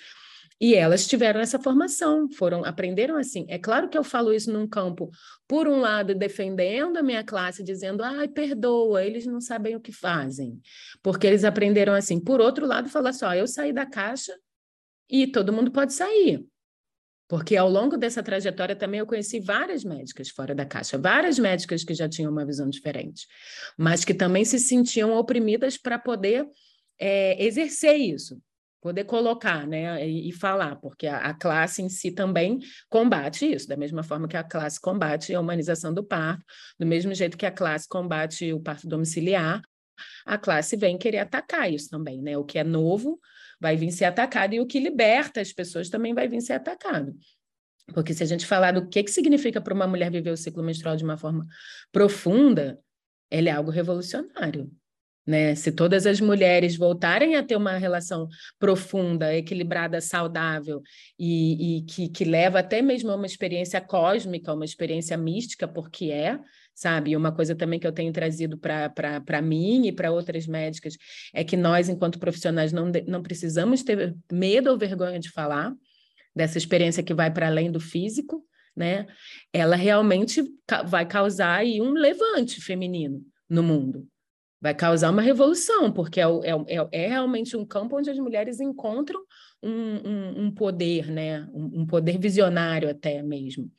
E 0.60 0.74
elas 0.74 1.06
tiveram 1.06 1.40
essa 1.40 1.58
formação, 1.58 2.28
foram 2.30 2.64
aprenderam 2.64 3.16
assim. 3.16 3.44
É 3.48 3.58
claro 3.58 3.88
que 3.88 3.98
eu 3.98 4.04
falo 4.04 4.32
isso 4.32 4.52
num 4.52 4.68
campo, 4.68 5.10
por 5.48 5.66
um 5.66 5.80
lado, 5.80 6.14
defendendo 6.14 6.96
a 6.96 7.02
minha 7.02 7.24
classe, 7.24 7.62
dizendo, 7.62 8.02
ai, 8.02 8.28
perdoa, 8.28 9.04
eles 9.04 9.26
não 9.26 9.40
sabem 9.40 9.74
o 9.74 9.80
que 9.80 9.90
fazem, 9.90 10.60
porque 11.02 11.26
eles 11.26 11.44
aprenderam 11.44 11.92
assim. 11.92 12.20
Por 12.20 12.40
outro 12.40 12.66
lado, 12.66 12.88
falar 12.88 13.12
só, 13.12 13.34
eu 13.34 13.46
saí 13.46 13.72
da 13.72 13.84
caixa 13.84 14.32
e 15.10 15.26
todo 15.26 15.52
mundo 15.52 15.72
pode 15.72 15.92
sair. 15.92 16.46
Porque 17.26 17.56
ao 17.56 17.68
longo 17.68 17.96
dessa 17.96 18.22
trajetória 18.22 18.76
também 18.76 19.00
eu 19.00 19.06
conheci 19.06 19.40
várias 19.40 19.82
médicas 19.82 20.28
fora 20.28 20.54
da 20.54 20.64
caixa, 20.64 20.96
várias 20.96 21.38
médicas 21.38 21.82
que 21.82 21.94
já 21.94 22.08
tinham 22.08 22.30
uma 22.30 22.46
visão 22.46 22.68
diferente, 22.68 23.26
mas 23.76 24.04
que 24.04 24.14
também 24.14 24.44
se 24.44 24.58
sentiam 24.58 25.12
oprimidas 25.16 25.76
para 25.76 25.98
poder 25.98 26.46
é, 26.98 27.42
exercer 27.44 27.96
isso 27.96 28.40
poder 28.84 29.04
colocar 29.04 29.66
né, 29.66 30.06
e, 30.06 30.28
e 30.28 30.32
falar, 30.32 30.76
porque 30.76 31.06
a, 31.06 31.16
a, 31.16 31.32
classe 31.32 31.80
em 31.80 31.88
si 31.88 32.10
também 32.10 32.58
combate 32.90 33.50
isso, 33.50 33.66
da 33.66 33.78
mesma 33.78 34.02
forma 34.02 34.28
que 34.28 34.36
a 34.36 34.44
classe 34.44 34.78
combate 34.78 35.34
a 35.34 35.40
humanização 35.40 35.94
do 35.94 36.04
parto, 36.04 36.44
do 36.78 36.84
mesmo 36.84 37.14
jeito 37.14 37.38
que 37.38 37.46
a 37.46 37.50
classe 37.50 37.88
combate 37.88 38.52
o 38.52 38.60
parto 38.60 38.86
domiciliar, 38.86 39.62
a 40.26 40.36
classe 40.36 40.76
vem 40.76 40.98
querer 40.98 41.20
atacar 41.20 41.72
isso 41.72 41.88
também, 41.88 42.20
né? 42.20 42.36
O 42.36 42.44
que 42.44 42.58
é 42.58 42.64
novo 42.64 43.18
vai 43.58 43.74
vir 43.74 43.90
ser 43.90 44.04
atacado 44.04 44.52
e 44.52 44.60
o 44.60 44.66
que 44.66 44.78
liberta 44.78 45.40
as 45.40 45.50
pessoas 45.50 45.88
também 45.88 46.12
vai 46.12 46.28
vir 46.28 46.42
ser 46.42 46.52
atacado. 46.52 47.16
Porque 47.94 48.12
se 48.12 48.22
a 48.22 48.26
gente 48.26 48.44
falar 48.44 48.72
do 48.72 48.86
que, 48.86 49.02
que 49.02 49.10
significa 49.10 49.62
para 49.62 49.72
uma 49.72 49.86
mulher 49.86 50.10
viver 50.10 50.30
o 50.30 50.36
ciclo 50.36 50.62
menstrual 50.62 50.94
de 50.94 51.04
uma 51.04 51.16
forma 51.16 51.46
profunda, 51.90 52.78
ele 53.30 53.48
é 53.48 53.52
algo 53.52 53.70
revolucionário. 53.70 54.70
Né? 55.26 55.54
Se 55.54 55.72
todas 55.72 56.06
as 56.06 56.20
mulheres 56.20 56.76
voltarem 56.76 57.36
a 57.36 57.42
ter 57.42 57.56
uma 57.56 57.78
relação 57.78 58.28
profunda, 58.58 59.34
equilibrada, 59.34 60.00
saudável 60.00 60.82
e, 61.18 61.78
e 61.78 61.82
que, 61.82 62.08
que 62.10 62.24
leva 62.24 62.58
até 62.58 62.82
mesmo 62.82 63.10
a 63.10 63.16
uma 63.16 63.24
experiência 63.24 63.80
cósmica, 63.80 64.52
uma 64.52 64.66
experiência 64.66 65.16
mística, 65.16 65.66
porque 65.66 66.10
é, 66.10 66.38
sabe? 66.74 67.16
Uma 67.16 67.32
coisa 67.32 67.54
também 67.54 67.80
que 67.80 67.86
eu 67.86 67.92
tenho 67.92 68.12
trazido 68.12 68.58
para 68.58 69.40
mim 69.42 69.86
e 69.86 69.92
para 69.92 70.12
outras 70.12 70.46
médicas 70.46 70.94
é 71.32 71.42
que 71.42 71.56
nós, 71.56 71.88
enquanto 71.88 72.18
profissionais, 72.18 72.70
não, 72.70 72.92
não 73.06 73.22
precisamos 73.22 73.82
ter 73.82 74.14
medo 74.30 74.70
ou 74.70 74.76
vergonha 74.76 75.18
de 75.18 75.30
falar 75.30 75.72
dessa 76.36 76.58
experiência 76.58 77.02
que 77.02 77.14
vai 77.14 77.32
para 77.32 77.46
além 77.46 77.70
do 77.70 77.80
físico, 77.80 78.44
né? 78.76 79.06
Ela 79.52 79.76
realmente 79.76 80.42
vai 80.86 81.06
causar 81.06 81.60
aí 81.60 81.80
um 81.80 81.92
levante 81.92 82.60
feminino 82.60 83.22
no 83.48 83.62
mundo 83.62 84.06
vai 84.64 84.74
causar 84.74 85.10
uma 85.10 85.20
revolução, 85.20 85.92
porque 85.92 86.18
é, 86.18 86.24
é, 86.24 86.78
é, 86.78 86.88
é, 86.90 87.08
realmente 87.08 87.54
um 87.54 87.66
campo 87.66 87.98
onde 87.98 88.08
as 88.08 88.18
mulheres 88.18 88.60
encontram 88.60 89.20
um, 89.62 89.68
um, 89.70 90.44
um 90.44 90.50
poder, 90.50 91.10
né? 91.10 91.46
Um, 91.52 91.82
um, 91.82 91.86
poder 91.86 92.16
visionário 92.18 92.88
até 92.88 93.22
mesmo. 93.22 93.70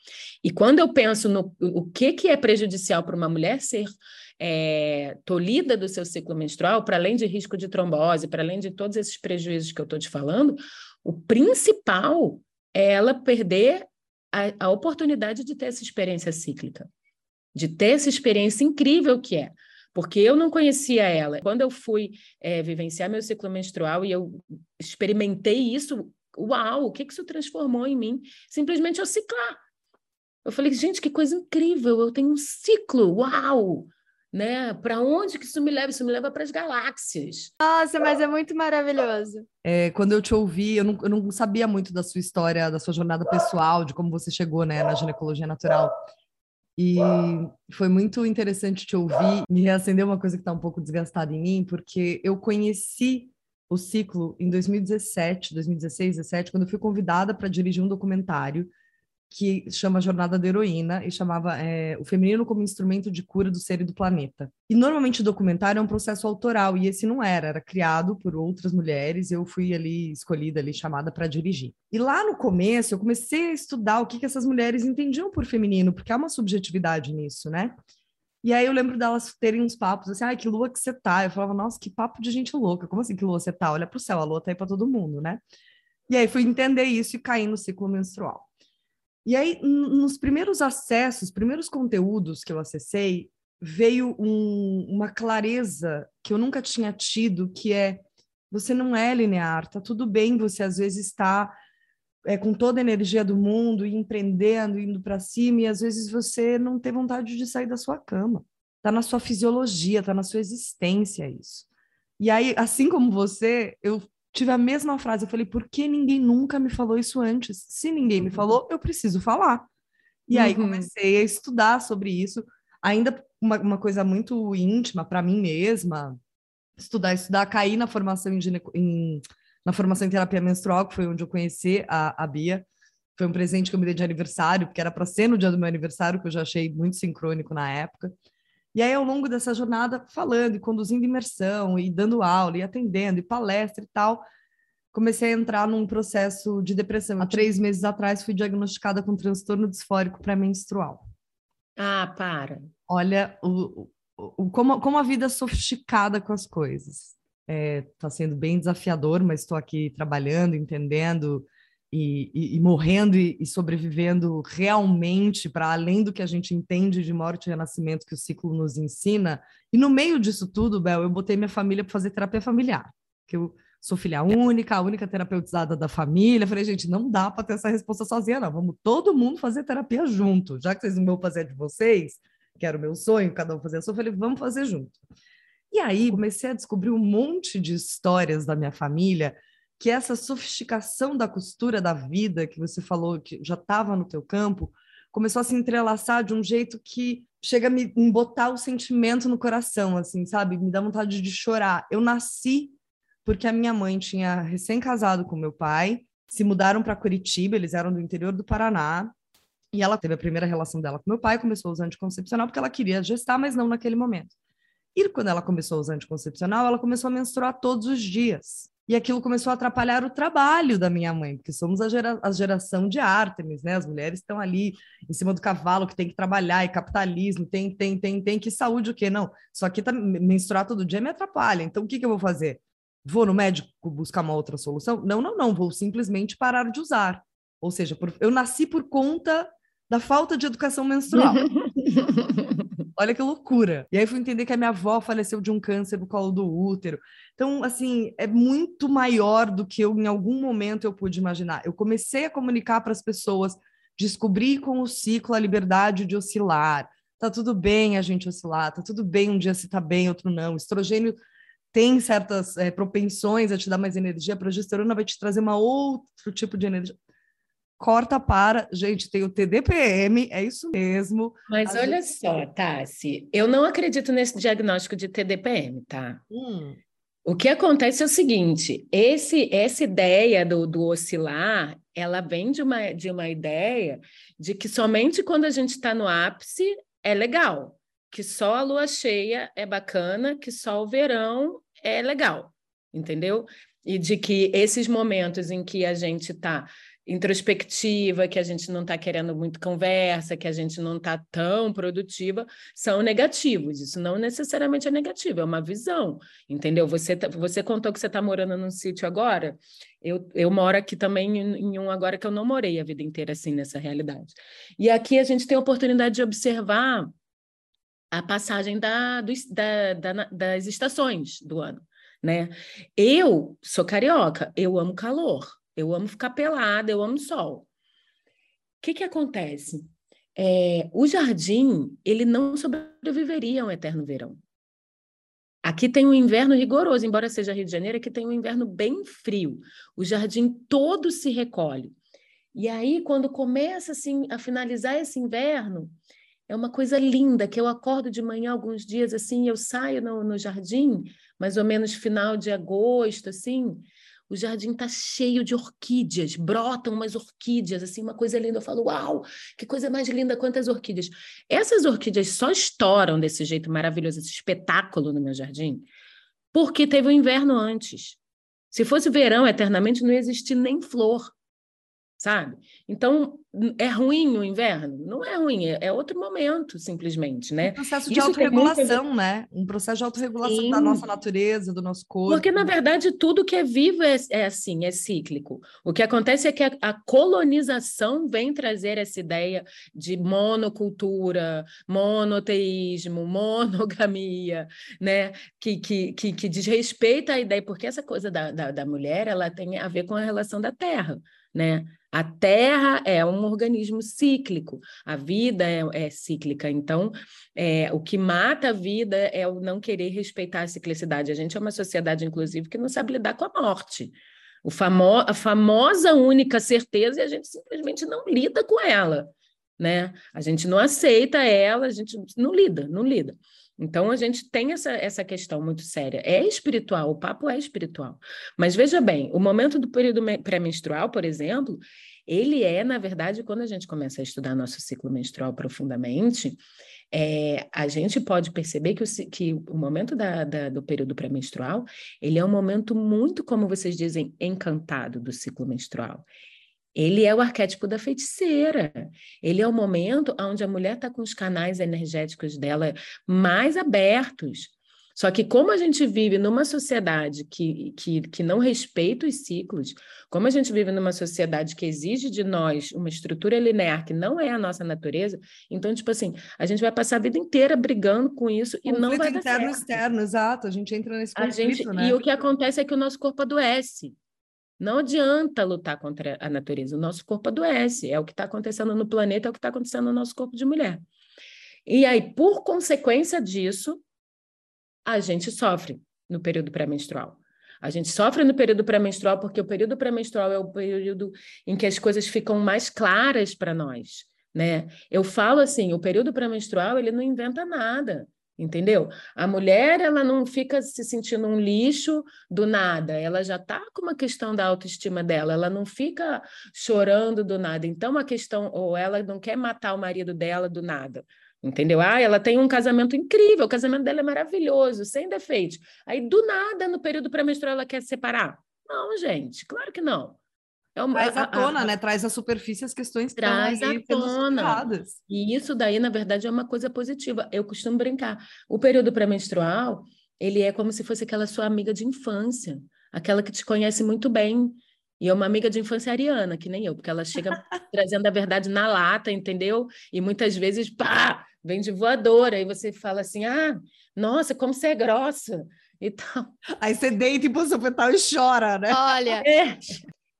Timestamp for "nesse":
274.12-274.39, 471.18-471.34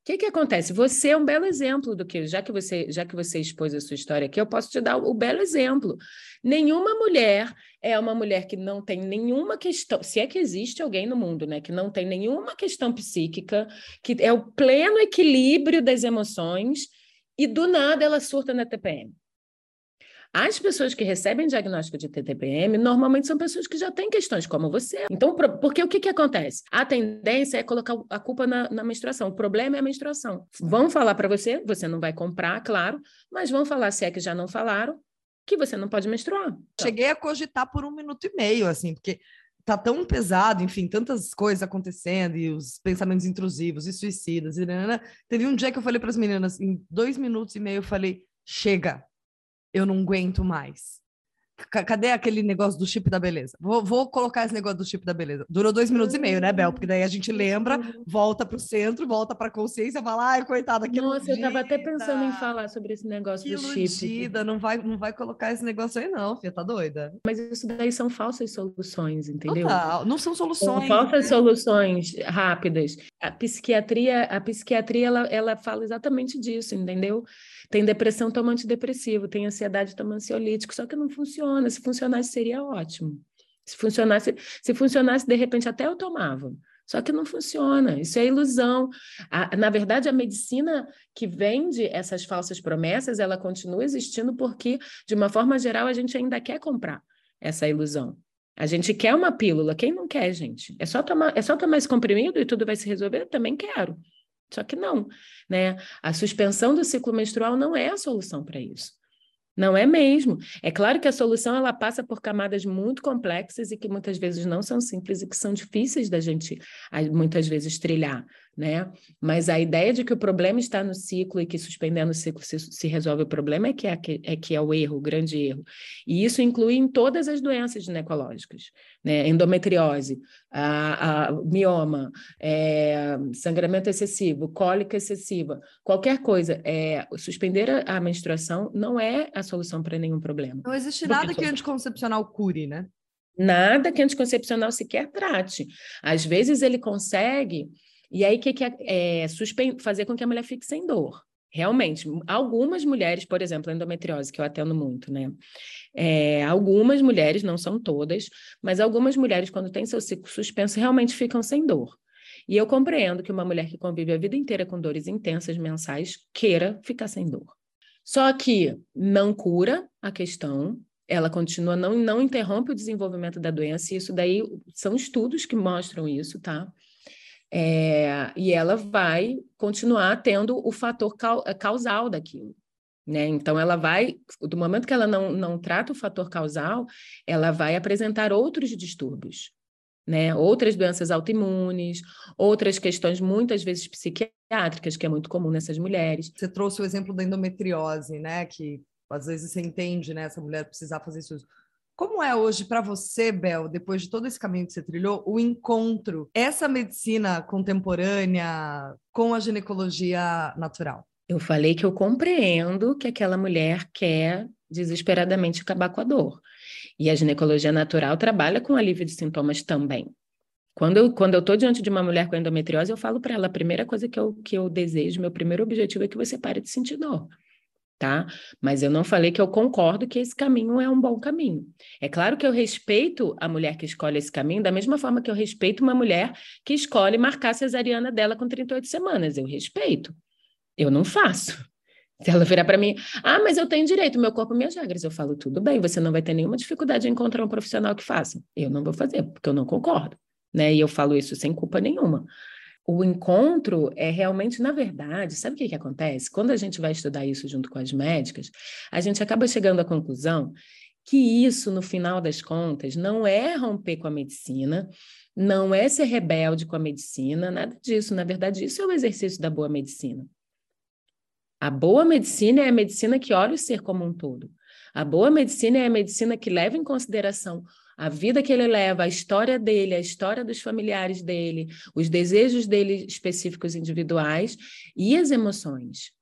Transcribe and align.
que, 0.06 0.20
que 0.20 0.26
acontece? 0.28 0.72
Você 0.72 1.10
é 1.10 1.18
um 1.18 1.26
belo 1.26 1.46
exemplo 1.46 1.96
do 1.96 2.06
que, 2.06 2.28
já 2.28 2.40
que 2.40 2.52
você, 2.52 2.86
já 2.92 3.04
que 3.04 3.16
você 3.16 3.40
expôs 3.40 3.74
a 3.74 3.82
sua 3.82 3.96
história 3.96 4.28
aqui, 4.28 4.40
eu 4.40 4.46
posso 4.46 4.70
te 4.70 4.80
dar 4.80 4.98
o, 4.98 5.10
o 5.10 5.14
belo 5.16 5.42
exemplo. 5.42 5.98
Nenhuma 6.44 6.94
mulher 6.94 7.52
é 7.82 7.98
uma 7.98 8.14
mulher 8.14 8.46
que 8.46 8.56
não 8.56 8.86
tem 8.86 9.02
nenhuma 9.02 9.58
questão, 9.58 10.04
se 10.04 10.20
é 10.20 10.28
que 10.28 10.38
existe 10.38 10.84
alguém 10.84 11.08
no 11.08 11.16
mundo, 11.16 11.48
né, 11.48 11.60
que 11.60 11.72
não 11.72 11.90
tem 11.90 12.06
nenhuma 12.06 12.56
questão 12.56 12.94
psíquica, 12.94 13.68
que 14.04 14.16
é 14.20 14.32
o 14.32 14.52
pleno 14.52 15.00
equilíbrio 15.00 15.82
das 15.82 16.04
emoções 16.04 16.88
e 17.36 17.48
do 17.48 17.68
nada 17.68 18.06
ela 18.06 18.20
surta 18.20 18.54
na 18.54 18.66
TPM. 18.66 19.12
As 20.38 20.60
pessoas 20.60 20.94
que 20.94 21.06
recebem 21.06 21.48
diagnóstico 21.48 21.98
de 21.98 22.10
TTPM 22.10 22.78
normalmente 22.78 23.26
são 23.26 23.38
pessoas 23.38 23.68
que 23.68 23.78
já 23.78 23.90
têm 23.90 24.10
questões 24.10 24.46
como 24.46 24.70
você. 24.70 25.06
Então, 25.10 25.34
porque 25.34 25.82
o 25.82 25.88
que, 25.88 25.98
que 25.98 26.10
acontece? 26.10 26.62
A 26.70 26.86
tendência 26.86 27.58
é 27.58 27.64
colocar 27.64 27.96
a 28.10 28.20
culpa 28.20 28.46
na, 28.46 28.70
na 28.70 28.84
menstruação. 28.84 29.30
O 29.30 29.34
problema 29.34 29.78
é 29.78 29.80
a 29.80 29.82
menstruação. 29.82 30.46
Vão 30.60 30.90
falar 30.90 31.16
para 31.16 31.30
você, 31.30 31.64
você 31.66 31.88
não 31.88 32.02
vai 32.02 32.12
comprar, 32.12 32.60
claro, 32.60 33.00
mas 33.32 33.50
vão 33.50 33.66
falar, 33.66 33.92
se 33.92 34.04
é 34.04 34.12
que 34.12 34.20
já 34.20 34.36
não 34.36 34.46
falaram, 34.46 35.00
que 35.48 35.56
você 35.56 35.78
não 35.78 35.88
pode 35.88 36.10
menstruar. 36.10 36.54
Cheguei 36.82 37.10
a 37.10 37.16
cogitar 37.16 37.72
por 37.72 37.86
um 37.86 37.92
minuto 37.92 38.26
e 38.26 38.36
meio, 38.36 38.68
assim, 38.68 38.94
porque 38.94 39.22
tá 39.64 39.78
tão 39.78 40.04
pesado, 40.04 40.62
enfim, 40.62 40.86
tantas 40.86 41.34
coisas 41.34 41.64
acontecendo 41.64 42.36
e 42.36 42.50
os 42.50 42.78
pensamentos 42.84 43.26
intrusivos 43.26 43.88
e 43.88 43.94
suicidas. 43.94 44.58
E, 44.58 44.66
Teve 45.30 45.46
um 45.46 45.56
dia 45.56 45.72
que 45.72 45.78
eu 45.78 45.82
falei 45.82 45.98
para 45.98 46.10
as 46.10 46.18
meninas, 46.18 46.60
em 46.60 46.86
dois 46.92 47.18
minutos 47.18 47.56
e 47.56 47.60
meio, 47.62 47.78
eu 47.78 47.84
falei: 47.84 48.22
chega, 48.46 49.02
eu 49.76 49.86
não 49.86 50.00
aguento 50.00 50.44
mais. 50.44 51.04
Cadê 51.72 52.12
aquele 52.12 52.44
negócio 52.44 52.78
do 52.78 52.86
chip 52.86 53.10
da 53.10 53.18
beleza? 53.18 53.58
Vou, 53.60 53.82
vou, 53.82 54.10
colocar 54.10 54.44
esse 54.44 54.54
negócio 54.54 54.78
do 54.78 54.86
chip 54.86 55.06
da 55.06 55.14
beleza. 55.14 55.46
Durou 55.50 55.72
dois 55.72 55.90
minutos 55.90 56.14
e 56.14 56.20
meio, 56.20 56.42
né, 56.42 56.52
Bel? 56.52 56.74
Porque 56.74 56.86
daí 56.86 57.02
a 57.02 57.08
gente 57.08 57.32
lembra, 57.32 57.80
volta 58.06 58.46
para 58.46 58.58
o 58.58 58.60
centro, 58.60 59.08
volta 59.08 59.34
para 59.34 59.48
a 59.48 59.52
consciência, 59.52 60.04
fala, 60.04 60.32
ai, 60.32 60.46
coitada, 60.46 60.90
que 60.90 61.00
Nossa, 61.00 61.18
iludida. 61.18 61.32
eu 61.32 61.36
estava 61.36 61.60
até 61.62 61.78
pensando 61.78 62.26
em 62.26 62.32
falar 62.34 62.68
sobre 62.68 62.94
esse 62.94 63.08
negócio 63.08 63.48
que 63.48 63.56
do 63.56 63.62
iludida. 63.62 63.88
chip. 63.88 64.44
Não 64.44 64.60
vai, 64.60 64.78
não 64.78 64.98
vai 64.98 65.14
colocar 65.14 65.54
esse 65.54 65.64
negócio 65.64 66.02
aí, 66.02 66.10
não, 66.10 66.36
filha, 66.36 66.52
tá 66.52 66.62
doida? 66.62 67.16
Mas 67.26 67.40
isso 67.40 67.66
daí 67.68 67.92
são 67.92 68.10
falsas 68.10 68.52
soluções, 68.52 69.30
entendeu? 69.30 69.64
Total. 69.64 70.06
Não 70.06 70.18
são 70.18 70.36
soluções. 70.36 70.80
São 70.80 70.88
falsas 70.88 71.28
soluções 71.28 72.16
rápidas. 72.26 72.98
A 73.22 73.32
psiquiatria, 73.32 74.24
a 74.24 74.42
psiquiatria 74.42 75.08
ela, 75.08 75.22
ela 75.28 75.56
fala 75.56 75.86
exatamente 75.86 76.38
disso, 76.38 76.76
entendeu? 76.76 77.24
Tem 77.70 77.84
depressão, 77.84 78.32
toma 78.32 78.52
antidepressivo, 78.52 79.28
tem 79.28 79.46
ansiedade, 79.46 79.96
toma 79.96 80.16
ansiolítico, 80.16 80.74
só 80.74 80.86
que 80.86 80.96
não 80.96 81.10
funciona. 81.10 81.70
Se 81.70 81.82
funcionasse, 81.82 82.32
seria 82.32 82.64
ótimo. 82.64 83.20
Se 83.66 83.76
funcionasse, 83.76 84.36
se 84.62 84.74
funcionasse, 84.74 85.26
de 85.26 85.36
repente 85.36 85.68
até 85.68 85.88
eu 85.88 85.96
tomava. 85.96 86.54
Só 86.86 87.02
que 87.02 87.12
não 87.12 87.26
funciona, 87.26 88.00
isso 88.00 88.20
é 88.20 88.26
ilusão. 88.26 88.90
A, 89.32 89.58
na 89.58 89.72
verdade, 89.72 90.08
a 90.08 90.12
medicina 90.12 90.88
que 91.16 91.26
vende 91.26 91.84
essas 91.86 92.24
falsas 92.26 92.62
promessas, 92.62 93.18
ela 93.18 93.38
continua 93.38 93.84
existindo 93.84 94.36
porque, 94.36 94.78
de 95.08 95.16
uma 95.16 95.28
forma 95.28 95.58
geral, 95.58 95.88
a 95.88 95.94
gente 95.94 96.16
ainda 96.16 96.40
quer 96.40 96.60
comprar 96.60 97.02
essa 97.42 97.68
ilusão. 97.68 98.16
A 98.56 98.68
gente 98.68 98.94
quer 98.94 99.14
uma 99.16 99.32
pílula, 99.32 99.76
quem 99.76 99.92
não 99.92 100.08
quer, 100.08 100.32
gente? 100.32 100.76
É 100.80 100.86
só 100.86 101.02
tomar, 101.02 101.36
é 101.36 101.42
só 101.42 101.58
tomar 101.58 101.78
esse 101.78 101.90
comprimido 101.90 102.40
e 102.40 102.46
tudo 102.46 102.66
vai 102.66 102.76
se 102.76 102.88
resolver? 102.88 103.24
Eu 103.24 103.30
também 103.30 103.56
quero. 103.56 103.98
Só 104.54 104.64
que 104.64 104.76
não, 104.76 105.08
né? 105.50 105.76
A 106.02 106.14
suspensão 106.14 106.74
do 106.76 106.84
ciclo 106.84 107.14
menstrual 107.14 107.58
não 107.58 107.76
é 107.76 107.90
a 107.90 107.98
solução 107.98 108.44
para 108.44 108.60
isso. 108.60 108.94
Não 109.58 109.76
é 109.76 109.86
mesmo. 109.86 110.38
É 110.62 110.70
claro 110.70 111.00
que 111.00 111.08
a 111.08 111.14
solução 111.14 111.56
ela 111.56 111.72
passa 111.72 112.04
por 112.04 112.20
camadas 112.20 112.66
muito 112.66 113.02
complexas 113.02 113.72
e 113.72 113.78
que 113.78 113.88
muitas 113.88 114.18
vezes 114.18 114.46
não 114.46 114.62
são 114.62 114.82
simples 114.82 115.22
e 115.22 115.28
que 115.28 115.38
são 115.38 115.54
difíceis 115.54 116.10
da 116.10 116.20
gente 116.20 116.60
muitas 117.12 117.48
vezes 117.48 117.80
trilhar 117.80 118.26
né? 118.58 118.90
Mas 119.20 119.50
a 119.50 119.60
ideia 119.60 119.92
de 119.92 120.04
que 120.04 120.14
o 120.14 120.18
problema 120.18 120.60
está 120.60 120.84
no 120.84 120.94
ciclo 120.94 121.42
e 121.42 121.46
que 121.46 121.58
suspendendo 121.58 122.12
o 122.12 122.14
ciclo 122.14 122.42
se, 122.42 122.58
se 122.60 122.88
resolve 122.88 123.24
o 123.24 123.28
problema 123.28 123.68
é 123.68 123.74
que 123.74 123.86
é, 123.86 124.00
é 124.24 124.36
que 124.36 124.56
é 124.56 124.62
o 124.62 124.74
erro, 124.74 124.98
o 124.98 125.02
grande 125.02 125.38
erro. 125.38 125.64
E 126.08 126.24
isso 126.24 126.42
inclui 126.42 126.76
em 126.76 126.88
todas 126.88 127.28
as 127.28 127.42
doenças 127.42 127.84
ginecológicas, 127.84 128.72
né? 129.04 129.28
Endometriose, 129.28 130.20
a, 130.50 131.28
a 131.28 131.32
mioma, 131.44 132.12
é, 132.40 133.18
sangramento 133.34 133.90
excessivo, 133.90 134.48
cólica 134.48 134.96
excessiva, 134.96 135.60
qualquer 135.84 136.22
coisa. 136.22 136.62
É, 136.64 137.06
suspender 137.18 137.70
a, 137.70 137.98
a 137.98 138.00
menstruação 138.00 138.72
não 138.74 138.98
é 139.00 139.30
a 139.36 139.44
solução 139.44 139.84
para 139.84 140.00
nenhum 140.00 140.20
problema. 140.20 140.62
Não 140.66 140.74
existe 140.74 141.06
nada 141.08 141.34
que 141.34 141.44
anticoncepcional 141.44 142.26
cure, 142.26 142.68
né? 142.68 142.88
Nada 143.38 143.92
que 143.92 144.02
anticoncepcional 144.02 144.72
sequer 144.72 145.12
trate. 145.12 145.68
Às 146.02 146.26
vezes 146.26 146.62
ele 146.62 146.78
consegue 146.78 147.70
e 148.12 148.24
aí, 148.24 148.38
o 148.38 148.40
que, 148.40 148.54
que 148.54 148.64
é, 148.64 148.76
é 149.24 149.28
fazer 149.80 150.06
com 150.06 150.16
que 150.16 150.24
a 150.24 150.28
mulher 150.28 150.44
fique 150.44 150.66
sem 150.66 150.86
dor? 150.86 151.22
Realmente, 151.50 152.06
algumas 152.28 152.84
mulheres, 152.84 153.24
por 153.24 153.42
exemplo, 153.42 153.72
a 153.72 153.74
endometriose, 153.74 154.32
que 154.32 154.42
eu 154.42 154.46
atendo 154.46 154.76
muito, 154.76 155.12
né? 155.12 155.32
É, 155.96 156.44
algumas 156.44 157.02
mulheres, 157.02 157.44
não 157.44 157.58
são 157.58 157.80
todas, 157.80 158.30
mas 158.62 158.82
algumas 158.82 159.16
mulheres, 159.16 159.50
quando 159.50 159.72
têm 159.72 159.86
seu 159.86 160.02
ciclo 160.02 160.28
suspenso, 160.28 160.78
realmente 160.78 161.16
ficam 161.16 161.42
sem 161.42 161.66
dor. 161.66 161.98
E 162.48 162.58
eu 162.58 162.68
compreendo 162.68 163.24
que 163.24 163.32
uma 163.32 163.46
mulher 163.46 163.68
que 163.70 163.78
convive 163.78 164.12
a 164.12 164.18
vida 164.18 164.36
inteira 164.36 164.66
com 164.66 164.80
dores 164.80 165.08
intensas 165.08 165.58
mensais 165.58 166.20
queira 166.34 166.80
ficar 166.84 167.08
sem 167.08 167.26
dor. 167.26 167.56
Só 168.04 168.32
que 168.34 168.78
não 168.94 169.34
cura 169.34 169.88
a 170.02 170.12
questão, 170.12 170.80
ela 171.08 171.30
continua, 171.30 171.76
não, 171.76 171.98
não 171.98 172.22
interrompe 172.22 172.72
o 172.72 172.76
desenvolvimento 172.76 173.40
da 173.40 173.50
doença, 173.50 173.94
e 173.94 173.98
isso 173.98 174.14
daí 174.14 174.44
são 174.74 174.96
estudos 174.96 175.46
que 175.46 175.56
mostram 175.56 176.08
isso, 176.08 176.40
tá? 176.40 176.72
É, 177.52 178.32
e 178.36 178.52
ela 178.52 178.76
vai 178.76 179.38
continuar 179.58 180.22
tendo 180.22 180.58
o 180.66 180.72
fator 180.72 181.16
causal 181.60 182.10
daquilo. 182.10 182.56
Né? 183.08 183.28
Então, 183.28 183.60
ela 183.60 183.76
vai, 183.76 184.16
do 184.42 184.58
momento 184.58 184.88
que 184.88 184.94
ela 184.94 185.06
não, 185.06 185.32
não 185.32 185.60
trata 185.60 185.92
o 185.92 185.96
fator 185.96 186.28
causal, 186.30 186.88
ela 187.28 187.52
vai 187.52 187.76
apresentar 187.76 188.34
outros 188.34 188.72
distúrbios, 188.72 189.52
né? 190.08 190.34
Outras 190.34 190.76
doenças 190.76 191.12
autoimunes, 191.12 192.02
outras 192.36 192.80
questões 192.80 193.22
muitas 193.22 193.64
vezes 193.64 193.88
psiquiátricas, 193.88 194.98
que 194.98 195.06
é 195.06 195.10
muito 195.10 195.30
comum 195.30 195.52
nessas 195.52 195.78
mulheres. 195.78 196.32
Você 196.36 196.48
trouxe 196.48 196.82
o 196.82 196.86
exemplo 196.86 197.14
da 197.14 197.24
endometriose, 197.24 198.18
né? 198.18 198.46
Que 198.46 198.82
às 199.08 199.28
vezes 199.28 199.52
você 199.52 199.62
entende, 199.62 200.12
né? 200.12 200.24
Essa 200.24 200.42
mulher 200.42 200.66
precisar 200.66 201.00
fazer 201.00 201.20
isso 201.20 201.38
como 201.96 202.22
é 202.22 202.36
hoje 202.36 202.66
para 202.66 202.82
você, 202.82 203.32
Bel, 203.32 203.70
depois 203.70 204.02
de 204.02 204.10
todo 204.10 204.28
esse 204.28 204.40
caminho 204.40 204.68
que 204.68 204.74
você 204.74 204.82
trilhou, 204.82 205.24
o 205.26 205.40
encontro, 205.40 206.30
essa 206.34 206.68
medicina 206.68 207.42
contemporânea 207.42 208.94
com 209.12 209.34
a 209.34 209.40
ginecologia 209.40 210.54
natural? 210.58 211.08
Eu 211.28 211.40
falei 211.40 211.74
que 211.74 211.86
eu 211.86 211.92
compreendo 211.92 212.98
que 212.98 213.08
aquela 213.08 213.38
mulher 213.38 213.90
quer 213.94 214.48
desesperadamente 214.70 215.62
acabar 215.62 215.90
com 215.90 216.02
a 216.02 216.04
dor. 216.04 216.42
E 217.00 217.10
a 217.10 217.16
ginecologia 217.16 217.72
natural 217.72 218.18
trabalha 218.18 218.62
com 218.62 218.76
alívio 218.76 219.06
de 219.06 219.12
sintomas 219.12 219.64
também. 219.64 220.14
Quando 220.74 220.98
eu 220.98 221.14
quando 221.14 221.36
eu 221.36 221.58
diante 221.58 221.82
de 221.82 221.90
uma 221.90 222.04
mulher 222.04 222.28
com 222.28 222.36
endometriose, 222.36 222.92
eu 222.92 222.98
falo 222.98 223.22
para 223.22 223.34
ela: 223.34 223.48
a 223.48 223.50
primeira 223.50 223.86
coisa 223.86 224.10
que 224.10 224.20
eu, 224.20 224.34
que 224.44 224.58
eu 224.58 224.70
desejo, 224.70 225.22
meu 225.22 225.32
primeiro 225.32 225.64
objetivo 225.64 226.04
é 226.04 226.08
que 226.08 226.18
você 226.18 226.38
pare 226.38 226.60
de 226.60 226.70
sentir 226.70 226.98
dor 226.98 227.28
tá? 227.98 228.28
Mas 228.62 228.84
eu 228.84 228.90
não 228.90 229.04
falei 229.04 229.32
que 229.32 229.42
eu 229.42 229.48
concordo 229.48 230.08
que 230.08 230.20
esse 230.20 230.36
caminho 230.36 230.80
é 230.80 230.90
um 230.90 231.00
bom 231.00 231.20
caminho. 231.20 231.66
É 232.02 232.10
claro 232.10 232.38
que 232.38 232.46
eu 232.46 232.52
respeito 232.52 233.36
a 233.40 233.48
mulher 233.48 233.78
que 233.78 233.86
escolhe 233.86 234.18
esse 234.18 234.32
caminho, 234.32 234.62
da 234.62 234.72
mesma 234.72 234.98
forma 234.98 235.22
que 235.22 235.30
eu 235.30 235.36
respeito 235.36 235.84
uma 235.84 235.96
mulher 235.96 236.34
que 236.64 236.74
escolhe 236.74 237.18
marcar 237.18 237.52
a 237.52 237.54
cesariana 237.54 238.12
dela 238.12 238.36
com 238.36 238.48
38 238.48 238.88
semanas. 238.88 239.38
Eu 239.38 239.46
respeito. 239.46 240.14
Eu 240.78 240.92
não 240.92 241.04
faço. 241.04 241.58
Se 242.24 242.32
ela 242.32 242.46
virar 242.46 242.64
para 242.64 242.78
mim, 242.78 242.96
ah, 243.24 243.40
mas 243.40 243.58
eu 243.58 243.68
tenho 243.68 243.86
direito, 243.86 244.18
meu 244.18 244.32
corpo, 244.32 244.54
minhas 244.54 244.76
regras. 244.76 245.04
Eu 245.04 245.12
falo, 245.12 245.36
tudo 245.36 245.60
bem, 245.60 245.82
você 245.82 246.00
não 246.00 246.14
vai 246.14 246.22
ter 246.22 246.34
nenhuma 246.34 246.56
dificuldade 246.56 247.08
em 247.08 247.12
encontrar 247.12 247.44
um 247.44 247.48
profissional 247.48 247.94
que 247.94 248.04
faça. 248.04 248.42
Eu 248.56 248.70
não 248.70 248.84
vou 248.84 248.94
fazer, 248.94 249.24
porque 249.24 249.50
eu 249.50 249.54
não 249.54 249.66
concordo. 249.66 250.18
Né? 250.54 250.74
E 250.74 250.80
eu 250.80 250.88
falo 250.88 251.16
isso 251.16 251.36
sem 251.36 251.54
culpa 251.54 251.82
nenhuma 251.82 252.26
o 252.88 253.04
encontro 253.04 253.92
é 253.96 254.12
realmente, 254.12 254.62
na 254.62 254.72
verdade, 254.72 255.36
sabe 255.36 255.56
o 255.56 255.58
que, 255.58 255.70
que 255.70 255.76
acontece? 255.76 256.30
Quando 256.30 256.52
a 256.52 256.56
gente 256.56 256.80
vai 256.80 256.92
estudar 256.92 257.26
isso 257.26 257.48
junto 257.48 257.70
com 257.70 257.80
as 257.80 257.92
médicas, 257.92 258.52
a 258.92 259.02
gente 259.02 259.24
acaba 259.24 259.48
chegando 259.48 259.80
à 259.80 259.86
conclusão 259.86 260.54
que 261.04 261.18
isso, 261.18 261.72
no 261.72 261.82
final 261.82 262.22
das 262.22 262.42
contas, 262.42 262.96
não 262.96 263.26
é 263.26 263.56
romper 263.56 263.98
com 263.98 264.08
a 264.08 264.12
medicina, 264.12 264.90
não 265.36 265.74
é 265.74 265.88
ser 265.90 266.06
rebelde 266.06 266.66
com 266.66 266.76
a 266.76 266.80
medicina, 266.80 267.52
nada 267.52 267.78
disso. 267.82 268.14
Na 268.16 268.24
verdade, 268.24 268.64
isso 268.64 268.82
é 268.82 268.86
o 268.86 268.92
exercício 268.92 269.40
da 269.40 269.50
boa 269.50 269.70
medicina. 269.70 270.26
A 271.60 271.70
boa 271.70 272.06
medicina 272.06 272.62
é 272.62 272.70
a 272.70 272.72
medicina 272.72 273.20
que 273.20 273.34
olha 273.34 273.54
o 273.54 273.58
ser 273.58 273.82
como 273.82 274.04
um 274.04 274.14
todo. 274.14 274.52
A 274.94 275.04
boa 275.04 275.30
medicina 275.30 275.80
é 275.80 275.86
a 275.86 275.90
medicina 275.90 276.38
que 276.38 276.50
leva 276.50 276.78
em 276.78 276.84
consideração 276.84 277.64
a 277.98 278.10
vida 278.10 278.42
que 278.42 278.52
ele 278.52 278.68
leva, 278.68 279.04
a 279.04 279.08
história 279.08 279.60
dele, 279.60 279.96
a 279.96 280.00
história 280.00 280.44
dos 280.44 280.62
familiares 280.62 281.22
dele, 281.22 281.68
os 281.94 282.10
desejos 282.10 282.68
dele 282.68 283.06
específicos 283.08 283.76
individuais 283.76 284.58
e 284.96 285.18
as 285.18 285.32
emoções. 285.32 286.15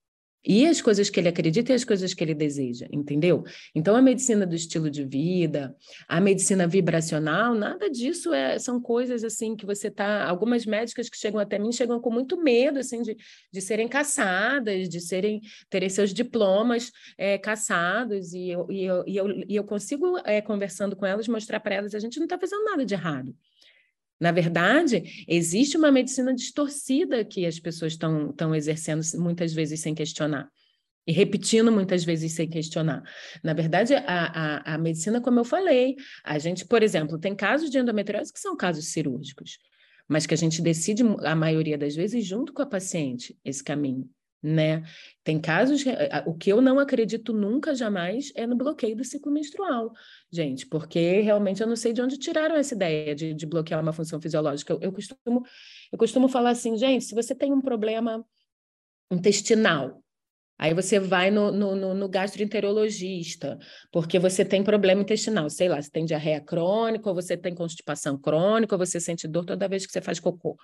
E 0.46 0.68
as 0.68 0.82
coisas 0.82 1.10
que 1.10 1.20
ele 1.20 1.30
acredita 1.30 1.72
e 1.72 1.76
as 1.76 1.86
coisas 1.86 2.14
que 2.14 2.24
ele 2.24 2.34
deseja, 2.34 2.86
entendeu? 2.92 3.44
Então, 3.74 3.96
a 3.96 4.02
medicina 4.02 4.46
do 4.46 4.56
estilo 4.56 4.90
de 4.90 5.06
vida, 5.06 5.76
a 6.08 6.20
medicina 6.20 6.68
vibracional, 6.68 7.56
nada 7.56 7.90
disso 7.90 8.34
é, 8.34 8.60
são 8.60 8.82
coisas 8.82 9.24
assim 9.24 9.56
que 9.56 9.66
você 9.66 9.90
tá. 9.90 10.28
Algumas 10.28 10.66
médicas 10.66 11.10
que 11.10 11.18
chegam 11.18 11.40
até 11.40 11.58
mim 11.58 11.72
chegam 11.72 12.00
com 12.00 12.12
muito 12.12 12.42
medo 12.42 12.80
assim 12.80 13.02
de, 13.02 13.16
de 13.52 13.62
serem 13.62 13.88
caçadas, 13.88 14.90
de 14.90 15.00
serem 15.00 15.42
terem 15.70 15.90
seus 15.90 16.14
diplomas 16.14 16.92
é, 17.18 17.38
caçados, 17.38 18.34
e 18.34 18.50
eu, 18.50 18.68
e 18.70 18.84
eu, 18.84 19.04
e 19.08 19.18
eu, 19.18 19.30
e 19.48 19.56
eu 19.56 19.64
consigo, 19.64 20.18
é, 20.26 20.42
conversando 20.42 20.96
com 20.96 21.06
elas, 21.06 21.28
mostrar 21.28 21.60
para 21.60 21.76
elas: 21.76 21.96
a 21.96 22.00
gente 22.00 22.18
não 22.18 22.26
está 22.26 22.38
fazendo 22.38 22.66
nada 22.66 22.86
de 22.86 22.94
errado. 22.94 23.34
Na 24.20 24.32
verdade, 24.32 25.26
existe 25.28 25.78
uma 25.78 25.92
medicina 25.92 26.34
distorcida 26.34 27.26
que 27.26 27.46
as 27.46 27.60
pessoas 27.60 27.94
estão 27.94 28.56
exercendo 28.56 29.02
muitas 29.16 29.54
vezes 29.54 29.82
sem 29.82 29.94
questionar. 29.94 30.50
E 31.06 31.12
repetindo 31.12 31.70
muitas 31.70 32.06
vezes 32.06 32.32
sem 32.34 32.50
questionar. 32.50 33.04
Na 33.44 33.54
verdade, 33.54 33.94
a, 33.94 34.04
a, 34.06 34.76
a 34.76 34.78
medicina, 34.78 35.20
como 35.20 35.40
eu 35.40 35.44
falei, 35.44 35.96
a 36.24 36.40
gente, 36.40 36.66
por 36.66 36.82
exemplo, 36.82 37.20
tem 37.20 37.36
casos 37.36 37.70
de 37.70 37.78
endometriose 37.78 38.32
que 38.32 38.40
são 38.40 38.56
casos 38.56 38.86
cirúrgicos, 38.86 39.58
mas 40.08 40.26
que 40.26 40.34
a 40.34 40.38
gente 40.38 40.62
decide, 40.62 41.04
a 41.24 41.36
maioria 41.36 41.78
das 41.78 41.94
vezes, 41.94 42.26
junto 42.26 42.54
com 42.54 42.62
a 42.62 42.66
paciente, 42.66 43.38
esse 43.44 43.62
caminho 43.62 44.10
né? 44.44 44.84
Tem 45.24 45.40
casos, 45.40 45.86
o 46.26 46.34
que 46.34 46.52
eu 46.52 46.62
não 46.62 46.78
acredito 46.78 47.32
nunca, 47.32 47.74
jamais, 47.74 48.34
é 48.36 48.46
no 48.46 48.58
bloqueio 48.58 48.96
do 48.98 49.06
ciclo 49.06 49.32
menstrual, 49.32 49.94
gente, 50.30 50.68
porque 50.68 51.22
realmente 51.22 51.62
eu 51.62 51.68
não 51.68 51.78
sei 51.78 51.94
de 51.94 52.02
onde 52.02 52.18
tiraram 52.18 52.56
essa 52.56 52.76
ideia 52.76 53.16
de, 53.16 53.34
de 53.34 53.46
bloquear 53.46 53.82
uma 53.82 53.94
função 53.94 54.20
fisiológica. 54.20 54.74
Eu, 54.74 54.80
eu, 54.82 54.92
costumo, 54.92 55.46
eu 55.92 55.98
costumo 55.98 56.28
falar 56.28 56.50
assim, 56.50 56.76
gente, 56.76 57.06
se 57.06 57.16
você 57.16 57.34
tem 57.34 57.54
um 57.54 57.62
problema 57.62 58.26
intestinal, 59.10 60.04
aí 60.58 60.74
você 60.74 61.00
vai 61.00 61.32
no, 61.32 61.50
no, 61.50 61.94
no 61.94 62.10
gastroenterologista, 62.10 63.58
porque 63.94 64.20
você 64.20 64.44
tem 64.44 64.62
problema 64.62 65.04
intestinal, 65.04 65.50
sei 65.50 65.70
lá, 65.70 65.82
você 65.82 65.90
tem 65.90 66.04
diarreia 66.04 66.42
crônica, 66.42 67.08
ou 67.08 67.16
você 67.16 67.38
tem 67.38 67.56
constipação 67.56 68.18
crônica, 68.18 68.76
ou 68.76 68.80
você 68.80 69.00
sente 69.00 69.26
dor 69.26 69.46
toda 69.46 69.70
vez 69.70 69.86
que 69.86 69.94
você 69.94 70.02
faz 70.02 70.20
cocô. 70.20 70.58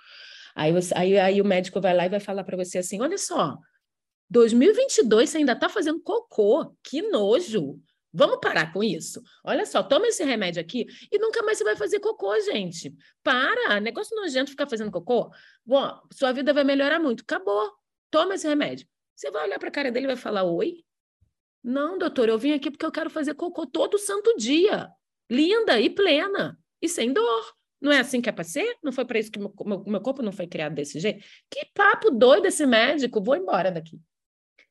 Aí, 0.54 0.72
você, 0.72 0.92
aí, 0.96 1.18
aí 1.18 1.40
o 1.40 1.44
médico 1.44 1.80
vai 1.80 1.94
lá 1.94 2.06
e 2.06 2.08
vai 2.08 2.20
falar 2.20 2.44
para 2.44 2.56
você 2.56 2.78
assim: 2.78 3.00
olha 3.00 3.18
só, 3.18 3.58
2022 4.30 5.28
você 5.28 5.38
ainda 5.38 5.52
está 5.52 5.68
fazendo 5.68 6.00
cocô, 6.00 6.74
que 6.82 7.02
nojo. 7.02 7.80
Vamos 8.12 8.38
parar 8.40 8.72
com 8.72 8.82
isso. 8.82 9.22
Olha 9.44 9.64
só, 9.64 9.82
toma 9.82 10.08
esse 10.08 10.24
remédio 10.24 10.60
aqui 10.60 10.86
e 11.10 11.18
nunca 11.18 11.42
mais 11.42 11.58
você 11.58 11.64
vai 11.64 11.76
fazer 11.76 12.00
cocô, 12.00 12.38
gente. 12.40 12.94
Para, 13.22 13.80
negócio 13.80 14.16
nojento 14.16 14.50
ficar 14.50 14.68
fazendo 14.68 14.90
cocô. 14.90 15.30
Bom, 15.64 16.00
sua 16.12 16.32
vida 16.32 16.52
vai 16.52 16.64
melhorar 16.64 16.98
muito. 16.98 17.22
Acabou. 17.22 17.72
Toma 18.10 18.34
esse 18.34 18.48
remédio. 18.48 18.86
Você 19.14 19.30
vai 19.30 19.46
olhar 19.46 19.58
para 19.58 19.68
a 19.68 19.72
cara 19.72 19.92
dele 19.92 20.06
e 20.06 20.08
vai 20.08 20.16
falar: 20.16 20.42
Oi? 20.42 20.84
Não, 21.62 21.98
doutor, 21.98 22.28
eu 22.28 22.38
vim 22.38 22.52
aqui 22.52 22.70
porque 22.70 22.86
eu 22.86 22.90
quero 22.90 23.10
fazer 23.10 23.34
cocô 23.34 23.66
todo 23.66 23.98
santo 23.98 24.34
dia. 24.36 24.90
Linda 25.30 25.80
e 25.80 25.88
plena 25.88 26.58
e 26.82 26.88
sem 26.88 27.12
dor. 27.12 27.54
Não 27.80 27.92
é 27.92 28.00
assim 28.00 28.20
que 28.20 28.28
é 28.28 28.32
para 28.32 28.44
ser? 28.44 28.76
Não 28.82 28.92
foi 28.92 29.04
para 29.04 29.18
isso 29.18 29.30
que 29.30 29.38
meu, 29.38 29.52
meu, 29.64 29.84
meu 29.86 30.00
corpo 30.00 30.22
não 30.22 30.32
foi 30.32 30.46
criado 30.46 30.74
desse 30.74 30.98
jeito? 30.98 31.24
Que 31.48 31.66
papo 31.74 32.10
doido 32.10 32.46
esse 32.46 32.66
médico, 32.66 33.22
vou 33.22 33.36
embora 33.36 33.70
daqui. 33.70 34.00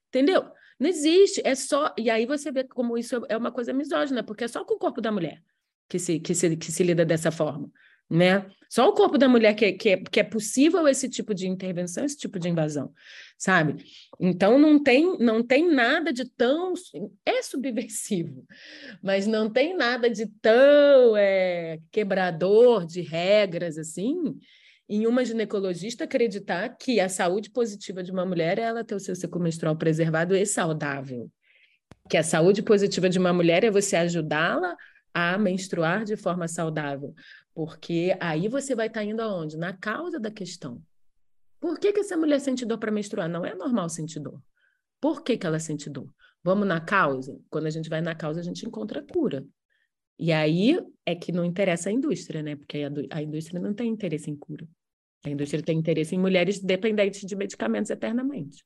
Entendeu? 0.09 0.45
Não 0.79 0.89
existe, 0.89 1.41
é 1.45 1.55
só. 1.55 1.93
E 1.97 2.09
aí 2.09 2.25
você 2.25 2.51
vê 2.51 2.63
como 2.63 2.97
isso 2.97 3.25
é 3.29 3.37
uma 3.37 3.51
coisa 3.51 3.73
misógina, 3.73 4.23
porque 4.23 4.43
é 4.43 4.47
só 4.47 4.63
com 4.65 4.75
o 4.75 4.79
corpo 4.79 5.01
da 5.01 5.11
mulher 5.11 5.41
que 5.87 5.97
se, 5.97 6.19
que 6.19 6.35
se, 6.35 6.55
que 6.55 6.71
se 6.71 6.83
lida 6.83 7.03
dessa 7.03 7.31
forma 7.31 7.71
né? 8.09 8.49
Só 8.67 8.87
o 8.87 8.93
corpo 8.93 9.17
da 9.17 9.27
mulher 9.27 9.53
que, 9.55 9.71
que, 9.73 9.89
é, 9.89 9.97
que 9.97 10.19
é 10.19 10.23
possível 10.23 10.87
esse 10.87 11.07
tipo 11.07 11.33
de 11.33 11.47
intervenção, 11.47 12.03
esse 12.03 12.17
tipo 12.17 12.39
de 12.39 12.49
invasão, 12.49 12.91
sabe? 13.37 13.83
Então 14.19 14.57
não 14.57 14.81
tem, 14.81 15.17
não 15.19 15.43
tem 15.43 15.67
nada 15.71 16.11
de 16.11 16.25
tão 16.25 16.73
é 17.25 17.41
subversivo, 17.41 18.45
mas 19.01 19.27
não 19.27 19.49
tem 19.49 19.75
nada 19.75 20.09
de 20.09 20.25
tão 20.41 21.15
é, 21.15 21.79
quebrador 21.91 22.85
de 22.85 23.01
regras 23.01 23.77
assim. 23.77 24.37
Em 24.91 25.05
uma 25.05 25.23
ginecologista 25.23 26.05
acreditar 26.05 26.67
que 26.69 26.99
a 26.99 27.07
saúde 27.07 27.51
positiva 27.51 28.01
de 28.01 28.11
uma 28.11 28.25
mulher 28.25 28.57
é 28.57 28.63
ela 28.63 28.83
ter 28.83 28.95
o 28.95 28.99
seu 28.99 29.15
ciclo 29.15 29.39
menstrual 29.39 29.75
preservado 29.77 30.35
e 30.35 30.43
saudável. 30.47 31.31
Que 32.09 32.17
a 32.17 32.23
saúde 32.23 32.63
positiva 32.63 33.07
de 33.07 33.19
uma 33.19 33.31
mulher 33.31 33.63
é 33.63 33.69
você 33.69 33.95
ajudá-la 33.95 34.75
a 35.13 35.37
menstruar 35.37 36.03
de 36.03 36.15
forma 36.15 36.47
saudável. 36.47 37.13
Porque 37.53 38.17
aí 38.19 38.47
você 38.47 38.73
vai 38.73 38.87
estar 38.87 39.01
tá 39.01 39.05
indo 39.05 39.21
aonde? 39.21 39.57
Na 39.57 39.73
causa 39.73 40.19
da 40.19 40.31
questão. 40.31 40.81
Por 41.59 41.77
que, 41.77 41.93
que 41.93 41.99
essa 41.99 42.17
mulher 42.17 42.39
sente 42.39 42.65
dor 42.65 42.79
para 42.79 42.91
menstruar? 42.91 43.29
Não 43.29 43.45
é 43.45 43.53
normal 43.53 43.89
sentir 43.89 44.19
dor. 44.19 44.41
Por 44.99 45.21
que, 45.21 45.37
que 45.37 45.45
ela 45.45 45.59
sente 45.59 45.87
dor? 45.87 46.11
Vamos 46.43 46.67
na 46.67 46.81
causa? 46.81 47.39
Quando 47.51 47.67
a 47.67 47.69
gente 47.69 47.89
vai 47.89 48.01
na 48.01 48.15
causa, 48.15 48.39
a 48.39 48.43
gente 48.43 48.65
encontra 48.65 49.01
a 49.01 49.03
cura. 49.03 49.45
E 50.17 50.31
aí 50.31 50.79
é 51.05 51.13
que 51.13 51.31
não 51.31 51.45
interessa 51.45 51.89
a 51.89 51.91
indústria, 51.91 52.41
né? 52.41 52.55
Porque 52.55 52.79
a, 52.79 53.17
a 53.17 53.21
indústria 53.21 53.59
não 53.59 53.71
tem 53.71 53.91
interesse 53.91 54.31
em 54.31 54.35
cura. 54.35 54.67
A 55.25 55.29
indústria 55.29 55.61
tem 55.63 55.77
interesse 55.77 56.15
em 56.15 56.19
mulheres 56.19 56.59
dependentes 56.59 57.21
de 57.21 57.35
medicamentos 57.35 57.91
eternamente. 57.91 58.63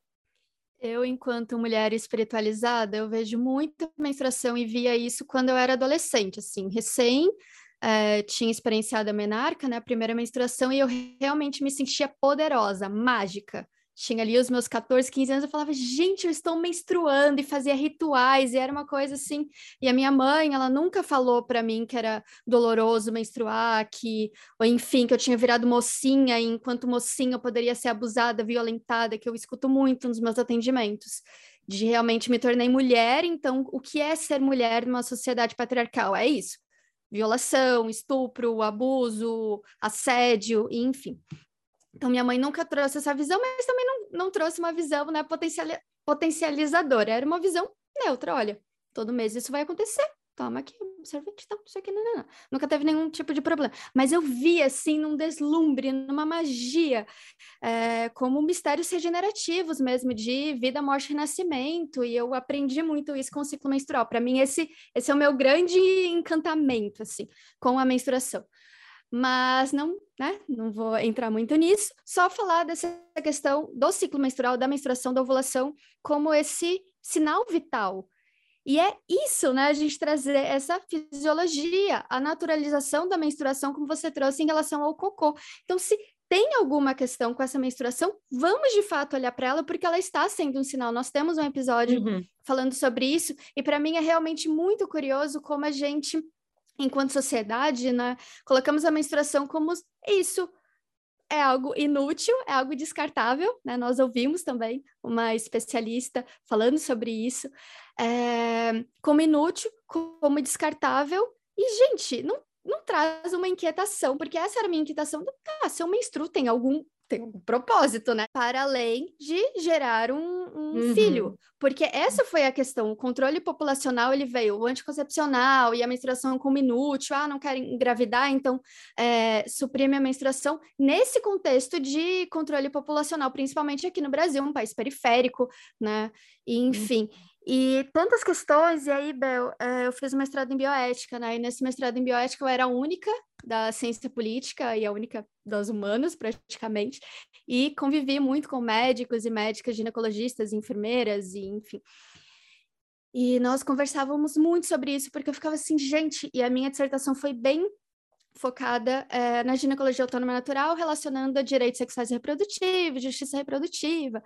Eu, 0.80 1.06
enquanto 1.06 1.58
mulher 1.58 1.94
espiritualizada, 1.94 2.98
eu 2.98 3.10
vejo 3.10 3.40
muita 3.40 3.90
menstruação 3.98 4.58
e 4.58 4.66
via 4.66 4.96
isso 4.98 5.26
quando 5.26 5.50
eu 5.50 5.56
era 5.56 5.74
adolescente, 5.74 6.40
assim, 6.40 6.70
recém 6.70 7.28
uh, 7.28 8.24
tinha 8.28 8.52
experienciado 8.52 9.10
a 9.10 9.14
menarca, 9.14 9.68
né, 9.68 9.78
a 9.78 9.82
primeira 9.82 10.14
menstruação, 10.14 10.72
e 10.74 10.80
eu 10.80 10.88
realmente 11.22 11.64
me 11.64 11.72
sentia 11.72 12.12
poderosa, 12.20 12.90
mágica. 12.90 13.68
Tinha 13.96 14.24
ali 14.24 14.38
os 14.38 14.50
meus 14.50 14.68
14, 14.68 15.12
15 15.12 15.32
anos, 15.32 15.44
eu 15.44 15.50
falava, 15.50 15.72
gente, 15.72 16.26
eu 16.26 16.32
estou 16.32 16.56
menstruando 16.56 17.40
e 17.40 17.44
fazia 17.44 17.76
rituais, 17.76 18.54
e 18.54 18.58
era 18.58 18.72
uma 18.72 18.86
coisa 18.86 19.16
assim. 19.16 19.48
E 19.82 19.88
a 19.88 19.94
minha 19.94 20.12
mãe, 20.12 20.54
ela 20.54 20.70
nunca 20.70 21.04
falou 21.04 21.44
para 21.44 21.62
mim 21.62 21.86
que 21.86 21.96
era 21.96 22.24
doloroso 22.46 23.12
menstruar, 23.12 23.88
que, 23.92 24.32
ou 24.60 24.66
enfim, 24.66 25.06
que 25.06 25.14
eu 25.14 25.18
tinha 25.18 25.38
virado 25.38 25.68
mocinha, 25.68 26.40
e 26.40 26.46
enquanto 26.46 26.88
mocinha 26.88 27.36
eu 27.36 27.40
poderia 27.40 27.76
ser 27.76 27.90
abusada, 27.90 28.44
violentada, 28.44 29.18
que 29.18 29.30
eu 29.30 29.36
escuto 29.36 29.70
muito 29.70 30.08
nos 30.08 30.20
meus 30.20 30.40
atendimentos. 30.40 31.22
De 31.68 31.86
realmente 31.86 32.30
me 32.30 32.40
tornei 32.40 32.68
mulher, 32.68 33.24
então 33.24 33.66
o 33.72 33.80
que 33.80 34.02
é 34.02 34.16
ser 34.16 34.42
mulher 34.42 34.86
numa 34.86 35.04
sociedade 35.04 35.56
patriarcal? 35.56 36.16
É 36.16 36.28
isso 36.28 36.58
violação, 37.14 37.92
estupro, 37.92 38.64
abuso, 38.64 39.62
assédio, 39.80 40.68
enfim. 40.72 41.22
Então, 41.94 42.10
minha 42.10 42.24
mãe 42.24 42.38
nunca 42.38 42.66
trouxe 42.66 42.98
essa 42.98 43.14
visão, 43.14 43.40
mas 43.40 43.66
também 43.66 43.86
não, 43.86 44.08
não 44.12 44.32
trouxe 44.32 44.60
uma 44.60 44.74
visão 44.74 45.06
né, 45.08 45.26
potencializadora. 46.06 47.12
Era 47.12 47.26
uma 47.26 47.40
visão 47.40 47.70
neutra. 48.04 48.34
Olha, 48.34 48.60
todo 48.94 49.14
mês 49.14 49.36
isso 49.36 49.52
vai 49.52 49.62
acontecer 49.62 50.04
toma 50.36 50.60
aqui, 50.60 50.74
sorvete, 51.04 51.48
tá, 51.48 51.56
isso 51.66 51.78
aqui, 51.78 51.92
não, 51.92 52.04
não, 52.04 52.16
não. 52.18 52.26
Nunca 52.52 52.68
teve 52.68 52.84
nenhum 52.84 53.10
tipo 53.10 53.34
de 53.34 53.42
problema. 53.42 53.74
Mas 53.94 54.12
eu 54.12 54.22
vi, 54.22 54.62
assim, 54.62 55.00
num 55.00 55.16
deslumbre, 55.16 55.92
numa 55.92 56.26
magia, 56.26 57.06
é, 57.62 58.10
como 58.10 58.42
mistérios 58.42 58.90
regenerativos 58.90 59.80
mesmo, 59.80 60.14
de 60.14 60.54
vida, 60.56 60.82
morte 60.82 61.06
e 61.06 61.10
renascimento, 61.10 62.04
e 62.04 62.16
eu 62.16 62.34
aprendi 62.34 62.82
muito 62.82 63.16
isso 63.16 63.32
com 63.32 63.42
o 63.42 63.46
ciclo 63.46 63.70
menstrual. 63.70 64.06
Para 64.08 64.20
mim, 64.20 64.40
esse, 64.40 64.70
esse 64.96 65.12
é 65.12 65.14
o 65.14 65.18
meu 65.18 65.36
grande 65.36 65.78
encantamento, 66.08 67.04
assim, 67.04 67.28
com 67.60 67.78
a 67.78 67.86
menstruação. 67.86 68.44
Mas 69.16 69.72
não, 69.72 69.96
né, 70.20 70.40
não 70.50 70.72
vou 70.72 70.98
entrar 70.98 71.30
muito 71.30 71.56
nisso, 71.56 71.94
só 72.04 72.30
falar 72.30 72.64
dessa 72.64 73.00
questão 73.24 73.70
do 73.76 73.92
ciclo 73.92 74.20
menstrual, 74.20 74.58
da 74.58 74.68
menstruação, 74.68 75.14
da 75.14 75.22
ovulação, 75.22 75.76
como 76.02 76.34
esse 76.34 76.82
sinal 77.02 77.46
vital, 77.48 78.08
e 78.66 78.80
é 78.80 78.96
isso, 79.10 79.52
né? 79.52 79.68
A 79.68 79.74
gente 79.74 80.00
trazer 80.00 80.38
essa 80.38 80.80
fisiologia, 80.80 82.06
a 82.10 82.20
naturalização 82.20 83.08
da 83.08 83.18
menstruação, 83.18 83.74
como 83.74 83.86
você 83.86 84.10
trouxe 84.10 84.42
em 84.42 84.46
relação 84.46 84.82
ao 84.82 84.96
cocô. 84.96 85.38
Então, 85.66 85.78
se 85.78 85.98
tem 86.30 86.56
alguma 86.56 86.96
questão 86.96 87.34
com 87.34 87.44
essa 87.44 87.60
menstruação, 87.60 88.16
vamos 88.32 88.74
de 88.74 88.82
fato 88.84 89.16
olhar 89.16 89.32
para 89.34 89.48
ela, 89.48 89.64
porque 89.64 89.86
ela 89.86 90.00
está 90.00 90.28
sendo 90.30 90.60
um 90.60 90.64
sinal. 90.64 90.92
Nós 90.94 91.12
temos 91.12 91.38
um 91.38 91.44
episódio 91.44 92.02
uhum. 92.02 92.24
falando 92.46 92.74
sobre 92.74 93.06
isso, 93.06 93.36
e 93.56 93.62
para 93.62 93.80
mim 93.80 93.98
é 93.98 94.00
realmente 94.00 94.48
muito 94.48 94.88
curioso 94.88 95.42
como 95.42 95.66
a 95.66 95.72
gente, 95.72 96.24
enquanto 96.78 97.12
sociedade, 97.12 97.92
né, 97.92 98.18
colocamos 98.46 98.86
a 98.86 98.92
menstruação 98.92 99.48
como 99.48 99.74
isso, 100.08 100.50
é 101.30 101.42
algo 101.42 101.74
inútil, 101.76 102.36
é 102.48 102.54
algo 102.54 102.76
descartável, 102.76 103.60
né? 103.66 103.76
Nós 103.76 103.98
ouvimos 103.98 104.44
também 104.44 104.84
uma 105.02 105.34
especialista 105.34 106.24
falando 106.46 106.78
sobre 106.78 107.10
isso, 107.10 107.50
é, 108.00 108.86
como 109.02 109.22
inútil, 109.22 109.72
como 109.88 110.42
descartável, 110.42 111.28
e, 111.58 111.90
gente, 111.90 112.22
não, 112.22 112.40
não 112.64 112.84
traz 112.84 113.34
uma 113.34 113.48
inquietação, 113.48 114.18
porque 114.18 114.38
essa 114.38 114.60
era 114.60 114.68
a 114.68 114.70
minha 114.70 114.82
inquietação, 114.82 115.26
ah, 115.64 115.70
se 115.70 115.82
eu 115.82 115.88
menstruo, 115.88 116.30
tem 116.30 116.48
algum 116.48 116.84
tem 117.08 117.22
um 117.22 117.32
propósito, 117.32 118.14
né? 118.14 118.26
Para 118.32 118.64
além 118.64 119.14
de 119.20 119.62
gerar 119.62 120.12
um, 120.12 120.18
um 120.18 120.74
uhum. 120.76 120.96
filho. 120.96 121.38
Porque 121.60 121.84
essa 121.86 122.26
foi 122.26 122.46
a 122.46 122.52
questão. 122.52 122.92
O 122.92 122.96
controle 122.96 123.40
populacional, 123.40 124.14
ele 124.14 124.26
veio, 124.26 124.58
o 124.58 124.66
anticoncepcional 124.66 125.74
e 125.74 125.84
a 125.84 125.88
menstruação 125.88 126.38
como 126.38 126.58
inútil. 126.58 127.16
Ah, 127.16 127.28
não 127.28 127.40
quero 127.40 127.58
engravidar, 127.58 128.32
então 128.32 128.60
é, 128.98 129.46
suprime 129.48 129.96
a 129.96 130.00
menstruação. 130.00 130.60
Nesse 130.78 131.22
contexto 131.22 131.80
de 131.80 132.26
controle 132.28 132.70
populacional, 132.70 133.32
principalmente 133.32 133.86
aqui 133.88 134.02
no 134.02 134.10
Brasil, 134.10 134.44
um 134.44 134.54
país 134.54 134.74
periférico, 134.74 135.48
né? 135.80 136.12
E, 136.46 136.58
enfim... 136.58 137.04
Uhum. 137.12 137.34
E 137.46 137.90
tantas 137.92 138.24
questões, 138.24 138.88
e 138.88 138.92
aí, 138.92 139.12
Bel, 139.12 139.54
é, 139.60 139.86
eu 139.86 139.92
fiz 139.92 140.14
mestrado 140.14 140.54
em 140.54 140.56
bioética, 140.56 141.20
né? 141.20 141.36
E 141.36 141.40
nesse 141.40 141.62
mestrado 141.62 141.98
em 141.98 142.04
bioética 142.04 142.46
eu 142.46 142.48
era 142.48 142.64
a 142.64 142.68
única 142.68 143.12
da 143.44 143.70
ciência 143.74 144.10
política 144.10 144.78
e 144.78 144.86
a 144.86 144.92
única 144.94 145.28
das 145.46 145.70
humanas, 145.70 146.16
praticamente, 146.16 147.00
e 147.48 147.74
convivi 147.76 148.20
muito 148.20 148.48
com 148.48 148.62
médicos 148.62 149.26
e 149.26 149.30
médicas, 149.30 149.76
ginecologistas, 149.76 150.54
enfermeiras, 150.54 151.34
e 151.34 151.46
enfim. 151.46 151.82
E 153.14 153.40
nós 153.40 153.62
conversávamos 153.62 154.36
muito 154.36 154.66
sobre 154.66 154.96
isso, 154.96 155.12
porque 155.12 155.30
eu 155.30 155.34
ficava 155.34 155.56
assim, 155.56 155.78
gente, 155.78 156.30
e 156.34 156.42
a 156.42 156.50
minha 156.50 156.70
dissertação 156.70 157.14
foi 157.14 157.32
bem 157.32 157.68
focada 158.36 159.06
é, 159.10 159.44
na 159.44 159.56
ginecologia 159.56 160.04
autônoma 160.04 160.34
natural, 160.34 160.76
relacionando 160.76 161.38
a 161.38 161.42
direitos 161.42 161.78
sexuais 161.78 162.10
e 162.10 162.14
reprodutivos, 162.14 163.04
justiça 163.04 163.38
reprodutiva. 163.38 164.24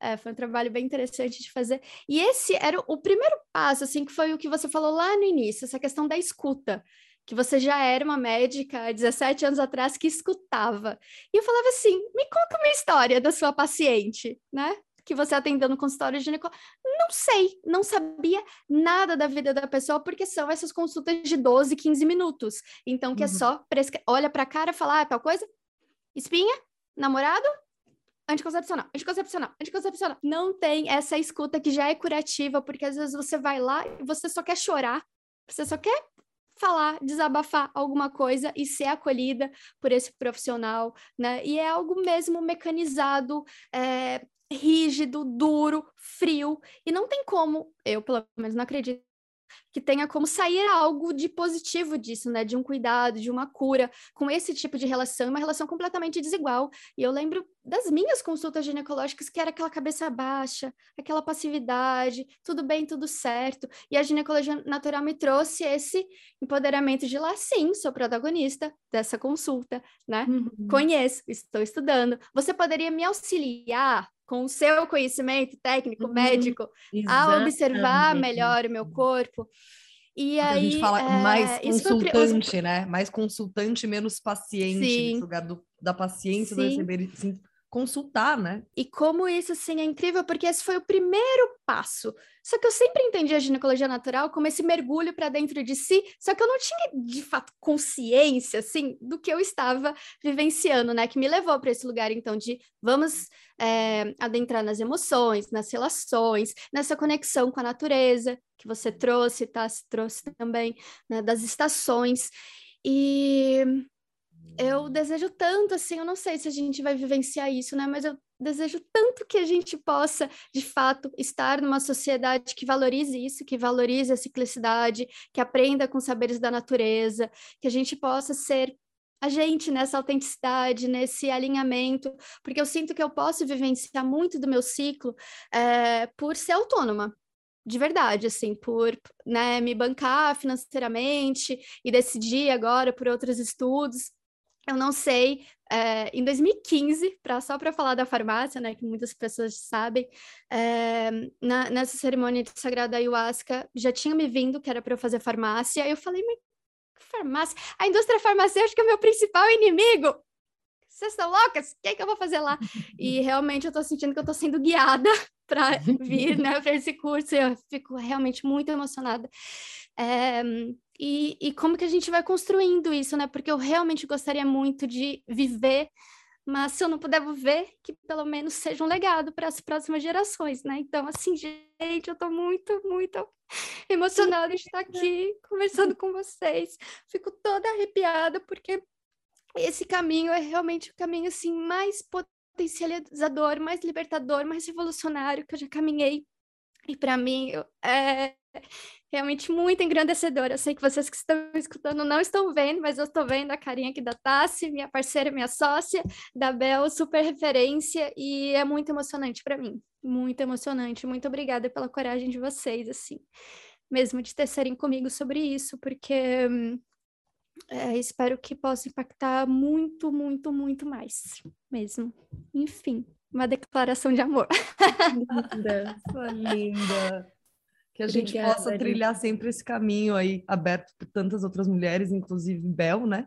É, 0.00 0.16
foi 0.16 0.32
um 0.32 0.34
trabalho 0.34 0.70
bem 0.70 0.84
interessante 0.84 1.42
de 1.42 1.52
fazer. 1.52 1.80
E 2.08 2.18
esse 2.18 2.54
era 2.56 2.78
o 2.86 2.96
primeiro 2.96 3.36
passo, 3.52 3.84
assim, 3.84 4.04
que 4.04 4.12
foi 4.12 4.32
o 4.32 4.38
que 4.38 4.48
você 4.48 4.68
falou 4.68 4.92
lá 4.92 5.16
no 5.16 5.24
início, 5.24 5.64
essa 5.64 5.78
questão 5.78 6.08
da 6.08 6.16
escuta. 6.16 6.82
Que 7.30 7.34
você 7.36 7.60
já 7.60 7.78
era 7.78 8.04
uma 8.04 8.16
médica 8.16 8.88
há 8.88 8.92
17 8.92 9.46
anos 9.46 9.60
atrás 9.60 9.96
que 9.96 10.08
escutava. 10.08 10.98
E 11.32 11.38
eu 11.38 11.44
falava 11.44 11.68
assim: 11.68 11.96
me 12.12 12.24
conta 12.24 12.58
uma 12.58 12.72
história 12.72 13.20
da 13.20 13.30
sua 13.30 13.52
paciente, 13.52 14.36
né? 14.52 14.76
que 15.04 15.14
você 15.14 15.36
atendeu 15.36 15.68
no 15.68 15.76
consultório 15.76 16.18
ginecológico. 16.18 16.60
Não 16.84 17.06
sei, 17.10 17.60
não 17.64 17.84
sabia 17.84 18.42
nada 18.68 19.16
da 19.16 19.28
vida 19.28 19.54
da 19.54 19.68
pessoa, 19.68 20.00
porque 20.00 20.26
são 20.26 20.50
essas 20.50 20.72
consultas 20.72 21.22
de 21.22 21.36
12, 21.36 21.76
15 21.76 22.04
minutos. 22.04 22.56
Então, 22.84 23.14
que 23.14 23.22
é 23.22 23.26
uhum. 23.26 23.32
é 23.32 23.38
só 23.38 23.64
prescre... 23.68 24.02
olha 24.08 24.28
para 24.28 24.42
a 24.42 24.46
cara 24.46 24.72
e 24.72 24.74
falar 24.74 25.02
ah, 25.02 25.06
tal 25.06 25.20
coisa, 25.20 25.48
espinha, 26.16 26.60
namorado, 26.96 27.46
anticoncepcional, 28.28 28.86
anticoncepcional, 28.92 29.54
anticoncepcional. 29.60 30.18
Não 30.20 30.52
tem 30.52 30.90
essa 30.90 31.16
escuta 31.16 31.60
que 31.60 31.70
já 31.70 31.88
é 31.88 31.94
curativa, 31.94 32.60
porque 32.60 32.84
às 32.84 32.96
vezes 32.96 33.14
você 33.14 33.38
vai 33.38 33.60
lá 33.60 33.86
e 33.86 34.04
você 34.04 34.28
só 34.28 34.42
quer 34.42 34.56
chorar, 34.56 35.00
você 35.48 35.64
só 35.64 35.76
quer 35.76 36.09
falar, 36.60 36.98
desabafar 37.02 37.70
alguma 37.74 38.10
coisa 38.10 38.52
e 38.56 38.66
ser 38.66 38.84
acolhida 38.84 39.50
por 39.80 39.90
esse 39.92 40.12
profissional, 40.12 40.94
né? 41.18 41.44
E 41.44 41.58
é 41.58 41.68
algo 41.68 42.00
mesmo 42.02 42.40
mecanizado, 42.42 43.44
é, 43.74 44.26
rígido, 44.52 45.24
duro, 45.24 45.84
frio, 45.96 46.60
e 46.84 46.92
não 46.92 47.08
tem 47.08 47.24
como, 47.24 47.72
eu 47.84 48.02
pelo 48.02 48.26
menos 48.36 48.54
não 48.54 48.62
acredito, 48.64 49.02
que 49.72 49.80
tenha 49.80 50.06
como 50.06 50.26
sair 50.26 50.66
algo 50.68 51.12
de 51.12 51.28
positivo 51.28 51.96
disso, 51.98 52.30
né? 52.30 52.44
De 52.44 52.56
um 52.56 52.62
cuidado, 52.62 53.20
de 53.20 53.30
uma 53.30 53.46
cura 53.46 53.90
com 54.14 54.30
esse 54.30 54.54
tipo 54.54 54.78
de 54.78 54.86
relação, 54.86 55.28
uma 55.28 55.38
relação 55.38 55.66
completamente 55.66 56.20
desigual. 56.20 56.70
E 56.96 57.02
eu 57.02 57.10
lembro 57.10 57.44
das 57.64 57.90
minhas 57.90 58.22
consultas 58.22 58.64
ginecológicas 58.64 59.28
que 59.28 59.40
era 59.40 59.50
aquela 59.50 59.70
cabeça 59.70 60.08
baixa, 60.08 60.72
aquela 60.98 61.22
passividade, 61.22 62.26
tudo 62.42 62.62
bem, 62.62 62.86
tudo 62.86 63.06
certo. 63.06 63.68
E 63.90 63.96
a 63.96 64.02
ginecologia 64.02 64.62
natural 64.64 65.02
me 65.02 65.14
trouxe 65.14 65.64
esse 65.64 66.06
empoderamento 66.42 67.06
de 67.06 67.18
lá, 67.18 67.36
sim, 67.36 67.74
sou 67.74 67.92
protagonista 67.92 68.72
dessa 68.90 69.18
consulta, 69.18 69.82
né? 70.06 70.26
Uhum. 70.28 70.68
Conheço, 70.68 71.22
estou 71.28 71.62
estudando. 71.62 72.18
Você 72.34 72.52
poderia 72.54 72.90
me 72.90 73.04
auxiliar 73.04 74.08
com 74.30 74.44
o 74.44 74.48
seu 74.48 74.86
conhecimento 74.86 75.56
técnico, 75.60 76.06
uhum, 76.06 76.12
médico, 76.12 76.68
exatamente. 76.94 77.34
a 77.34 77.42
observar 77.42 78.14
melhor 78.14 78.64
o 78.64 78.70
meu 78.70 78.86
corpo. 78.86 79.48
E 80.16 80.38
aí, 80.38 80.58
a 80.58 80.70
gente 80.70 80.78
fala 80.78 81.00
é, 81.00 81.20
mais 81.20 81.58
consultante, 81.58 82.50
foi... 82.50 82.62
né? 82.62 82.86
Mais 82.86 83.10
consultante, 83.10 83.88
menos 83.88 84.20
paciente, 84.20 84.86
Sim. 84.86 85.08
nesse 85.08 85.20
lugar 85.20 85.40
do, 85.40 85.60
da 85.82 85.92
paciência, 85.92 86.54
Sim. 86.54 86.62
do 86.62 86.68
receber, 86.68 87.10
consultar, 87.70 88.36
né? 88.36 88.64
E 88.76 88.84
como 88.84 89.28
isso, 89.28 89.52
assim, 89.52 89.80
é 89.80 89.84
incrível, 89.84 90.24
porque 90.24 90.46
esse 90.46 90.62
foi 90.62 90.76
o 90.76 90.84
primeiro 90.84 91.56
passo. 91.64 92.12
Só 92.42 92.58
que 92.58 92.66
eu 92.66 92.72
sempre 92.72 93.02
entendi 93.04 93.32
a 93.32 93.38
ginecologia 93.38 93.86
natural 93.86 94.28
como 94.30 94.48
esse 94.48 94.62
mergulho 94.62 95.14
para 95.14 95.28
dentro 95.28 95.62
de 95.62 95.76
si, 95.76 96.02
só 96.18 96.34
que 96.34 96.42
eu 96.42 96.48
não 96.48 96.58
tinha, 96.58 97.04
de 97.04 97.22
fato, 97.22 97.52
consciência, 97.60 98.58
assim, 98.58 98.98
do 99.00 99.20
que 99.20 99.32
eu 99.32 99.38
estava 99.38 99.94
vivenciando, 100.22 100.92
né? 100.92 101.06
Que 101.06 101.18
me 101.18 101.28
levou 101.28 101.58
para 101.60 101.70
esse 101.70 101.86
lugar, 101.86 102.10
então, 102.10 102.36
de 102.36 102.58
vamos 102.82 103.28
é, 103.58 104.14
adentrar 104.18 104.64
nas 104.64 104.80
emoções, 104.80 105.50
nas 105.52 105.72
relações, 105.72 106.52
nessa 106.72 106.96
conexão 106.96 107.52
com 107.52 107.60
a 107.60 107.62
natureza, 107.62 108.36
que 108.58 108.66
você 108.66 108.90
trouxe, 108.90 109.46
tá? 109.46 109.68
Se 109.68 109.88
trouxe 109.88 110.24
também, 110.36 110.74
né? 111.08 111.22
Das 111.22 111.42
estações. 111.44 112.30
E 112.84 113.64
eu 114.58 114.88
desejo 114.88 115.30
tanto, 115.30 115.74
assim, 115.74 115.98
eu 115.98 116.04
não 116.04 116.16
sei 116.16 116.38
se 116.38 116.48
a 116.48 116.50
gente 116.50 116.82
vai 116.82 116.94
vivenciar 116.94 117.50
isso, 117.52 117.76
né? 117.76 117.86
Mas 117.86 118.04
eu 118.04 118.16
desejo 118.38 118.80
tanto 118.92 119.26
que 119.26 119.38
a 119.38 119.44
gente 119.44 119.76
possa, 119.76 120.30
de 120.52 120.62
fato, 120.62 121.10
estar 121.16 121.60
numa 121.60 121.80
sociedade 121.80 122.54
que 122.54 122.66
valorize 122.66 123.16
isso, 123.18 123.44
que 123.44 123.58
valorize 123.58 124.12
a 124.12 124.16
ciclicidade, 124.16 125.06
que 125.32 125.40
aprenda 125.40 125.86
com 125.86 126.00
saberes 126.00 126.38
da 126.38 126.50
natureza, 126.50 127.30
que 127.60 127.68
a 127.68 127.70
gente 127.70 127.94
possa 127.96 128.34
ser 128.34 128.76
a 129.22 129.28
gente 129.28 129.70
nessa 129.70 129.98
autenticidade, 129.98 130.88
nesse 130.88 131.30
alinhamento, 131.30 132.10
porque 132.42 132.60
eu 132.60 132.64
sinto 132.64 132.94
que 132.94 133.02
eu 133.02 133.10
posso 133.10 133.46
vivenciar 133.46 134.04
muito 134.04 134.38
do 134.40 134.48
meu 134.48 134.62
ciclo 134.62 135.14
é, 135.52 136.06
por 136.16 136.34
ser 136.36 136.52
autônoma, 136.52 137.14
de 137.66 137.78
verdade, 137.78 138.26
assim, 138.26 138.54
por 138.54 138.98
né, 139.26 139.60
me 139.60 139.74
bancar 139.74 140.34
financeiramente 140.36 141.58
e 141.84 141.90
decidir 141.92 142.50
agora 142.50 142.94
por 142.94 143.08
outros 143.08 143.38
estudos 143.38 144.10
eu 144.70 144.76
não 144.76 144.92
sei, 144.92 145.46
é, 145.70 146.08
em 146.16 146.24
2015, 146.24 147.18
pra, 147.22 147.40
só 147.40 147.58
para 147.58 147.72
falar 147.72 147.94
da 147.94 148.06
farmácia, 148.06 148.60
né, 148.60 148.74
que 148.74 148.84
muitas 148.84 149.12
pessoas 149.12 149.56
sabem, 149.56 150.08
é, 150.50 151.10
na, 151.40 151.70
nessa 151.70 151.96
cerimônia 151.96 152.42
de 152.42 152.50
sagrada 152.54 152.96
ayahuasca, 152.96 153.68
já 153.74 153.92
tinha 153.92 154.14
me 154.14 154.28
vindo 154.28 154.60
que 154.60 154.70
era 154.70 154.82
para 154.82 154.94
eu 154.94 154.98
fazer 154.98 155.20
farmácia, 155.20 155.88
eu 155.88 155.96
falei, 155.96 156.22
mas 156.24 156.38
farmácia? 157.10 157.56
A 157.78 157.86
indústria 157.86 158.20
farmacêutica 158.20 158.82
é 158.82 158.84
o 158.84 158.88
meu 158.88 158.98
principal 158.98 159.48
inimigo! 159.50 160.14
Vocês 160.88 161.12
estão 161.12 161.30
loucas? 161.30 161.72
O 161.72 161.76
que, 161.82 161.88
é 161.88 161.94
que 161.94 162.02
eu 162.02 162.06
vou 162.06 162.16
fazer 162.16 162.40
lá? 162.40 162.58
E 162.98 163.20
realmente 163.22 163.64
eu 163.64 163.70
estou 163.70 163.82
sentindo 163.82 164.12
que 164.12 164.18
eu 164.18 164.22
estou 164.22 164.34
sendo 164.34 164.60
guiada 164.60 165.08
para 165.46 165.78
vir 166.00 166.38
né, 166.38 166.60
para 166.60 166.74
esse 166.74 166.92
curso, 166.92 167.34
eu 167.34 167.56
fico 167.70 167.96
realmente 167.96 168.44
muito 168.44 168.70
emocionada. 168.70 169.28
É, 169.98 170.42
e, 171.02 171.38
e 171.40 171.52
como 171.54 171.78
que 171.78 171.84
a 171.84 171.88
gente 171.88 172.10
vai 172.10 172.22
construindo 172.22 172.92
isso, 172.92 173.16
né? 173.16 173.26
Porque 173.26 173.50
eu 173.50 173.56
realmente 173.56 174.06
gostaria 174.06 174.44
muito 174.44 174.86
de 174.86 175.24
viver, 175.26 175.88
mas 176.44 176.72
se 176.72 176.84
eu 176.84 176.90
não 176.90 176.98
puder 176.98 177.24
viver, 177.24 177.72
que 177.82 177.94
pelo 178.06 178.26
menos 178.26 178.52
seja 178.52 178.84
um 178.84 178.86
legado 178.86 179.32
para 179.32 179.48
as 179.48 179.62
próximas 179.62 180.02
gerações, 180.02 180.62
né? 180.62 180.76
Então, 180.78 181.08
assim, 181.08 181.34
gente, 181.34 182.06
eu 182.06 182.12
estou 182.12 182.30
muito, 182.30 182.82
muito 182.84 183.26
emocionada 183.88 184.48
de 184.54 184.60
estar 184.60 184.80
aqui 184.80 185.34
conversando 185.48 185.96
com 185.96 186.12
vocês. 186.12 186.76
Fico 187.08 187.30
toda 187.30 187.66
arrepiada, 187.70 188.38
porque 188.38 188.82
esse 189.56 189.86
caminho 189.86 190.30
é 190.30 190.40
realmente 190.40 190.90
o 190.90 190.94
caminho, 190.94 191.28
assim, 191.28 191.50
mais 191.50 192.02
potencializador, 192.02 193.58
mais 193.58 193.80
libertador, 193.80 194.44
mais 194.44 194.66
revolucionário 194.66 195.46
que 195.46 195.54
eu 195.54 195.58
já 195.60 195.68
caminhei. 195.68 196.26
E 196.90 196.96
para 196.96 197.16
mim, 197.16 197.52
é, 197.84 198.34
realmente 199.12 199.52
muito 199.52 199.82
engrandecedora. 199.82 200.54
Eu 200.54 200.58
sei 200.58 200.74
que 200.74 200.82
vocês 200.82 201.08
que 201.08 201.16
estão 201.16 201.36
escutando 201.54 202.04
não 202.04 202.20
estão 202.20 202.52
vendo, 202.52 202.80
mas 202.80 202.98
eu 202.98 203.04
estou 203.04 203.24
vendo 203.24 203.52
a 203.52 203.56
carinha 203.56 203.90
aqui 203.90 204.00
da 204.00 204.12
Tassi, 204.12 204.70
minha 204.70 204.88
parceira, 204.88 205.30
minha 205.30 205.46
sócia, 205.46 206.02
da 206.34 206.52
Bel, 206.52 206.90
super 206.90 207.22
referência, 207.22 208.12
e 208.16 208.52
é 208.54 208.64
muito 208.64 208.90
emocionante 208.90 209.42
para 209.44 209.56
mim. 209.56 209.80
Muito 210.02 210.40
emocionante. 210.40 211.06
Muito 211.06 211.28
obrigada 211.28 211.70
pela 211.70 211.88
coragem 211.88 212.28
de 212.28 212.40
vocês, 212.40 212.88
assim, 212.88 213.20
mesmo 213.90 214.20
de 214.20 214.34
tecerem 214.34 214.74
comigo 214.74 215.08
sobre 215.08 215.38
isso, 215.38 215.78
porque 215.78 216.48
é, 217.68 217.96
espero 217.96 218.36
que 218.36 218.54
possa 218.54 218.88
impactar 218.88 219.46
muito, 219.46 220.10
muito, 220.10 220.52
muito 220.52 220.84
mais, 220.84 221.40
mesmo. 221.70 222.12
Enfim, 222.52 223.04
uma 223.32 223.46
declaração 223.46 224.12
de 224.12 224.20
amor. 224.20 224.48
Linda, 225.54 225.96
sua 226.10 226.26
linda 226.30 227.32
que 228.00 228.04
a 228.04 228.08
gente 228.08 228.30
Obrigada, 228.30 228.54
possa 228.54 228.78
trilhar 228.78 229.14
sempre 229.14 229.50
esse 229.50 229.62
caminho 229.62 230.16
aí 230.16 230.42
aberto 230.48 230.90
por 230.98 231.06
tantas 231.06 231.44
outras 231.44 231.68
mulheres, 231.68 232.10
inclusive 232.10 232.66
Bel, 232.66 233.06
né? 233.06 233.26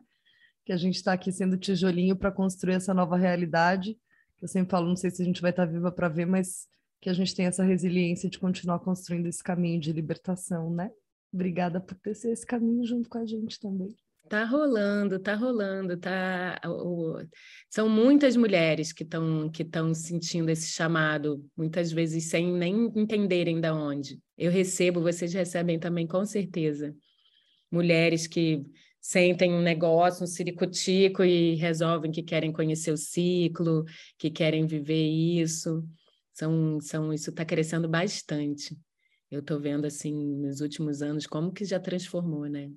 Que 0.65 0.73
a 0.73 0.77
gente 0.77 0.95
está 0.95 1.13
aqui 1.13 1.31
sendo 1.31 1.57
tijolinho 1.57 2.15
para 2.15 2.31
construir 2.31 2.73
essa 2.73 2.91
nova 2.91 3.15
realidade. 3.15 3.95
Eu 4.41 4.47
sempre 4.47 4.71
falo, 4.71 4.87
não 4.87 4.95
sei 4.95 5.11
se 5.11 5.21
a 5.21 5.25
gente 5.25 5.43
vai 5.43 5.51
estar 5.51 5.67
tá 5.67 5.71
viva 5.71 5.91
para 5.91 6.09
ver, 6.09 6.25
mas 6.25 6.67
que 6.99 7.07
a 7.07 7.13
gente 7.13 7.35
tem 7.35 7.45
essa 7.45 7.63
resiliência 7.63 8.29
de 8.29 8.39
continuar 8.39 8.79
construindo 8.79 9.27
esse 9.27 9.43
caminho 9.43 9.79
de 9.79 9.91
libertação, 9.91 10.71
né? 10.71 10.89
Obrigada 11.31 11.79
por 11.79 11.95
ter 11.95 12.11
esse 12.11 12.45
caminho 12.45 12.83
junto 12.83 13.07
com 13.09 13.19
a 13.19 13.25
gente 13.25 13.59
também. 13.59 13.95
Tá 14.29 14.45
rolando, 14.45 15.19
tá 15.19 15.35
rolando, 15.35 15.97
tá. 15.97 16.59
São 17.69 17.89
muitas 17.89 18.35
mulheres 18.35 18.91
que 18.93 19.03
estão 19.03 19.49
que 19.49 19.63
estão 19.63 19.93
sentindo 19.93 20.49
esse 20.49 20.67
chamado, 20.69 21.45
muitas 21.55 21.91
vezes 21.91 22.29
sem 22.29 22.51
nem 22.51 22.91
entenderem 22.95 23.59
da 23.59 23.75
onde. 23.75 24.19
Eu 24.37 24.49
recebo, 24.49 25.01
vocês 25.01 25.33
recebem 25.33 25.77
também 25.79 26.07
com 26.07 26.25
certeza. 26.25 26.95
Mulheres 27.69 28.25
que 28.25 28.63
sentem 29.01 29.53
um 29.53 29.61
negócio, 29.61 30.23
um 30.23 30.27
ciricutico 30.27 31.23
e 31.23 31.55
resolvem 31.55 32.11
que 32.11 32.23
querem 32.23 32.51
conhecer 32.53 32.91
o 32.91 32.97
ciclo, 32.97 33.83
que 34.17 34.31
querem 34.31 34.65
viver 34.65 35.05
isso. 35.05 35.83
São, 36.31 36.79
são 36.81 37.13
isso 37.13 37.29
está 37.29 37.45
crescendo 37.45 37.87
bastante. 37.89 38.75
Eu 39.29 39.41
estou 39.41 39.59
vendo 39.59 39.85
assim 39.85 40.13
nos 40.37 40.61
últimos 40.61 41.01
anos 41.01 41.27
como 41.27 41.51
que 41.51 41.65
já 41.65 41.79
transformou, 41.79 42.47
né? 42.47 42.71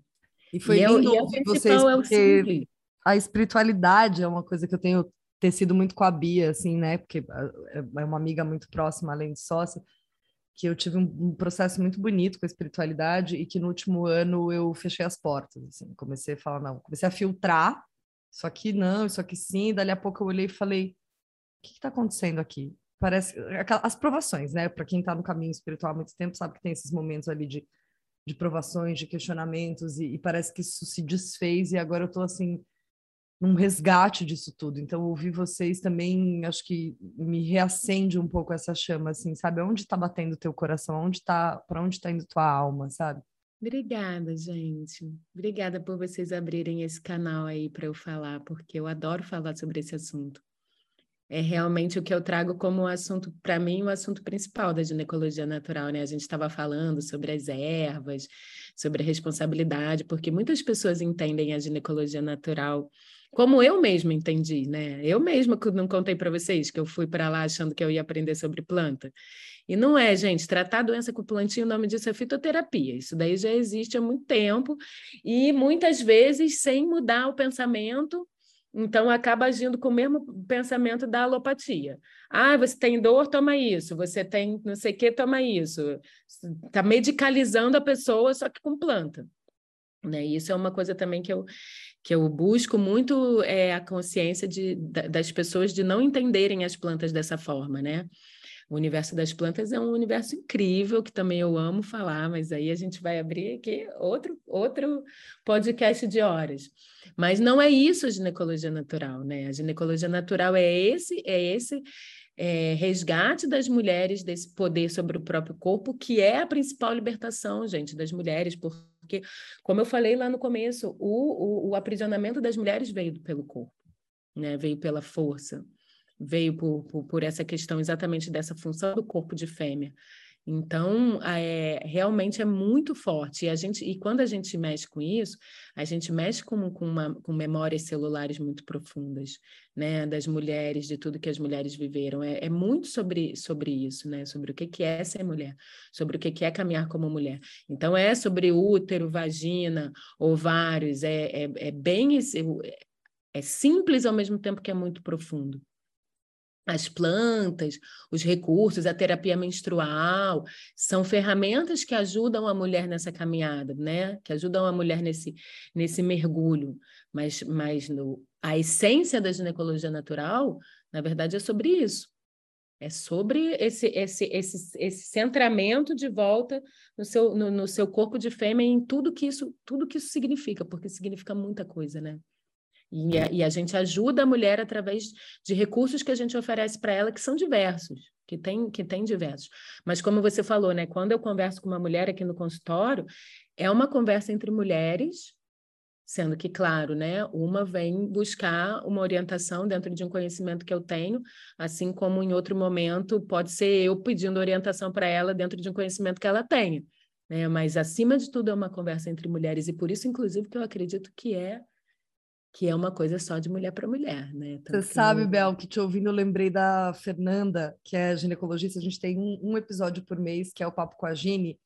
E 0.52 0.60
foi 0.60 0.80
e 0.80 0.86
lindo 0.86 1.14
eu, 1.14 1.22
ouvir 1.22 1.42
vocês, 1.44 1.82
é 1.82 1.94
porque 1.94 2.68
a 3.04 3.16
espiritualidade 3.16 4.22
é 4.22 4.28
uma 4.28 4.42
coisa 4.42 4.66
que 4.66 4.74
eu 4.74 4.78
tenho 4.78 5.06
tecido 5.38 5.74
muito 5.74 5.94
com 5.94 6.04
a 6.04 6.10
Bia, 6.10 6.50
assim, 6.50 6.76
né? 6.76 6.98
Porque 6.98 7.18
é, 7.18 7.78
é 7.78 8.04
uma 8.04 8.16
amiga 8.16 8.44
muito 8.44 8.68
próxima, 8.70 9.12
além 9.12 9.32
de 9.32 9.40
sócia, 9.40 9.82
que 10.56 10.66
eu 10.66 10.74
tive 10.74 10.96
um, 10.96 11.02
um, 11.02 11.34
processo 11.34 11.80
muito 11.80 12.00
bonito 12.00 12.38
com 12.38 12.46
a 12.46 12.48
espiritualidade 12.48 13.36
e 13.36 13.44
que 13.44 13.58
no 13.58 13.68
último 13.68 14.06
ano 14.06 14.50
eu 14.50 14.72
fechei 14.74 15.04
as 15.04 15.16
portas, 15.16 15.62
assim, 15.64 15.92
comecei 15.94 16.34
a 16.34 16.38
falar, 16.38 16.60
não, 16.60 16.80
comecei 16.80 17.06
a 17.06 17.10
filtrar, 17.10 17.84
isso 18.32 18.46
aqui 18.46 18.72
não, 18.72 19.04
isso 19.06 19.20
aqui 19.20 19.36
sim, 19.36 19.74
dali 19.74 19.90
a 19.90 19.96
pouco 19.96 20.22
eu 20.22 20.28
olhei 20.28 20.46
e 20.46 20.48
falei, 20.48 20.96
o 21.58 21.68
que 21.68 21.74
está 21.74 21.88
acontecendo 21.88 22.38
aqui? 22.38 22.74
Parece, 22.98 23.36
as 23.82 23.94
provações, 23.94 24.54
né, 24.54 24.68
para 24.68 24.84
quem 24.86 25.00
está 25.00 25.14
no 25.14 25.22
caminho 25.22 25.50
espiritual 25.50 25.92
há 25.92 25.94
muito 25.94 26.16
tempo 26.16 26.34
sabe 26.34 26.54
que 26.54 26.62
tem 26.62 26.72
esses 26.72 26.90
momentos 26.90 27.28
ali 27.28 27.46
de 27.46 27.66
de 28.26 28.34
provações, 28.34 28.98
de 28.98 29.06
questionamentos, 29.06 29.98
e, 29.98 30.14
e, 30.14 30.18
parece 30.18 30.52
que 30.52 30.60
isso 30.60 30.84
se 30.84 31.00
desfez, 31.00 31.72
e 31.72 31.78
agora 31.78 32.04
eu 32.04 32.08
estou 32.08 32.22
assim, 32.22 32.60
num 33.40 33.54
resgate 33.54 34.24
disso 34.24 34.52
tudo. 34.56 34.80
Então, 34.80 35.04
ouvir 35.04 35.30
vocês 35.30 35.80
também, 35.80 36.44
acho 36.44 36.64
que 36.64 36.96
me 37.00 37.48
reacende 37.48 38.18
um 38.18 38.26
pouco 38.26 38.52
essa 38.52 38.74
chama, 38.74 39.10
assim, 39.10 39.34
sabe? 39.34 39.62
Onde 39.62 39.82
está 39.82 39.96
batendo 39.96 40.32
o 40.32 40.38
teu 40.38 40.52
coração? 40.52 41.04
Onde 41.04 41.22
tá, 41.22 41.56
para 41.68 41.82
onde 41.82 41.96
está 41.96 42.10
indo 42.10 42.26
tua 42.26 42.50
alma, 42.50 42.90
sabe? 42.90 43.22
Obrigada, 43.60 44.36
gente. 44.36 45.10
Obrigada 45.34 45.80
por 45.80 45.96
vocês 45.96 46.32
abrirem 46.32 46.82
esse 46.82 47.00
canal 47.00 47.46
aí 47.46 47.70
para 47.70 47.86
eu 47.86 47.94
falar, 47.94 48.40
porque 48.40 48.78
eu 48.78 48.86
adoro 48.86 49.22
falar 49.22 49.56
sobre 49.56 49.80
esse 49.80 49.94
assunto 49.94 50.42
é 51.28 51.40
realmente 51.40 51.98
o 51.98 52.02
que 52.02 52.14
eu 52.14 52.20
trago 52.20 52.54
como 52.54 52.86
assunto, 52.86 53.32
para 53.42 53.58
mim, 53.58 53.82
o 53.82 53.88
assunto 53.88 54.22
principal 54.22 54.72
da 54.72 54.82
ginecologia 54.82 55.46
natural, 55.46 55.88
né? 55.90 56.02
A 56.02 56.06
gente 56.06 56.20
estava 56.20 56.48
falando 56.48 57.02
sobre 57.02 57.32
as 57.32 57.48
ervas, 57.48 58.28
sobre 58.76 59.02
a 59.02 59.06
responsabilidade, 59.06 60.04
porque 60.04 60.30
muitas 60.30 60.62
pessoas 60.62 61.00
entendem 61.00 61.52
a 61.52 61.58
ginecologia 61.58 62.22
natural 62.22 62.88
como 63.36 63.62
eu 63.62 63.80
mesma 63.80 64.14
entendi, 64.14 64.66
né? 64.66 65.00
Eu 65.04 65.20
mesma 65.20 65.58
não 65.74 65.86
contei 65.86 66.14
para 66.14 66.30
vocês 66.30 66.70
que 66.70 66.80
eu 66.80 66.86
fui 66.86 67.06
para 67.06 67.28
lá 67.28 67.42
achando 67.42 67.74
que 67.74 67.84
eu 67.84 67.90
ia 67.90 68.00
aprender 68.00 68.34
sobre 68.34 68.62
planta. 68.62 69.12
E 69.68 69.76
não 69.76 69.98
é, 69.98 70.16
gente, 70.16 70.46
tratar 70.46 70.82
doença 70.82 71.12
com 71.12 71.22
plantinha, 71.22 71.66
o 71.66 71.68
nome 71.68 71.86
disso 71.86 72.08
é 72.08 72.14
fitoterapia. 72.14 72.96
Isso 72.96 73.14
daí 73.14 73.36
já 73.36 73.50
existe 73.50 73.98
há 73.98 74.00
muito 74.00 74.24
tempo 74.24 74.76
e 75.22 75.52
muitas 75.52 76.00
vezes 76.00 76.62
sem 76.62 76.86
mudar 76.86 77.26
o 77.28 77.34
pensamento 77.34 78.26
então, 78.78 79.08
acaba 79.08 79.46
agindo 79.46 79.78
com 79.78 79.88
o 79.88 79.92
mesmo 79.92 80.26
pensamento 80.46 81.06
da 81.06 81.22
alopatia. 81.22 81.98
Ah, 82.28 82.58
você 82.58 82.78
tem 82.78 83.00
dor, 83.00 83.26
toma 83.26 83.56
isso. 83.56 83.96
Você 83.96 84.22
tem 84.22 84.60
não 84.62 84.76
sei 84.76 84.92
o 84.92 84.96
que, 84.98 85.10
toma 85.10 85.40
isso. 85.40 85.98
Está 86.66 86.82
medicalizando 86.82 87.78
a 87.78 87.80
pessoa, 87.80 88.34
só 88.34 88.50
que 88.50 88.60
com 88.60 88.78
planta. 88.78 89.26
Né? 90.04 90.26
Isso 90.26 90.52
é 90.52 90.54
uma 90.54 90.70
coisa 90.70 90.94
também 90.94 91.22
que 91.22 91.32
eu, 91.32 91.46
que 92.04 92.14
eu 92.14 92.28
busco 92.28 92.76
muito 92.76 93.42
é 93.44 93.72
a 93.72 93.80
consciência 93.80 94.46
de, 94.46 94.76
das 94.76 95.32
pessoas 95.32 95.72
de 95.72 95.82
não 95.82 96.02
entenderem 96.02 96.62
as 96.62 96.76
plantas 96.76 97.12
dessa 97.12 97.38
forma, 97.38 97.80
né? 97.80 98.06
O 98.68 98.74
universo 98.74 99.14
das 99.14 99.32
plantas 99.32 99.72
é 99.72 99.78
um 99.78 99.92
universo 99.92 100.34
incrível 100.34 101.02
que 101.02 101.12
também 101.12 101.38
eu 101.38 101.56
amo 101.56 101.82
falar, 101.82 102.28
mas 102.28 102.50
aí 102.50 102.70
a 102.70 102.74
gente 102.74 103.00
vai 103.00 103.20
abrir 103.20 103.54
aqui 103.54 103.86
outro 103.98 104.36
outro 104.46 105.04
podcast 105.44 106.06
de 106.06 106.20
horas. 106.20 106.68
Mas 107.16 107.38
não 107.38 107.60
é 107.60 107.68
isso 107.68 108.06
a 108.06 108.10
ginecologia 108.10 108.70
natural, 108.70 109.22
né? 109.22 109.46
A 109.46 109.52
ginecologia 109.52 110.08
natural 110.08 110.56
é 110.56 110.64
esse 110.64 111.22
é 111.24 111.40
esse 111.54 111.80
é, 112.36 112.74
resgate 112.74 113.46
das 113.46 113.68
mulheres 113.68 114.22
desse 114.22 114.52
poder 114.54 114.90
sobre 114.90 115.16
o 115.16 115.22
próprio 115.22 115.54
corpo, 115.54 115.94
que 115.94 116.20
é 116.20 116.38
a 116.38 116.46
principal 116.46 116.92
libertação, 116.92 117.66
gente, 117.66 117.96
das 117.96 118.12
mulheres, 118.12 118.54
porque, 118.54 119.22
como 119.62 119.80
eu 119.80 119.86
falei 119.86 120.16
lá 120.16 120.28
no 120.28 120.38
começo, 120.38 120.94
o, 120.98 121.68
o, 121.68 121.70
o 121.70 121.74
aprisionamento 121.74 122.40
das 122.40 122.56
mulheres 122.56 122.90
veio 122.90 123.18
pelo 123.20 123.44
corpo, 123.44 123.72
né? 124.34 124.56
veio 124.56 124.76
pela 124.76 125.00
força, 125.00 125.64
veio 126.18 126.56
por, 126.56 126.84
por, 126.84 127.04
por 127.04 127.22
essa 127.22 127.44
questão 127.44 127.80
exatamente 127.80 128.30
dessa 128.30 128.54
função 128.54 128.94
do 128.94 129.04
corpo 129.04 129.34
de 129.34 129.46
fêmea. 129.46 129.92
Então, 130.48 131.20
é, 131.22 131.80
realmente 131.84 132.40
é 132.40 132.44
muito 132.44 132.94
forte. 132.94 133.46
E, 133.46 133.48
a 133.48 133.56
gente, 133.56 133.84
e 133.84 133.98
quando 133.98 134.20
a 134.20 134.26
gente 134.26 134.56
mexe 134.56 134.86
com 134.88 135.02
isso, 135.02 135.36
a 135.74 135.84
gente 135.84 136.12
mexe 136.12 136.44
com, 136.44 136.70
com, 136.70 136.86
uma, 136.86 137.12
com 137.20 137.32
memórias 137.32 137.82
celulares 137.82 138.38
muito 138.38 138.64
profundas, 138.64 139.40
né? 139.74 140.06
Das 140.06 140.24
mulheres, 140.28 140.86
de 140.86 140.96
tudo 140.96 141.18
que 141.18 141.28
as 141.28 141.38
mulheres 141.40 141.74
viveram. 141.74 142.22
É, 142.22 142.44
é 142.44 142.48
muito 142.48 142.86
sobre, 142.86 143.34
sobre 143.34 143.72
isso, 143.72 144.08
né? 144.08 144.24
Sobre 144.24 144.52
o 144.52 144.54
que, 144.54 144.68
que 144.68 144.84
é 144.84 145.02
ser 145.02 145.24
mulher, 145.24 145.56
sobre 145.92 146.16
o 146.16 146.20
que, 146.20 146.30
que 146.30 146.44
é 146.44 146.50
caminhar 146.52 146.86
como 146.86 147.10
mulher. 147.10 147.40
Então, 147.68 147.96
é 147.96 148.14
sobre 148.14 148.52
útero, 148.52 149.10
vagina, 149.10 149.92
ovários, 150.16 151.02
é, 151.02 151.44
é, 151.44 151.52
é 151.56 151.70
bem... 151.72 152.16
Esse, 152.16 152.44
é 153.34 153.42
simples 153.42 154.06
ao 154.06 154.14
mesmo 154.14 154.38
tempo 154.38 154.62
que 154.62 154.70
é 154.70 154.74
muito 154.74 155.02
profundo 155.02 155.60
as 156.66 156.88
plantas, 156.88 157.78
os 158.10 158.24
recursos, 158.24 158.86
a 158.86 158.92
terapia 158.92 159.36
menstrual, 159.36 160.44
são 160.74 161.04
ferramentas 161.04 161.84
que 161.84 161.94
ajudam 161.94 162.48
a 162.48 162.52
mulher 162.52 162.88
nessa 162.88 163.12
caminhada, 163.12 163.72
né? 163.74 164.18
Que 164.24 164.32
ajudam 164.32 164.66
a 164.66 164.72
mulher 164.72 165.00
nesse, 165.00 165.34
nesse 165.72 166.02
mergulho. 166.02 166.76
Mas, 167.12 167.42
mas 167.44 167.88
no, 167.88 168.20
a 168.42 168.58
essência 168.58 169.20
da 169.20 169.30
ginecologia 169.30 169.90
natural, 169.90 170.58
na 170.92 171.00
verdade, 171.00 171.36
é 171.36 171.38
sobre 171.38 171.68
isso. 171.68 172.08
É 172.78 172.90
sobre 172.90 173.56
esse, 173.58 173.86
esse, 173.86 174.24
esse, 174.24 174.78
esse 174.78 175.04
centramento 175.04 175.94
de 175.94 176.08
volta 176.08 176.62
no 176.98 177.04
seu, 177.04 177.34
no, 177.34 177.50
no 177.50 177.66
seu 177.66 177.86
corpo 177.86 178.18
de 178.18 178.30
fêmea 178.30 178.66
em 178.66 178.84
tudo 178.84 179.12
que 179.12 179.26
isso, 179.26 179.54
tudo 179.64 179.86
que 179.86 179.96
isso 179.96 180.08
significa, 180.08 180.64
porque 180.64 180.88
significa 180.88 181.34
muita 181.34 181.64
coisa, 181.64 182.00
né? 182.00 182.18
E 182.90 183.18
a, 183.18 183.30
e 183.30 183.42
a 183.42 183.48
gente 183.48 183.76
ajuda 183.76 184.22
a 184.22 184.26
mulher 184.26 184.60
através 184.60 185.12
de 185.44 185.54
recursos 185.54 186.02
que 186.02 186.10
a 186.10 186.14
gente 186.14 186.36
oferece 186.36 186.80
para 186.80 186.92
ela, 186.92 187.12
que 187.12 187.20
são 187.20 187.34
diversos, 187.34 188.00
que 188.26 188.38
tem, 188.38 188.70
que 188.70 188.84
tem 188.84 189.04
diversos. 189.04 189.48
Mas 189.84 190.00
como 190.00 190.22
você 190.22 190.42
falou, 190.42 190.72
né? 190.72 190.86
Quando 190.86 191.12
eu 191.12 191.18
converso 191.18 191.60
com 191.60 191.68
uma 191.68 191.78
mulher 191.78 192.08
aqui 192.08 192.24
no 192.24 192.34
consultório, 192.34 193.04
é 193.56 193.70
uma 193.70 193.88
conversa 193.88 194.32
entre 194.32 194.50
mulheres, 194.50 195.34
sendo 196.06 196.36
que, 196.36 196.48
claro, 196.48 196.94
né, 196.94 197.24
uma 197.26 197.64
vem 197.64 198.06
buscar 198.06 198.80
uma 198.86 199.00
orientação 199.00 199.66
dentro 199.66 199.92
de 199.92 200.04
um 200.04 200.08
conhecimento 200.08 200.64
que 200.64 200.72
eu 200.72 200.80
tenho, 200.80 201.20
assim 201.58 201.92
como 201.92 202.22
em 202.22 202.32
outro 202.32 202.54
momento 202.54 203.20
pode 203.20 203.50
ser 203.50 203.82
eu 203.84 203.96
pedindo 203.96 204.38
orientação 204.38 204.92
para 204.92 205.08
ela 205.08 205.34
dentro 205.34 205.60
de 205.60 205.68
um 205.68 205.72
conhecimento 205.72 206.20
que 206.20 206.26
ela 206.28 206.44
tenha. 206.44 206.84
Né? 207.28 207.48
Mas, 207.48 207.76
acima 207.76 208.16
de 208.16 208.30
tudo, 208.30 208.50
é 208.50 208.54
uma 208.54 208.70
conversa 208.70 209.10
entre 209.10 209.28
mulheres, 209.28 209.66
e 209.66 209.72
por 209.72 209.90
isso, 209.90 210.06
inclusive, 210.06 210.48
que 210.48 210.56
eu 210.56 210.62
acredito 210.62 211.10
que 211.16 211.34
é 211.34 211.60
que 212.56 212.66
é 212.66 212.74
uma 212.74 212.90
coisa 212.90 213.18
só 213.18 213.38
de 213.38 213.50
mulher 213.50 213.70
para 213.70 213.86
mulher, 213.86 214.32
né? 214.32 214.58
Você 214.66 214.80
sabe, 214.80 215.20
não... 215.20 215.28
Bel, 215.28 215.54
que 215.54 215.66
te 215.66 215.78
ouvindo 215.78 216.08
eu 216.08 216.12
lembrei 216.12 216.48
da 216.48 216.94
Fernanda, 216.94 217.76
que 217.84 217.94
é 217.94 218.16
ginecologista, 218.16 218.78
a 218.78 218.82
gente 218.82 218.98
tem 218.98 219.18
um, 219.18 219.38
um, 219.42 219.58
episódio 219.58 220.02
por 220.02 220.18
mês, 220.18 220.54
que 220.54 220.62
é 220.62 220.66
o 220.66 220.72
Papo 220.72 220.96
com 220.96 221.04
a 221.04 221.12
Gine, 221.12 221.60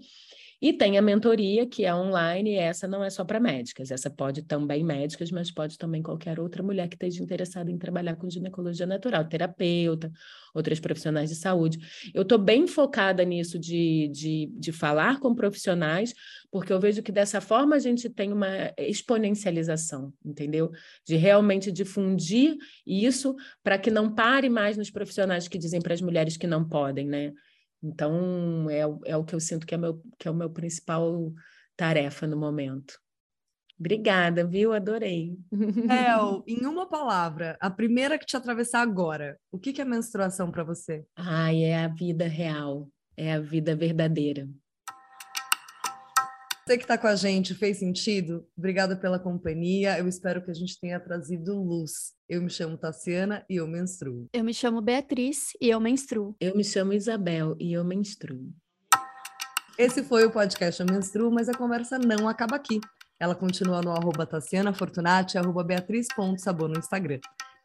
E 0.61 0.73
tem 0.73 0.99
a 0.99 1.03
mentoria, 1.03 1.67
que 1.67 1.85
é 1.87 1.95
online, 1.95 2.53
e 2.53 2.57
essa 2.57 2.87
não 2.87 3.03
é 3.03 3.09
só 3.09 3.25
para 3.25 3.41
médicas, 3.41 3.91
essa 3.91 4.11
pode 4.11 4.43
também 4.43 4.85
médicas, 4.85 5.31
mas 5.31 5.51
pode 5.51 5.79
também 5.79 6.03
qualquer 6.03 6.39
outra 6.39 6.63
mulher 6.63 6.87
que 6.89 6.97
esteja 6.97 7.23
interessada 7.23 7.71
em 7.71 7.79
trabalhar 7.79 8.17
com 8.17 8.29
ginecologia 8.29 8.87
natural, 8.87 9.25
terapeuta, 9.25 10.13
outras 10.55 10.79
profissionais 10.79 11.31
de 11.31 11.37
saúde. 11.37 11.79
Eu 12.13 12.23
estou 12.23 12.37
bem 12.37 12.67
focada 12.67 13.25
nisso 13.25 13.59
de, 13.59 14.09
de, 14.13 14.51
de 14.53 14.71
falar 14.71 15.19
com 15.19 15.35
profissionais, 15.35 16.13
porque 16.51 16.73
eu 16.73 16.79
vejo 16.79 17.03
que 17.03 17.13
dessa 17.13 17.41
forma 17.41 17.77
a 17.77 17.79
gente 17.79 18.11
tem 18.11 18.31
uma 18.31 18.73
exponencialização, 18.77 20.13
entendeu? 20.23 20.71
De 21.07 21.17
realmente 21.17 21.73
difundir 21.73 22.57
isso 22.87 23.35
para 23.63 23.79
que 23.79 23.91
não 23.91 24.15
pare 24.15 24.51
mais 24.51 24.77
nos 24.77 24.91
profissionais 24.91 25.49
que 25.49 25.59
dizem 25.59 25.81
para 25.81 25.95
as 25.95 26.03
mulheres 26.03 26.37
que 26.37 26.47
não 26.47 26.69
podem, 26.69 27.07
né? 27.07 27.33
Então, 27.83 28.69
é, 28.69 28.81
é 29.07 29.17
o 29.17 29.25
que 29.25 29.35
eu 29.35 29.41
sinto 29.41 29.67
que 29.67 29.75
é, 29.75 29.79
meu, 29.79 30.03
que 30.19 30.29
é 30.29 30.31
o 30.31 30.35
meu 30.35 30.51
principal 30.51 31.33
tarefa 31.77 32.27
no 32.27 32.37
momento. 32.37 32.99
Obrigada, 33.79 34.47
viu? 34.47 34.75
Adorei. 34.75 35.39
El, 35.51 36.45
em 36.47 36.67
uma 36.67 36.87
palavra, 36.87 37.57
a 37.59 37.71
primeira 37.71 38.19
que 38.19 38.27
te 38.27 38.37
atravessar 38.37 38.83
agora, 38.83 39.39
o 39.51 39.59
que, 39.59 39.73
que 39.73 39.81
é 39.81 39.85
menstruação 39.87 40.51
para 40.51 40.63
você? 40.63 41.03
Ai, 41.17 41.65
é 41.65 41.83
a 41.83 41.89
vida 41.89 42.27
real, 42.27 42.91
é 43.17 43.33
a 43.33 43.41
vida 43.41 43.75
verdadeira. 43.75 44.47
Você 46.67 46.77
que 46.77 46.85
está 46.85 46.97
com 46.97 47.07
a 47.07 47.17
gente, 47.17 47.55
fez 47.55 47.79
sentido? 47.79 48.47
Obrigada 48.57 48.97
pela 48.97 49.19
companhia. 49.19 49.99
Eu 49.99 50.07
espero 50.07 50.45
que 50.45 50.51
a 50.51 50.55
gente 50.55 50.79
tenha 50.79 51.01
trazido 51.01 51.61
luz. 51.61 52.13
Eu 52.29 52.43
me 52.43 52.51
chamo 52.51 52.79
Tassiana 52.79 53.45
e 53.51 53.57
eu 53.57 53.67
menstruo. 53.67 54.29
Eu 54.33 54.45
me 54.45 54.55
chamo 54.55 54.81
Beatriz 54.81 55.49
e 55.61 55.69
eu 55.69 55.81
menstruo. 55.81 56.37
Eu 56.41 56.57
me 56.57 56.63
chamo 56.63 56.93
Isabel 56.93 57.57
e 57.59 57.73
eu 57.73 57.85
menstruo. 57.85 58.53
Esse 59.77 60.05
foi 60.05 60.25
o 60.27 60.31
podcast 60.31 60.81
Eu 60.81 60.87
Menstruo, 60.87 61.31
mas 61.31 61.49
a 61.49 61.55
conversa 61.55 61.99
não 61.99 62.29
acaba 62.29 62.57
aqui. 62.57 62.81
Ela 63.19 63.35
continua 63.35 63.81
no 63.81 63.93
arroba 63.93 64.27
Tassiana 64.27 64.75
Fortunati, 64.75 65.39
arroba 65.39 65.65
Beatriz.sabor 65.65 66.69
no 66.69 66.79
Instagram. 66.79 67.19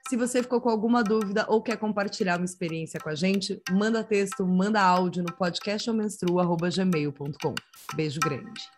Se 0.08 0.16
você 0.16 0.42
ficou 0.42 0.62
com 0.62 0.70
alguma 0.70 1.04
dúvida 1.04 1.46
ou 1.50 1.62
quer 1.62 1.76
compartilhar 1.78 2.38
uma 2.38 2.46
experiência 2.46 2.98
com 3.00 3.10
a 3.10 3.16
gente, 3.16 3.62
manda 3.70 4.02
texto, 4.04 4.46
manda 4.46 4.82
áudio 4.82 5.24
no 5.24 5.34
podcastyomenstruo.gmail.com. 5.36 7.56
Beijo 7.96 8.20
grande. 8.20 8.75